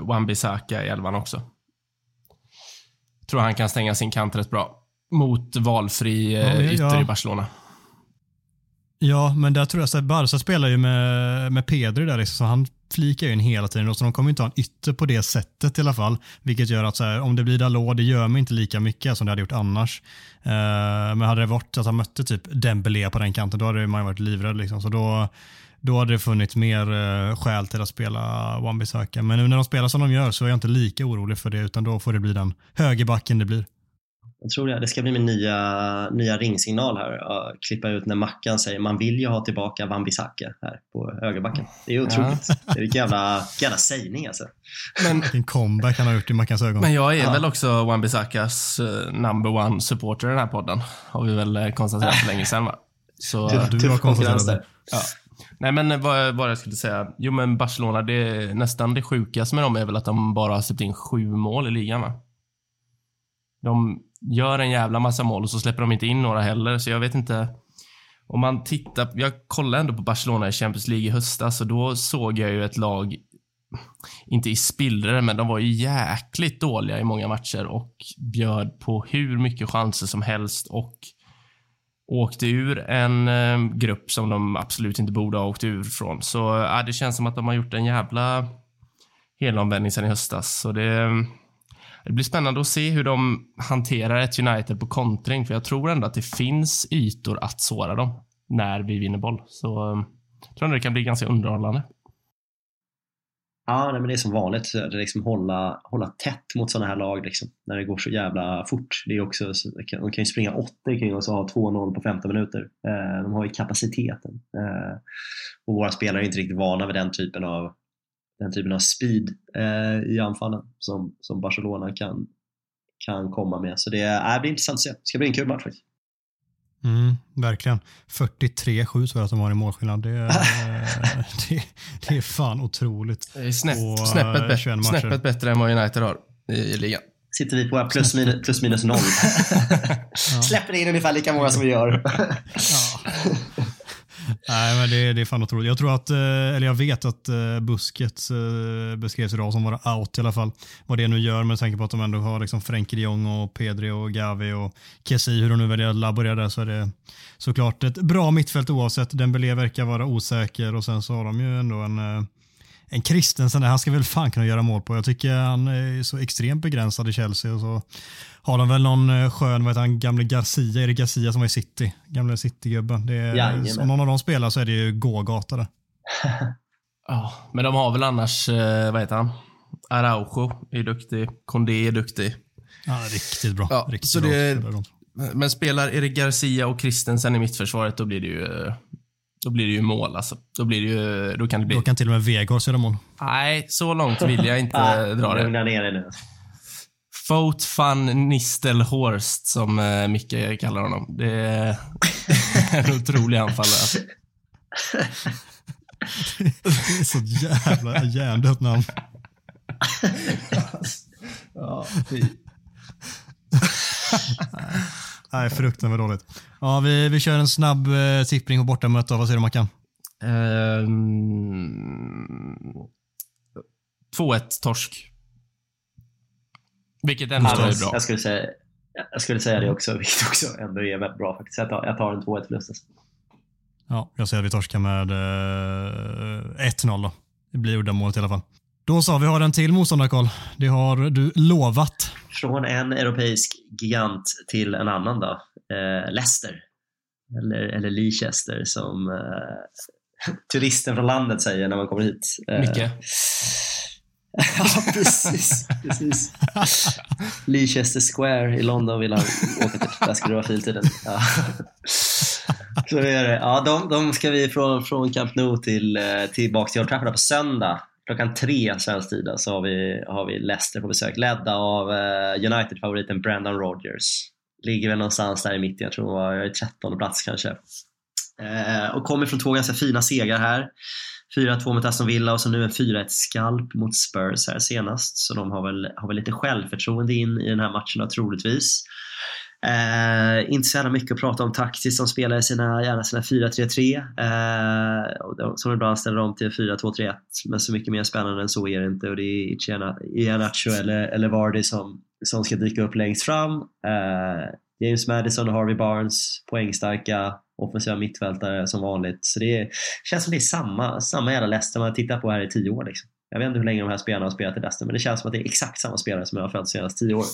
Wan-Bissaka 0.00 0.84
i 0.84 0.88
elvan 0.88 1.14
också. 1.14 1.42
Tror 3.26 3.40
han 3.40 3.54
kan 3.54 3.68
stänga 3.68 3.94
sin 3.94 4.10
kant 4.10 4.36
rätt 4.36 4.50
bra. 4.50 4.80
Mot 5.10 5.56
valfri 5.56 6.34
eh, 6.34 6.40
ja, 6.40 6.72
ytter 6.72 6.84
ja. 6.84 7.00
i 7.00 7.04
Barcelona. 7.04 7.46
Ja, 9.06 9.34
men 9.34 9.52
där 9.52 9.64
tror 9.64 9.80
jag 9.80 9.98
att 9.98 10.04
Barca 10.04 10.38
spelar 10.38 10.68
ju 10.68 10.76
med, 10.76 11.52
med 11.52 11.66
Pedri 11.66 12.04
där, 12.04 12.18
liksom, 12.18 12.34
så 12.34 12.44
han 12.44 12.66
flikar 12.94 13.26
ju 13.26 13.32
in 13.32 13.40
hela 13.40 13.68
tiden. 13.68 13.94
Så 13.94 14.04
de 14.04 14.12
kommer 14.12 14.30
inte 14.30 14.42
ha 14.42 14.46
en 14.46 14.60
ytter 14.60 14.92
på 14.92 15.06
det 15.06 15.22
sättet 15.22 15.78
i 15.78 15.80
alla 15.80 15.94
fall. 15.94 16.16
Vilket 16.42 16.70
gör 16.70 16.84
att 16.84 16.96
så 16.96 17.04
här, 17.04 17.20
om 17.20 17.36
det 17.36 17.44
blir 17.44 17.58
Dalot, 17.58 17.96
det 17.96 18.02
gör 18.02 18.28
mig 18.28 18.40
inte 18.40 18.54
lika 18.54 18.80
mycket 18.80 19.18
som 19.18 19.26
det 19.26 19.30
hade 19.30 19.40
gjort 19.40 19.52
annars. 19.52 20.02
Uh, 20.46 20.52
men 21.16 21.20
hade 21.20 21.40
det 21.40 21.46
varit 21.46 21.78
att 21.78 21.86
han 21.86 21.96
mötte 21.96 22.24
typ 22.24 22.42
Dembélé 22.52 23.10
på 23.10 23.18
den 23.18 23.32
kanten, 23.32 23.58
då 23.58 23.66
hade 23.66 23.86
man 23.86 24.00
ju 24.00 24.04
varit 24.04 24.18
livrädd. 24.18 24.56
Liksom. 24.56 24.80
Så 24.82 24.88
då, 24.88 25.28
då 25.80 25.98
hade 25.98 26.12
det 26.12 26.18
funnits 26.18 26.56
mer 26.56 26.92
uh, 26.92 27.36
skäl 27.36 27.66
till 27.66 27.80
att 27.80 27.88
spela 27.88 28.20
Wan-Bissaka. 28.58 29.22
Men 29.22 29.38
nu 29.38 29.48
när 29.48 29.56
de 29.56 29.64
spelar 29.64 29.88
som 29.88 30.00
de 30.00 30.12
gör 30.12 30.30
så 30.30 30.44
är 30.44 30.48
jag 30.48 30.56
inte 30.56 30.68
lika 30.68 31.04
orolig 31.04 31.38
för 31.38 31.50
det, 31.50 31.58
utan 31.58 31.84
då 31.84 32.00
får 32.00 32.12
det 32.12 32.20
bli 32.20 32.32
den 32.32 32.54
högerbacken 32.74 33.38
det 33.38 33.44
blir. 33.44 33.64
Jag 34.44 34.50
tror 34.50 34.66
det, 34.66 34.80
det 34.80 34.86
ska 34.86 35.02
bli 35.02 35.12
min 35.12 35.26
nya, 35.26 36.10
nya 36.10 36.36
ringsignal 36.36 36.96
här. 36.96 37.12
Att 37.12 37.56
klippa 37.68 37.88
ut 37.88 38.06
när 38.06 38.14
Mackan 38.14 38.58
säger 38.58 38.78
man 38.78 38.98
vill 38.98 39.20
ju 39.20 39.28
ha 39.28 39.44
tillbaka 39.44 39.86
Wan-Bissaka 39.86 40.52
här 40.62 40.80
på 40.92 41.18
högerbacken. 41.20 41.64
Det 41.86 41.94
är 41.94 42.00
otroligt. 42.00 42.46
Ja. 42.48 42.54
Det 42.66 42.78
är 42.78 42.80
vilken 42.80 42.98
jävla, 42.98 43.42
jävla 43.60 43.76
sägning 43.76 44.26
alltså. 44.26 44.44
Men, 45.04 45.20
Vilken 45.20 45.44
comeback 45.44 45.98
han 45.98 46.06
har 46.06 46.14
gjort 46.14 46.30
i 46.30 46.32
Mackans 46.32 46.62
ögon. 46.62 46.80
Men 46.80 46.92
jag 46.92 47.18
är 47.18 47.24
ja. 47.24 47.32
väl 47.32 47.44
också 47.44 47.66
Wan-Bissakas 47.66 48.80
uh, 48.82 49.12
number 49.12 49.50
one 49.50 49.80
supporter 49.80 50.26
i 50.26 50.30
den 50.30 50.38
här 50.38 50.46
podden. 50.46 50.80
Har 51.06 51.24
vi 51.24 51.34
väl 51.34 51.72
konstaterat 51.72 52.14
för 52.14 52.26
länge 52.26 52.46
sedan 52.46 52.64
va? 52.64 52.76
Så, 53.18 53.48
du, 53.48 53.78
du 53.78 53.88
har 53.88 53.98
konstaterat 53.98 54.46
det. 54.46 54.64
Ja. 54.92 54.98
Nej 55.58 55.72
men 55.72 56.00
vad, 56.00 56.34
vad 56.34 56.50
jag 56.50 56.58
skulle 56.58 56.76
säga. 56.76 57.08
Jo 57.18 57.32
men 57.32 57.56
Barcelona, 57.56 58.02
det, 58.02 58.54
nästan 58.54 58.94
det 58.94 59.02
sjukaste 59.02 59.54
med 59.54 59.64
dem 59.64 59.76
är 59.76 59.84
väl 59.84 59.96
att 59.96 60.04
de 60.04 60.34
bara 60.34 60.54
har 60.54 60.60
släppt 60.60 60.80
in 60.80 60.94
sju 60.94 61.26
mål 61.26 61.66
i 61.66 61.70
ligan 61.70 62.00
va? 62.00 62.12
De 63.62 64.00
gör 64.32 64.58
en 64.58 64.70
jävla 64.70 64.98
massa 64.98 65.22
mål 65.22 65.42
och 65.42 65.50
så 65.50 65.60
släpper 65.60 65.80
de 65.80 65.92
inte 65.92 66.06
in 66.06 66.22
några 66.22 66.40
heller, 66.40 66.78
så 66.78 66.90
jag 66.90 67.00
vet 67.00 67.14
inte. 67.14 67.48
Om 68.26 68.40
man 68.40 68.64
tittar, 68.64 69.08
jag 69.14 69.32
kollade 69.46 69.80
ändå 69.80 69.94
på 69.94 70.02
Barcelona 70.02 70.48
i 70.48 70.52
Champions 70.52 70.88
League 70.88 71.06
i 71.06 71.10
höstas 71.10 71.60
och 71.60 71.66
då 71.66 71.96
såg 71.96 72.38
jag 72.38 72.50
ju 72.50 72.64
ett 72.64 72.76
lag, 72.76 73.14
inte 74.26 74.50
i 74.50 74.56
spillror, 74.56 75.20
men 75.20 75.36
de 75.36 75.48
var 75.48 75.58
ju 75.58 75.72
jäkligt 75.72 76.60
dåliga 76.60 77.00
i 77.00 77.04
många 77.04 77.28
matcher 77.28 77.66
och 77.66 77.94
bjöd 78.32 78.80
på 78.80 79.04
hur 79.08 79.38
mycket 79.38 79.70
chanser 79.70 80.06
som 80.06 80.22
helst 80.22 80.66
och 80.70 80.98
åkte 82.12 82.46
ur 82.46 82.78
en 82.78 83.28
eh, 83.28 83.76
grupp 83.76 84.10
som 84.10 84.28
de 84.30 84.56
absolut 84.56 84.98
inte 84.98 85.12
borde 85.12 85.38
ha 85.38 85.46
åkt 85.46 85.64
ur 85.64 85.82
från. 85.82 86.22
Så 86.22 86.64
äh, 86.64 86.84
det 86.86 86.92
känns 86.92 87.16
som 87.16 87.26
att 87.26 87.36
de 87.36 87.46
har 87.46 87.54
gjort 87.54 87.74
en 87.74 87.84
jävla 87.84 88.48
helomvändning 89.40 89.90
sen 89.90 90.04
i 90.04 90.08
höstas. 90.08 90.60
Så 90.60 90.72
det, 90.72 91.10
det 92.04 92.12
blir 92.12 92.24
spännande 92.24 92.60
att 92.60 92.66
se 92.66 92.90
hur 92.90 93.04
de 93.04 93.46
hanterar 93.68 94.16
ett 94.20 94.38
United 94.38 94.80
på 94.80 94.86
kontring, 94.86 95.46
för 95.46 95.54
jag 95.54 95.64
tror 95.64 95.90
ändå 95.90 96.06
att 96.06 96.14
det 96.14 96.24
finns 96.24 96.88
ytor 96.90 97.44
att 97.44 97.60
såra 97.60 97.94
dem 97.94 98.24
när 98.48 98.80
vi 98.82 98.98
vinner 98.98 99.18
boll. 99.18 99.42
Så 99.46 99.92
eh, 99.92 100.04
jag 100.48 100.56
tror 100.56 100.66
ändå 100.66 100.74
det 100.74 100.80
kan 100.80 100.92
bli 100.92 101.02
ganska 101.02 101.26
underhållande. 101.26 101.82
Ja, 103.66 103.92
nej, 103.92 104.00
men 104.00 104.08
det 104.08 104.14
är 104.14 104.16
som 104.16 104.32
vanligt. 104.32 104.72
Det 104.72 104.96
liksom 104.96 105.22
hålla, 105.22 105.80
hålla 105.84 106.06
tätt 106.06 106.44
mot 106.56 106.70
sådana 106.70 106.86
här 106.86 106.96
lag 106.96 107.24
liksom, 107.24 107.48
när 107.66 107.76
det 107.76 107.84
går 107.84 107.96
så 107.96 108.10
jävla 108.10 108.64
fort. 108.66 109.02
Det 109.06 109.16
är 109.16 109.20
också, 109.20 109.52
de 109.74 110.10
kan 110.10 110.22
ju 110.22 110.24
springa 110.24 110.54
80 110.54 110.72
kring 110.98 111.16
oss 111.16 111.28
och 111.28 111.34
ha 111.34 111.46
2-0 111.46 111.94
på 111.94 112.02
15 112.02 112.34
minuter. 112.34 112.60
Eh, 112.60 113.22
de 113.22 113.32
har 113.32 113.44
ju 113.44 113.50
kapaciteten. 113.50 114.40
Eh, 114.56 114.96
och 115.66 115.74
våra 115.74 115.90
spelare 115.90 116.22
är 116.22 116.26
inte 116.26 116.38
riktigt 116.38 116.58
vana 116.58 116.86
vid 116.86 116.94
den 116.94 117.10
typen 117.10 117.44
av, 117.44 117.74
den 118.38 118.52
typen 118.52 118.72
av 118.72 118.78
speed 118.78 119.28
eh, 119.56 120.14
i 120.14 120.20
anfallen 120.20 120.60
som, 120.78 121.14
som 121.20 121.40
Barcelona 121.40 121.92
kan, 121.96 122.26
kan 123.06 123.30
komma 123.30 123.60
med. 123.60 123.80
Så 123.80 123.90
det, 123.90 124.02
äh, 124.02 124.40
blir 124.40 124.50
intressant 124.50 124.76
att 124.76 124.80
se. 124.80 124.90
Det 124.90 125.00
ska 125.02 125.18
bli 125.18 125.26
en 125.26 125.34
kul 125.34 125.48
match 125.48 125.62
faktiskt. 125.62 125.84
Mm, 126.84 127.16
verkligen. 127.36 127.80
43-7 128.10 128.86
tror 128.86 129.08
jag 129.14 129.24
att 129.24 129.30
de 129.30 129.40
har 129.40 129.50
i 129.50 129.54
målskillnad. 129.54 130.02
Det, 130.02 130.10
är, 130.10 130.28
det, 131.48 131.62
det 132.08 132.16
är 132.16 132.20
fan 132.20 132.60
otroligt. 132.60 133.30
Det 133.34 133.46
är 133.46 133.52
snäpp, 133.52 133.76
och, 133.76 134.08
snäppet, 134.08 134.48
bättre, 134.48 134.82
snäppet 134.82 135.22
bättre 135.22 135.50
än 135.50 135.58
vad 135.58 135.70
United 135.70 136.02
har 136.02 136.16
i, 136.52 136.54
i 136.54 136.76
ligan. 136.76 137.00
Sitter 137.30 137.56
vi 137.56 137.68
på 137.68 137.88
plus 137.92 138.14
minus, 138.14 138.42
plus 138.42 138.62
minus 138.62 138.84
noll. 138.84 138.98
ja. 140.34 140.42
Släpper 140.42 140.72
in 140.72 140.88
ungefär 140.88 141.12
lika 141.12 141.32
många 141.32 141.50
som 141.50 141.62
vi 141.62 141.68
gör. 141.68 142.02
ja. 142.54 143.64
Nej, 144.48 144.78
men 144.78 144.90
det, 144.90 145.12
det 145.12 145.20
är 145.20 145.24
fan 145.24 145.42
otroligt. 145.42 145.66
Jag 145.66 145.78
tror 145.78 145.94
att, 145.94 146.10
eh, 146.10 146.16
eller 146.16 146.66
jag 146.66 146.74
vet 146.74 147.04
att 147.04 147.28
eh, 147.28 147.60
Busquets 147.60 148.30
eh, 148.30 148.96
beskrevs 148.96 149.34
idag 149.34 149.52
som 149.52 149.64
vara 149.64 149.96
out 149.96 150.18
i 150.18 150.20
alla 150.20 150.32
fall. 150.32 150.50
Vad 150.86 150.98
det 150.98 151.08
nu 151.08 151.18
gör 151.18 151.44
med 151.44 151.58
tanke 151.58 151.78
på 151.78 151.84
att 151.84 151.90
de 151.90 152.00
ändå 152.00 152.18
har 152.18 152.40
liksom 152.40 152.60
Frenkie 152.60 152.96
de 152.96 153.02
Jong 153.02 153.26
och 153.26 153.54
Pedri 153.54 153.90
och 153.90 154.12
Gavi 154.12 154.52
och 154.52 154.74
Kessi, 155.04 155.40
hur 155.40 155.50
de 155.50 155.58
nu 155.58 155.66
väljer 155.66 155.86
att 155.86 155.96
laborera 155.96 156.34
där 156.34 156.48
så 156.48 156.60
är 156.60 156.66
det 156.66 156.90
såklart 157.38 157.84
ett 157.84 157.94
bra 157.94 158.30
mittfält 158.30 158.70
oavsett. 158.70 159.10
Dembélé 159.10 159.54
verkar 159.54 159.84
vara 159.84 160.06
osäker 160.06 160.74
och 160.74 160.84
sen 160.84 161.02
så 161.02 161.14
har 161.14 161.24
de 161.24 161.40
ju 161.40 161.60
ändå 161.60 161.76
en 161.76 161.98
eh, 161.98 162.24
en 162.88 163.02
Kristensen, 163.02 163.62
han 163.62 163.78
ska 163.78 163.90
väl 163.90 164.04
fan 164.04 164.30
kunna 164.30 164.46
göra 164.46 164.62
mål 164.62 164.82
på. 164.82 164.94
Jag 164.94 165.04
tycker 165.04 165.34
han 165.34 165.68
är 165.68 166.02
så 166.02 166.18
extremt 166.18 166.62
begränsad 166.62 167.08
i 167.08 167.12
Chelsea 167.12 167.54
och 167.54 167.60
så 167.60 167.82
har 168.42 168.58
de 168.58 168.68
väl 168.68 168.82
någon 168.82 169.10
eh, 169.10 169.30
skön, 169.30 169.64
vad 169.64 169.70
heter 169.70 169.80
han, 169.80 169.98
gamle 169.98 170.24
Garcia, 170.24 170.82
är 170.82 170.86
det 170.86 170.92
Garcia 170.92 171.32
som 171.32 171.40
var 171.40 171.46
i 171.46 171.48
City? 171.48 171.94
Gamle 172.06 172.36
City-gubben. 172.36 173.08
Om 173.80 173.88
någon 173.88 174.00
av 174.00 174.06
dem 174.06 174.18
spelar 174.18 174.50
så 174.50 174.60
är 174.60 174.64
det 174.64 174.72
ju 174.72 174.92
gågata 174.92 175.56
det. 175.56 175.66
ja, 177.08 177.32
men 177.52 177.64
de 177.64 177.74
har 177.74 177.92
väl 177.92 178.02
annars, 178.02 178.48
eh, 178.48 178.92
vad 178.92 179.00
heter 179.00 179.16
han? 179.16 179.30
Araujo 179.90 180.68
är 180.70 180.82
duktig, 180.82 181.28
Kondé 181.44 181.88
är 181.88 181.92
duktig. 181.92 182.36
Ja, 182.86 183.00
riktigt 183.10 183.56
bra. 183.56 183.66
Ja, 183.70 183.88
riktigt 183.90 184.10
så 184.10 184.20
bra 184.20 184.30
det, 184.30 184.62
men 185.34 185.50
spelar 185.50 185.88
Erik 185.88 186.16
Garcia 186.16 186.66
och 186.66 186.80
Christensen 186.80 187.36
i 187.36 187.38
mittförsvaret, 187.38 187.96
då 187.96 188.04
blir 188.04 188.20
det 188.20 188.26
ju 188.26 188.44
eh, 188.44 188.74
då 189.44 189.50
blir 189.50 189.66
det 189.66 189.72
ju 189.72 189.82
mål 189.82 190.16
alltså. 190.16 190.36
Då, 190.58 190.64
blir 190.64 190.80
det 190.80 190.88
ju, 190.88 191.36
då 191.36 191.46
kan 191.46 191.60
det 191.60 191.66
bli... 191.66 191.76
Då 191.76 191.82
kan 191.82 191.96
till 191.96 192.08
och 192.08 192.12
med 192.12 192.24
Vegårs 192.24 192.68
göra 192.68 192.78
mål. 192.78 192.96
Nej, 193.20 193.66
så 193.68 193.94
långt 193.94 194.22
vill 194.22 194.44
jag 194.44 194.60
inte 194.60 194.78
ah, 194.78 195.06
dra 195.06 195.34
det. 195.34 195.42
Lugna 195.42 195.64
ner 195.64 195.82
dig 195.82 195.92
nu. 195.92 196.10
Foat 197.28 197.78
van 197.78 198.28
Nistelhorst, 198.28 199.46
som 199.46 199.78
uh, 199.78 200.08
Micke 200.08 200.60
kallar 200.60 200.82
honom. 200.82 201.06
Det 201.18 201.30
är 201.30 201.76
en 202.72 203.00
otrolig 203.00 203.38
anfallare. 203.38 203.80
Alltså. 203.80 203.98
det 206.38 206.68
är 207.00 207.04
så 207.04 207.18
jävla 207.18 208.04
hjärndött 208.04 208.60
namn. 208.60 208.82
ja, 211.54 211.86
fy. 212.10 212.22
Nej, 215.34 215.50
fruktansvärt 215.50 215.98
dåligt. 215.98 216.24
Ja, 216.60 216.80
vi, 216.80 217.08
vi 217.08 217.20
kör 217.20 217.38
en 217.38 217.48
snabb 217.48 217.86
eh, 217.86 218.24
tippning 218.26 218.60
på 218.60 218.64
bortamöte. 218.64 219.14
Vad 219.14 219.26
säger 219.26 219.36
du 219.36 219.42
Mackan? 219.42 219.68
Um, 220.22 220.88
2-1 224.18 224.62
torsk. 224.62 225.12
Vilket 227.02 227.32
ändå 227.32 227.48
är 227.48 227.80
bra. 227.80 227.90
Jag 227.92 228.02
skulle, 228.02 228.18
säga, 228.18 228.50
jag 229.12 229.22
skulle 229.22 229.40
säga 229.40 229.60
det 229.60 229.70
också, 229.70 229.92
vilket 229.98 230.26
också 230.28 230.46
ändå 230.58 230.80
är 230.80 230.98
väldigt 230.98 231.18
bra 231.18 231.36
faktiskt. 231.36 231.58
Jag 231.58 231.68
tar, 231.68 231.86
jag 231.86 231.98
tar 231.98 232.12
en 232.12 232.22
2-1 232.22 232.46
förlust. 232.46 232.70
Alltså. 232.70 232.84
Ja, 233.86 234.10
jag 234.14 234.28
säger 234.28 234.42
att 234.42 234.46
vi 234.46 234.50
torskar 234.50 234.78
med 234.78 235.10
eh, 235.10 236.68
1-0 236.68 237.02
då. 237.02 237.12
Det 237.50 237.58
blir 237.58 237.76
uddamålet 237.76 238.16
i 238.16 238.18
alla 238.18 238.28
fall. 238.28 238.42
Då 238.86 239.02
sa 239.02 239.18
vi 239.18 239.26
har 239.26 239.40
en 239.40 239.52
till 239.52 239.72
motståndarkoll. 239.72 240.28
Det 240.56 240.66
har 240.66 241.10
du 241.10 241.32
lovat. 241.34 242.10
Från 242.30 242.64
en 242.64 242.92
europeisk 242.92 243.52
gigant 243.80 244.24
till 244.48 244.74
en 244.74 244.88
annan 244.88 245.20
då. 245.20 245.40
Eh, 245.74 246.12
Leicester. 246.12 246.60
Eller, 247.38 247.62
eller 247.76 247.90
Leicester 247.90 248.62
som 248.64 249.10
eh, 249.10 250.34
turisten 250.52 250.94
från 250.94 251.06
landet 251.06 251.42
säger 251.42 251.68
när 251.68 251.76
man 251.76 251.86
kommer 251.86 252.02
hit. 252.02 252.36
Eh, 252.48 252.60
Micke. 252.60 252.76
ja, 254.58 254.82
precis. 254.92 255.68
precis. 255.82 256.32
Leicester 257.46 258.00
Square 258.00 258.58
i 258.58 258.62
London 258.62 259.00
vill 259.00 259.12
han 259.12 259.22
åka 259.64 259.78
till. 259.78 259.88
Där 260.00 260.14
skulle 260.14 260.32
det 260.32 260.36
vara 260.36 260.46
filtiden. 260.46 260.84
Ja. 261.04 261.20
Så 262.86 262.98
är 262.98 263.28
det. 263.28 263.34
Ja, 263.34 263.62
de, 263.66 263.88
de 263.88 264.12
ska 264.12 264.30
vi 264.30 264.48
från, 264.48 264.84
från 264.84 265.12
Camp 265.12 265.34
Nou 265.34 265.56
till, 265.56 265.96
eh, 265.96 266.02
tillbaka 266.32 266.72
till 266.72 266.80
Old 266.80 266.88
Trafford 266.88 267.12
på 267.12 267.18
söndag 267.18 267.80
klockan 268.06 268.34
tre 268.34 268.78
svensk 268.78 269.10
tid 269.10 269.24
så 269.36 269.50
har 269.50 269.62
vi, 269.62 270.04
har 270.06 270.26
vi 270.26 270.38
Leicester 270.38 270.80
på 270.80 270.88
besök 270.88 271.16
ledda 271.16 271.54
av 271.54 271.90
eh, 271.90 272.34
United-favoriten 272.34 273.20
Brandon 273.20 273.54
Rodgers. 273.54 274.30
Ligger 274.62 274.88
väl 274.88 274.98
någonstans 274.98 275.42
där 275.42 275.54
i 275.54 275.58
mitten, 275.58 275.84
jag 275.84 275.92
tror 275.92 276.04
hon 276.04 276.14
var 276.14 276.48
13 276.48 276.98
plats 276.98 277.22
kanske. 277.22 277.48
Eh, 278.42 278.96
och 278.96 279.04
kommer 279.04 279.26
från 279.26 279.38
två 279.38 279.52
ganska 279.52 279.74
fina 279.74 280.02
segrar 280.02 280.38
här. 280.38 280.68
4-2 281.36 281.74
mot 281.74 281.84
Aston 281.84 282.06
Villa 282.06 282.32
och 282.32 282.40
så 282.40 282.48
nu 282.48 282.64
en 282.64 282.70
4-1 282.70 283.04
skalp 283.08 283.74
mot 283.74 283.94
Spurs 283.94 284.48
här 284.48 284.58
senast. 284.58 285.18
Så 285.18 285.34
de 285.34 285.50
har 285.50 285.62
väl, 285.66 285.92
har 285.96 286.08
väl 286.08 286.16
lite 286.16 286.32
självförtroende 286.32 287.14
in 287.14 287.40
i 287.40 287.50
den 287.50 287.60
här 287.60 287.72
matchen 287.72 288.00
då, 288.00 288.08
troligtvis. 288.08 288.82
Eh, 289.66 290.52
inte 290.52 290.68
så 290.68 290.78
jävla 290.78 290.90
mycket 290.90 291.12
att 291.12 291.20
prata 291.20 291.44
om 291.44 291.52
taktiskt. 291.52 292.00
De 292.00 292.06
spelar 292.06 292.40
sina, 292.40 292.82
gärna 292.82 293.04
sina 293.04 293.22
4-3-3 293.22 293.96
eh, 293.96 295.52
som 295.56 295.72
ibland 295.72 295.98
ställer 295.98 296.18
om 296.18 296.34
till 296.34 296.50
4-2-3-1. 296.50 297.14
Men 297.48 297.60
så 297.60 297.72
mycket 297.72 297.92
mer 297.92 298.02
spännande 298.02 298.42
än 298.42 298.48
så 298.48 298.68
är 298.68 298.80
det 298.80 298.86
inte 298.86 299.08
och 299.08 299.16
det 299.16 299.22
är 299.22 299.56
Iheanacho 300.18 300.70
eller, 300.80 301.08
eller 301.08 301.28
Vardy 301.28 301.62
som, 301.62 302.00
som 302.24 302.44
ska 302.44 302.56
dyka 302.56 302.82
upp 302.82 302.94
längst 302.94 303.22
fram. 303.22 303.52
Eh, 303.60 304.54
James 304.80 305.08
Madison 305.08 305.48
och 305.48 305.54
Harvey 305.54 305.74
Barnes, 305.74 306.44
poängstarka 306.50 307.34
offensiva 307.62 307.96
mittfältare 307.96 308.66
som 308.66 308.82
vanligt. 308.82 309.18
Så 309.20 309.40
det 309.40 309.68
känns 310.04 310.24
som 310.24 310.30
det 310.30 310.36
är 310.36 310.40
samma, 310.40 311.00
samma 311.00 311.32
jävla 311.32 311.46
Leicester 311.46 311.80
man 311.80 311.94
tittar 311.94 312.02
tittat 312.02 312.22
på 312.22 312.30
här 312.30 312.40
i 312.40 312.48
tio 312.48 312.70
år. 312.70 312.84
Liksom. 312.84 313.10
Jag 313.30 313.38
vet 313.38 313.46
inte 313.46 313.58
hur 313.58 313.64
länge 313.64 313.80
de 313.80 313.90
här 313.90 313.96
spelarna 313.96 314.24
har 314.24 314.30
spelat 314.30 314.56
i 314.56 314.60
Leicester, 314.60 314.86
men 314.86 314.92
det 314.92 314.98
känns 314.98 315.20
som 315.20 315.28
att 315.28 315.32
det 315.32 315.38
är 315.38 315.44
exakt 315.44 315.78
samma 315.78 315.96
spelare 315.96 316.26
som 316.26 316.36
jag 316.36 316.44
har 316.44 316.50
följt 316.50 316.64
de 316.64 316.68
senaste 316.68 317.04
tio 317.04 317.14
åren. 317.14 317.26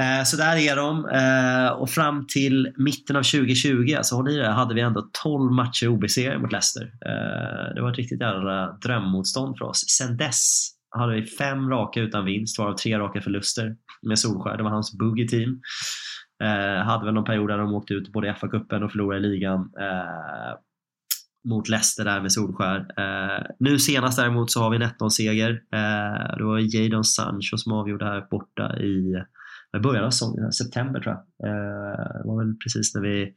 Eh, 0.00 0.24
så 0.24 0.36
där 0.36 0.56
är 0.56 0.76
de. 0.76 1.08
Eh, 1.08 1.72
och 1.72 1.90
fram 1.90 2.26
till 2.26 2.72
mitten 2.76 3.16
av 3.16 3.22
2020, 3.22 3.94
alltså 3.96 4.14
håll 4.14 4.30
i 4.30 4.36
det, 4.36 4.48
hade 4.48 4.74
vi 4.74 4.80
ändå 4.80 5.08
12 5.22 5.52
matcher 5.52 5.88
obesegrade 5.88 6.38
mot 6.38 6.52
Leicester. 6.52 6.82
Eh, 6.82 7.74
det 7.74 7.82
var 7.82 7.90
ett 7.90 7.98
riktigt 7.98 8.20
jävla 8.20 8.72
drömmotstånd 8.72 9.58
för 9.58 9.64
oss. 9.64 9.84
Sen 9.98 10.16
dess 10.16 10.70
hade 10.90 11.14
vi 11.14 11.26
fem 11.26 11.70
raka 11.70 12.00
utan 12.00 12.24
vinst, 12.24 12.58
varav 12.58 12.74
tre 12.74 12.98
raka 12.98 13.20
förluster 13.20 13.76
med 14.02 14.18
Solskär. 14.18 14.56
Det 14.56 14.62
var 14.62 14.70
hans 14.70 14.98
boogie 14.98 15.28
team. 15.28 15.60
Eh, 16.44 16.84
hade 16.84 17.04
väl 17.04 17.14
någon 17.14 17.24
period 17.24 17.48
där 17.48 17.58
de 17.58 17.74
åkte 17.74 17.94
ut 17.94 18.12
både 18.12 18.28
i 18.28 18.32
FA-cupen 18.32 18.82
och 18.82 18.92
förlorade 18.92 19.26
i 19.26 19.30
ligan 19.30 19.60
eh, 19.80 20.58
mot 21.48 21.68
Leicester 21.68 22.04
där 22.04 22.20
med 22.20 22.32
Solskär. 22.32 22.86
Eh, 22.96 23.46
nu 23.58 23.78
senast 23.78 24.18
däremot 24.18 24.50
så 24.50 24.60
har 24.60 24.70
vi 24.70 24.76
en 24.76 24.82
1-0-seger. 24.82 25.50
Eh, 25.50 26.36
det 26.36 26.44
var 26.44 26.76
Jadon 26.76 27.04
Sancho 27.04 27.56
som 27.56 27.72
avgjorde 27.72 28.04
här 28.04 28.26
borta 28.30 28.76
i 28.78 29.14
början 29.80 30.04
av 30.04 30.10
säsongen, 30.10 30.52
september 30.52 31.00
tror 31.00 31.14
jag. 31.14 31.50
Eh, 31.50 32.22
det 32.22 32.28
var 32.28 32.44
väl 32.44 32.54
precis 32.64 32.94
när 32.94 33.02
vi 33.02 33.34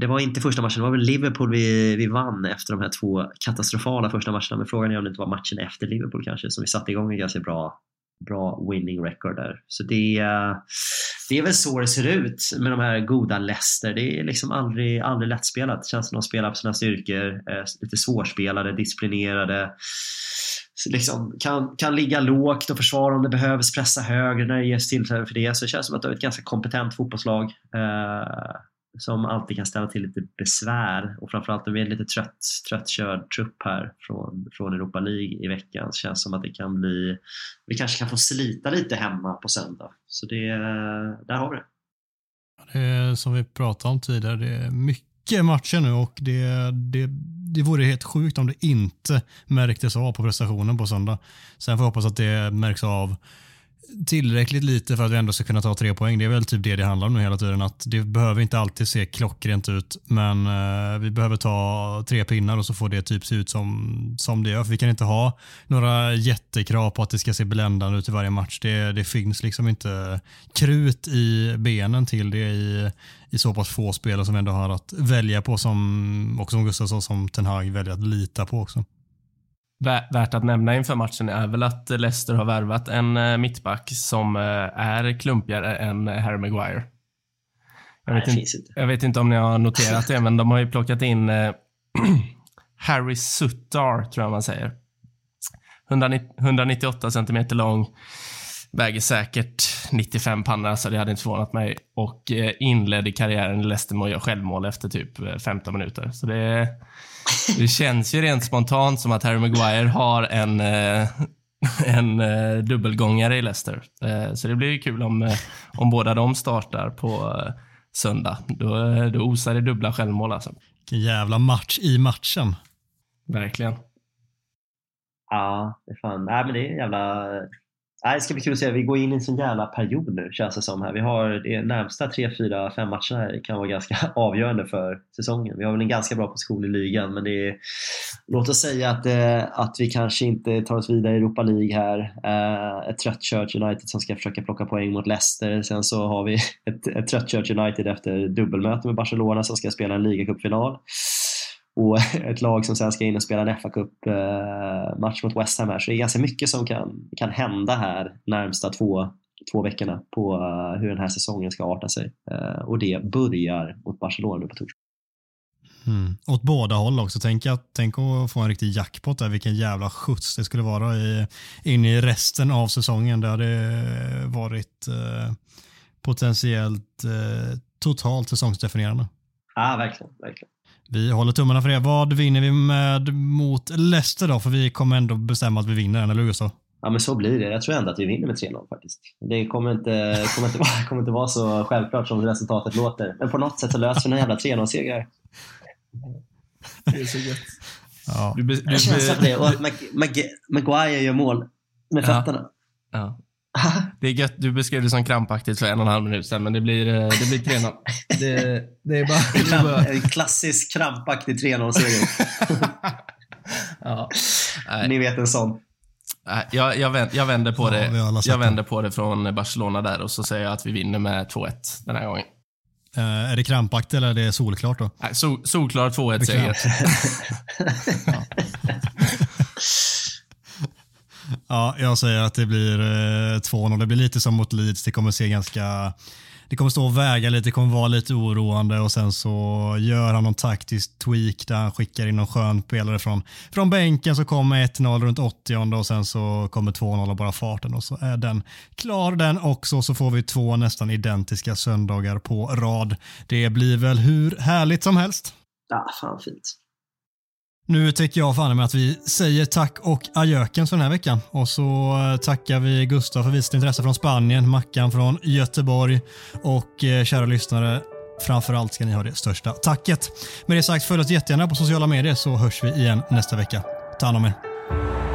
det 0.00 0.06
var 0.06 0.20
inte 0.20 0.40
första 0.40 0.62
matchen, 0.62 0.76
det 0.76 0.82
var 0.82 0.90
väl 0.90 1.00
Liverpool 1.00 1.50
vi, 1.50 1.96
vi 1.96 2.06
vann 2.06 2.44
efter 2.44 2.72
de 2.72 2.80
här 2.82 2.90
två 3.00 3.30
katastrofala 3.44 4.10
första 4.10 4.30
matcherna. 4.30 4.56
Men 4.56 4.66
frågan 4.66 4.92
är 4.92 4.98
om 4.98 5.04
det 5.04 5.08
inte 5.08 5.20
var 5.20 5.36
matchen 5.36 5.58
efter 5.58 5.86
Liverpool 5.86 6.24
kanske 6.24 6.50
som 6.50 6.62
vi 6.62 6.66
satte 6.68 6.90
igång 6.90 7.12
en 7.12 7.18
ganska 7.18 7.40
bra, 7.40 7.80
bra 8.26 8.66
winning 8.70 9.04
record 9.04 9.36
där. 9.36 9.62
Så 9.66 9.82
det, 9.82 10.24
det 11.28 11.38
är 11.38 11.42
väl 11.42 11.54
så 11.54 11.80
det 11.80 11.86
ser 11.86 12.06
ut 12.06 12.42
med 12.60 12.72
de 12.72 12.80
här 12.80 13.00
goda 13.00 13.38
Leicester. 13.38 13.94
Det 13.94 14.18
är 14.18 14.24
liksom 14.24 14.50
aldrig, 14.50 15.00
aldrig 15.00 15.28
lättspelat. 15.28 15.82
Det 15.82 15.88
känns 15.88 16.08
som 16.08 16.16
de 16.16 16.22
spelar 16.22 16.48
på 16.48 16.54
sina 16.54 16.74
styrkor. 16.74 17.26
Eh, 17.28 17.64
lite 17.80 17.96
svårspelade, 17.96 18.76
disciplinerade. 18.76 19.70
Liksom, 20.88 21.36
kan, 21.40 21.76
kan 21.76 21.96
ligga 21.96 22.20
lågt 22.20 22.70
och 22.70 22.76
försvara 22.76 23.16
om 23.16 23.22
det 23.22 23.28
behövs, 23.28 23.74
pressa 23.74 24.00
högre 24.00 24.46
när 24.46 24.56
det 24.56 24.66
ges 24.66 24.88
tillfälle 24.88 25.26
för 25.26 25.34
det. 25.34 25.56
Så 25.56 25.64
det 25.64 25.68
känns 25.68 25.86
som 25.86 25.96
att 25.96 26.02
det 26.02 26.08
är 26.08 26.12
ett 26.12 26.20
ganska 26.20 26.42
kompetent 26.42 26.94
fotbollslag. 26.94 27.44
Eh, 27.74 28.56
som 28.98 29.24
alltid 29.24 29.56
kan 29.56 29.66
ställa 29.66 29.86
till 29.86 30.02
lite 30.02 30.20
besvär 30.38 31.16
och 31.20 31.30
framförallt 31.30 31.66
om 31.66 31.72
vi 31.72 31.80
är 31.80 31.84
en 31.84 31.90
lite 31.90 32.04
trött, 32.04 32.38
tröttkörd 32.68 33.30
trupp 33.30 33.56
här 33.64 33.92
från, 34.06 34.46
från 34.52 34.74
Europa 34.74 35.00
League 35.00 35.44
i 35.44 35.48
veckan 35.48 35.92
så 35.92 35.98
känns 35.98 36.18
det 36.18 36.22
som 36.22 36.34
att 36.34 36.42
det 36.42 36.50
kan 36.50 36.80
bli, 36.80 37.18
vi 37.66 37.76
kanske 37.76 37.98
kan 37.98 38.08
få 38.08 38.16
slita 38.16 38.70
lite 38.70 38.96
hemma 38.96 39.32
på 39.32 39.48
söndag. 39.48 39.90
Så 40.06 40.26
det, 40.26 40.48
eh, 40.48 41.26
där 41.26 41.34
har 41.34 41.50
vi 41.50 41.56
det. 41.56 41.64
Det 42.72 42.78
är 42.78 43.14
som 43.14 43.34
vi 43.34 43.44
pratade 43.44 43.92
om 43.92 44.00
tidigare, 44.00 44.36
det 44.36 44.54
är 44.54 44.70
mycket 44.70 45.09
matcher 45.42 45.80
nu 45.80 45.92
och 45.92 46.12
det, 46.16 46.70
det, 46.70 47.06
det 47.54 47.62
vore 47.62 47.84
helt 47.84 48.04
sjukt 48.04 48.38
om 48.38 48.46
det 48.46 48.66
inte 48.66 49.22
märktes 49.46 49.96
av 49.96 50.12
på 50.12 50.22
prestationen 50.22 50.78
på 50.78 50.86
söndag. 50.86 51.18
Sen 51.58 51.78
får 51.78 51.84
jag 51.84 51.88
hoppas 51.88 52.04
att 52.04 52.16
det 52.16 52.50
märks 52.50 52.84
av 52.84 53.16
tillräckligt 54.06 54.64
lite 54.64 54.96
för 54.96 55.04
att 55.04 55.10
vi 55.10 55.16
ändå 55.16 55.32
ska 55.32 55.44
kunna 55.44 55.62
ta 55.62 55.74
tre 55.74 55.94
poäng. 55.94 56.18
Det 56.18 56.24
är 56.24 56.28
väl 56.28 56.44
typ 56.44 56.62
det 56.62 56.76
det 56.76 56.84
handlar 56.84 57.06
om 57.06 57.14
nu 57.14 57.20
hela 57.20 57.36
tiden. 57.36 57.62
Att 57.62 57.84
det 57.86 58.00
behöver 58.00 58.40
inte 58.40 58.58
alltid 58.58 58.88
se 58.88 59.06
klockrent 59.06 59.68
ut, 59.68 59.96
men 60.04 60.46
eh, 60.46 60.98
vi 60.98 61.10
behöver 61.10 61.36
ta 61.36 62.04
tre 62.08 62.24
pinnar 62.24 62.58
och 62.58 62.66
så 62.66 62.74
får 62.74 62.88
det 62.88 63.02
typ 63.02 63.26
se 63.26 63.34
ut 63.34 63.48
som, 63.48 64.14
som 64.18 64.42
det 64.42 64.50
gör. 64.50 64.64
För 64.64 64.70
vi 64.70 64.78
kan 64.78 64.88
inte 64.88 65.04
ha 65.04 65.38
några 65.66 66.14
jättekrav 66.14 66.90
på 66.90 67.02
att 67.02 67.10
det 67.10 67.18
ska 67.18 67.34
se 67.34 67.44
bländande 67.44 67.98
ut 67.98 68.08
i 68.08 68.12
varje 68.12 68.30
match. 68.30 68.58
Det, 68.60 68.92
det 68.92 69.04
finns 69.04 69.42
liksom 69.42 69.68
inte 69.68 70.20
krut 70.54 71.08
i 71.08 71.54
benen 71.58 72.06
till 72.06 72.30
det 72.30 72.50
i, 72.50 72.90
i 73.30 73.38
så 73.38 73.54
pass 73.54 73.68
få 73.68 73.92
spelare 73.92 74.24
som 74.24 74.34
vi 74.34 74.38
ändå 74.38 74.52
har 74.52 74.70
att 74.70 74.92
välja 74.92 75.42
på 75.42 75.58
som, 75.58 76.40
och 76.40 76.50
som 76.50 76.64
Gustafsson 76.64 77.02
som 77.02 77.28
Ten 77.28 77.46
Hag 77.46 77.70
väljer 77.70 77.94
att 77.94 78.06
lita 78.06 78.46
på 78.46 78.60
också. 78.60 78.84
Värt 79.84 80.34
att 80.34 80.44
nämna 80.44 80.76
inför 80.76 80.94
matchen 80.94 81.28
är 81.28 81.46
väl 81.46 81.62
att 81.62 81.90
Leicester 81.90 82.34
har 82.34 82.44
värvat 82.44 82.88
en 82.88 83.16
eh, 83.16 83.38
mittback 83.38 83.90
som 83.92 84.36
eh, 84.36 84.42
är 84.42 85.20
klumpigare 85.20 85.76
än 85.76 86.08
Harry 86.08 86.38
Maguire. 86.38 86.84
Jag 88.06 88.14
vet, 88.14 88.26
Nej, 88.26 88.38
inte, 88.38 88.80
jag 88.80 88.86
vet 88.86 89.02
inte 89.02 89.20
om 89.20 89.28
ni 89.28 89.36
har 89.36 89.58
noterat 89.58 90.08
det, 90.08 90.20
men 90.22 90.36
de 90.36 90.50
har 90.50 90.58
ju 90.58 90.70
plockat 90.70 91.02
in 91.02 91.28
eh, 91.28 91.52
Harry 92.76 93.16
Suttar, 93.16 94.10
tror 94.10 94.24
jag 94.24 94.30
man 94.30 94.42
säger. 94.42 94.72
198 96.38 97.10
centimeter 97.10 97.56
lång, 97.56 97.86
väger 98.72 99.00
säkert 99.00 99.62
95 99.92 100.44
pannor, 100.44 100.74
så 100.74 100.90
det 100.90 100.98
hade 100.98 101.10
inte 101.10 101.22
förvånat 101.22 101.52
mig. 101.52 101.76
Och 101.94 102.22
inledde 102.60 103.12
karriären 103.12 103.60
i 103.60 103.64
Leicester 103.64 103.94
med 103.94 104.04
att 104.04 104.10
göra 104.10 104.20
självmål 104.20 104.64
efter 104.64 104.88
typ 104.88 105.42
15 105.42 105.74
minuter. 105.74 106.10
Så 106.10 106.26
det 106.26 106.36
är 106.36 106.68
det 107.58 107.68
känns 107.68 108.14
ju 108.14 108.22
rent 108.22 108.44
spontant 108.44 109.00
som 109.00 109.12
att 109.12 109.22
Harry 109.22 109.38
Maguire 109.38 109.88
har 109.88 110.22
en, 110.22 110.60
eh, 110.60 111.08
en 111.86 112.20
eh, 112.20 112.58
dubbelgångare 112.58 113.36
i 113.36 113.42
Leicester. 113.42 113.82
Eh, 114.02 114.34
så 114.34 114.48
det 114.48 114.56
blir 114.56 114.70
ju 114.70 114.78
kul 114.78 115.02
om, 115.02 115.36
om 115.78 115.90
båda 115.90 116.14
de 116.14 116.34
startar 116.34 116.90
på 116.90 117.42
söndag. 117.92 118.38
Då, 118.48 118.68
då 119.12 119.20
osar 119.20 119.54
det 119.54 119.60
dubbla 119.60 119.92
självmål 119.92 120.32
alltså. 120.32 120.50
Vilken 120.78 121.00
jävla 121.00 121.38
match 121.38 121.78
i 121.78 121.98
matchen. 121.98 122.56
Verkligen. 123.26 123.74
Ja, 125.30 125.80
det 125.86 125.92
är 125.92 125.96
fan. 125.96 126.24
Nej, 126.24 126.44
men 126.44 126.54
det 126.54 126.60
är 126.60 126.76
jävla 126.76 127.26
Nej, 128.04 128.14
det 128.14 128.20
ska 128.20 128.34
bli 128.34 128.42
kul 128.42 128.52
att 128.52 128.58
se. 128.58 128.70
Vi 128.70 128.82
går 128.82 128.98
in 128.98 129.12
i 129.12 129.14
en 129.14 129.20
sån 129.20 129.36
jävla 129.36 129.66
period 129.66 130.14
nu 130.14 130.28
känns 130.32 130.54
det 130.54 130.62
som. 130.62 130.82
här. 130.82 130.92
Vi 130.92 131.00
har 131.00 131.42
de 131.44 131.62
närmsta 131.62 132.06
3, 132.06 132.30
4, 132.38 132.70
5 132.70 132.88
matcherna 132.88 133.40
kan 133.44 133.56
vara 133.56 133.68
ganska 133.68 133.96
avgörande 134.16 134.66
för 134.66 134.98
säsongen. 135.16 135.58
Vi 135.58 135.64
har 135.64 135.72
väl 135.72 135.80
en 135.80 135.88
ganska 135.88 136.14
bra 136.14 136.26
position 136.26 136.64
i 136.64 136.68
ligan 136.68 137.14
men 137.14 137.24
det 137.24 137.48
är, 137.48 137.56
låt 138.26 138.48
oss 138.48 138.60
säga 138.60 138.90
att, 138.90 139.06
eh, 139.06 139.58
att 139.60 139.76
vi 139.78 139.90
kanske 139.90 140.24
inte 140.26 140.62
tar 140.62 140.76
oss 140.76 140.90
vidare 140.90 141.14
i 141.14 141.16
Europa 141.16 141.42
League 141.42 141.74
här. 141.74 141.98
Eh, 142.24 142.88
ett 142.88 142.98
trött 142.98 143.22
Church 143.22 143.56
United 143.56 143.88
som 143.88 144.00
ska 144.00 144.16
försöka 144.16 144.42
plocka 144.42 144.64
poäng 144.64 144.92
mot 144.92 145.06
Leicester. 145.06 145.62
Sen 145.62 145.84
så 145.84 146.06
har 146.06 146.24
vi 146.24 146.34
ett, 146.70 146.86
ett 146.86 147.08
trött 147.08 147.30
Church 147.30 147.50
United 147.50 147.86
efter 147.86 148.28
dubbelmöte 148.28 148.88
med 148.88 148.96
Barcelona 148.96 149.42
som 149.42 149.56
ska 149.56 149.70
spela 149.70 149.94
en 149.94 150.02
ligacupfinal 150.02 150.78
och 151.80 151.98
ett 152.14 152.42
lag 152.42 152.66
som 152.66 152.76
sen 152.76 152.92
ska 152.92 153.04
in 153.04 153.16
och 153.16 153.22
spela 153.22 153.50
en 153.50 153.60
fa 153.60 153.70
Cup 153.70 154.06
eh, 154.06 154.98
match 154.98 155.22
mot 155.22 155.36
West 155.36 155.58
Ham 155.58 155.68
här. 155.68 155.78
Så 155.78 155.90
det 155.90 155.96
är 155.96 155.98
ganska 155.98 156.18
mycket 156.18 156.48
som 156.48 156.66
kan, 156.66 157.08
kan 157.16 157.30
hända 157.30 157.74
här 157.74 158.16
närmsta 158.26 158.70
två, 158.70 159.08
två 159.52 159.62
veckorna 159.62 160.02
på 160.14 160.34
eh, 160.34 160.80
hur 160.80 160.88
den 160.88 160.98
här 160.98 161.08
säsongen 161.08 161.50
ska 161.50 161.64
arta 161.64 161.88
sig. 161.88 162.12
Eh, 162.30 162.64
och 162.64 162.78
det 162.78 163.04
börjar 163.12 163.76
mot 163.84 163.98
Barcelona 163.98 164.38
nu 164.38 164.48
på 164.48 164.54
torsdag. 164.54 164.76
Mm. 165.86 166.16
Åt 166.26 166.42
båda 166.42 166.74
håll 166.74 167.00
också. 167.00 167.20
Tänk, 167.20 167.46
att, 167.46 167.70
tänk 167.72 167.94
att 167.98 168.32
få 168.32 168.40
en 168.40 168.48
riktig 168.48 168.70
jackpot 168.70 169.18
där. 169.18 169.28
Vilken 169.28 169.54
jävla 169.54 169.90
skjuts 169.90 170.36
det 170.36 170.44
skulle 170.44 170.62
vara 170.62 170.96
i, 170.96 171.26
in 171.64 171.84
i 171.84 172.00
resten 172.00 172.50
av 172.50 172.66
säsongen. 172.66 173.20
Det 173.20 173.28
hade 173.28 173.72
varit 174.26 174.88
eh, 174.88 175.32
potentiellt 176.02 177.04
eh, 177.04 177.58
totalt 177.78 178.28
säsongsdefinierande. 178.28 179.06
Ja, 179.54 179.76
verkligen. 179.78 180.12
verkligen. 180.18 180.50
Vi 180.92 181.10
håller 181.10 181.32
tummarna 181.32 181.62
för 181.62 181.68
det. 181.68 181.78
Vad 181.78 182.12
vinner 182.12 182.40
vi 182.40 182.50
med 182.50 183.14
mot 183.14 183.70
Leicester 183.70 184.28
då? 184.28 184.40
För 184.40 184.50
vi 184.50 184.70
kommer 184.70 184.96
ändå 184.96 185.14
bestämma 185.14 185.60
att 185.60 185.66
vi 185.66 185.74
vinner 185.74 186.00
den, 186.00 186.10
eller 186.10 186.22
hur 186.22 186.32
så? 186.32 186.50
Ja 186.82 186.90
men 186.90 187.00
så 187.00 187.14
blir 187.14 187.38
det. 187.38 187.44
Jag 187.44 187.62
tror 187.62 187.74
ändå 187.74 187.90
att 187.90 187.98
vi 187.98 188.06
vinner 188.06 188.26
med 188.26 188.36
3-0 188.36 188.68
faktiskt. 188.68 189.00
Det 189.20 189.46
kommer 189.46 189.72
inte, 189.72 190.24
kommer, 190.34 190.48
inte 190.48 190.58
vara, 190.58 190.84
kommer 190.88 191.02
inte 191.02 191.12
vara 191.12 191.28
så 191.28 191.64
självklart 191.64 192.08
som 192.08 192.22
resultatet 192.22 192.76
låter. 192.76 193.16
Men 193.18 193.30
på 193.30 193.38
något 193.38 193.60
sätt 193.60 193.72
så 193.72 193.78
löser 193.78 194.10
vi 194.10 194.12
en 194.12 194.18
jävla 194.18 194.36
3-0-seger. 194.36 195.06
Det 196.84 197.00
är 197.00 197.04
så 197.04 197.18
gött. 197.18 197.38
Ja. 198.06 198.34
Du 198.36 198.42
du 198.42 198.62
jag 198.64 198.80
känns 198.80 199.10
att 199.10 199.20
det. 199.20 199.36
Och 199.36 199.48
att 199.48 199.60
Maguire 200.48 201.02
gör 201.02 201.12
mål 201.12 201.48
med 201.90 202.04
fötterna. 202.04 202.50
Ja. 202.92 202.98
ja. 202.98 203.18
Det 204.00 204.06
är 204.06 204.12
gött. 204.12 204.34
Du 204.36 204.52
beskrev 204.52 204.82
det 204.82 204.90
som 204.90 205.04
krampaktigt 205.04 205.58
för 205.58 205.66
en 205.66 205.80
och 205.80 205.86
en 205.86 205.92
halv 205.92 206.04
minut 206.04 206.26
sedan, 206.26 206.42
men 206.42 206.52
det 206.52 206.60
blir, 206.60 206.94
eh, 206.94 207.08
det 207.08 207.28
blir 207.28 207.38
3-0. 207.38 207.72
Det, 208.08 208.62
det, 208.84 208.98
är 208.98 209.06
bara... 209.06 209.18
Det 209.34 209.40
är 209.56 209.62
bara... 209.62 209.84
En 209.84 210.00
klassisk 210.00 210.72
krampaktig 210.72 211.44
3-0-seger. 211.44 212.08
ja. 213.80 214.08
Ni 214.88 214.98
vet 214.98 215.18
en 215.18 215.26
sån. 215.26 215.60
Jag, 216.50 216.78
jag, 216.78 216.90
vänder, 216.90 217.16
jag, 217.16 217.26
vänder 217.26 217.52
på 217.52 217.70
det. 217.70 217.90
jag 218.24 218.38
vänder 218.38 218.62
på 218.62 218.82
det 218.82 218.90
från 218.90 219.34
Barcelona 219.34 219.82
där 219.82 220.00
och 220.00 220.10
så 220.10 220.22
säger 220.22 220.44
jag 220.44 220.52
att 220.52 220.66
vi 220.66 220.72
vinner 220.72 220.98
med 220.98 221.26
2-1 221.26 221.52
den 221.86 221.96
här 221.96 222.06
gången. 222.06 222.24
Uh, 222.98 223.32
är 223.32 223.36
det 223.36 223.44
krampaktigt 223.44 223.94
eller 223.94 224.08
är 224.08 224.14
det 224.14 224.32
solklart 224.32 224.78
då? 224.78 224.90
Nej, 225.02 225.14
sol, 225.14 225.40
solklar 225.44 225.90
2-1-seger. 225.90 226.56
Ja, 231.52 231.74
jag 231.78 231.98
säger 231.98 232.22
att 232.22 232.34
det 232.34 232.46
blir 232.46 232.80
eh, 232.80 233.38
2-0. 233.38 233.78
Det 233.78 233.86
blir 233.86 233.96
lite 233.96 234.20
som 234.20 234.34
mot 234.34 234.52
Leeds. 234.52 234.84
Det 234.84 234.90
kommer 234.90 235.10
se 235.10 235.28
ganska 235.28 235.92
det 236.48 236.56
kommer 236.56 236.70
stå 236.70 236.84
och 236.84 236.98
väga 236.98 237.30
lite, 237.30 237.48
det 237.48 237.52
kommer 237.52 237.74
vara 237.74 237.88
lite 237.88 238.14
oroande 238.14 238.80
och 238.80 238.92
sen 238.92 239.12
så 239.12 239.30
gör 239.78 240.14
han 240.14 240.24
någon 240.24 240.34
taktisk 240.34 240.98
tweak 240.98 241.46
där 241.46 241.54
han 241.54 241.72
skickar 241.72 242.06
in 242.06 242.16
någon 242.16 242.26
skön 242.26 242.62
spelare 242.62 242.98
från, 242.98 243.22
från 243.52 243.70
bänken 243.70 244.16
så 244.16 244.24
kommer 244.24 244.66
1-0 244.66 245.00
runt 245.00 245.18
80 245.18 245.74
och 245.74 245.86
sen 245.86 246.04
så 246.04 246.48
kommer 246.50 246.72
2-0 246.72 247.10
och 247.10 247.16
bara 247.16 247.32
farten 247.32 247.74
och 247.74 247.84
så 247.84 247.98
är 248.00 248.16
den 248.16 248.42
klar 248.74 249.12
den 249.12 249.38
också 249.38 249.82
så 249.82 249.94
får 249.94 250.10
vi 250.10 250.22
två 250.22 250.56
nästan 250.56 250.90
identiska 250.90 251.56
söndagar 251.56 252.18
på 252.18 252.46
rad. 252.46 252.96
Det 253.26 253.50
blir 253.50 253.76
väl 253.76 253.98
hur 253.98 254.36
härligt 254.36 254.82
som 254.82 254.96
helst. 254.96 255.34
Ja, 255.68 255.86
fan 256.00 256.20
fint. 256.20 256.59
Nu 257.70 257.92
tycker 257.92 258.20
jag 258.20 258.36
fan 258.36 258.56
med 258.56 258.64
att 258.64 258.74
vi 258.74 258.94
säger 258.94 259.44
tack 259.44 259.78
och 259.80 260.02
ajökens 260.14 260.70
för 260.70 260.76
den 260.76 260.82
här 260.82 260.90
veckan. 260.90 261.20
Och 261.30 261.48
så 261.48 261.62
eh, 262.12 262.16
tackar 262.16 262.60
vi 262.60 262.86
Gustav 262.86 263.22
för 263.22 263.30
visat 263.30 263.54
intresse 263.54 263.82
från 263.82 263.94
Spanien, 263.94 264.48
Mackan 264.48 264.92
från 264.92 265.18
Göteborg 265.22 266.00
och 266.42 266.84
eh, 266.84 267.04
kära 267.04 267.26
lyssnare, 267.26 267.80
framförallt 268.26 268.74
ska 268.74 268.84
ni 268.84 268.92
ha 268.92 269.02
det 269.02 269.14
största 269.14 269.52
tacket. 269.52 270.10
Med 270.46 270.56
det 270.56 270.62
sagt, 270.62 270.84
följ 270.84 271.00
oss 271.00 271.10
jättegärna 271.10 271.48
på 271.48 271.54
sociala 271.54 271.86
medier 271.86 272.14
så 272.14 272.36
hörs 272.36 272.64
vi 272.64 272.68
igen 272.70 273.02
nästa 273.10 273.36
vecka. 273.36 273.62
Ta 274.00 274.06
hand 274.06 274.16
om 274.16 274.24
er. 274.24 275.09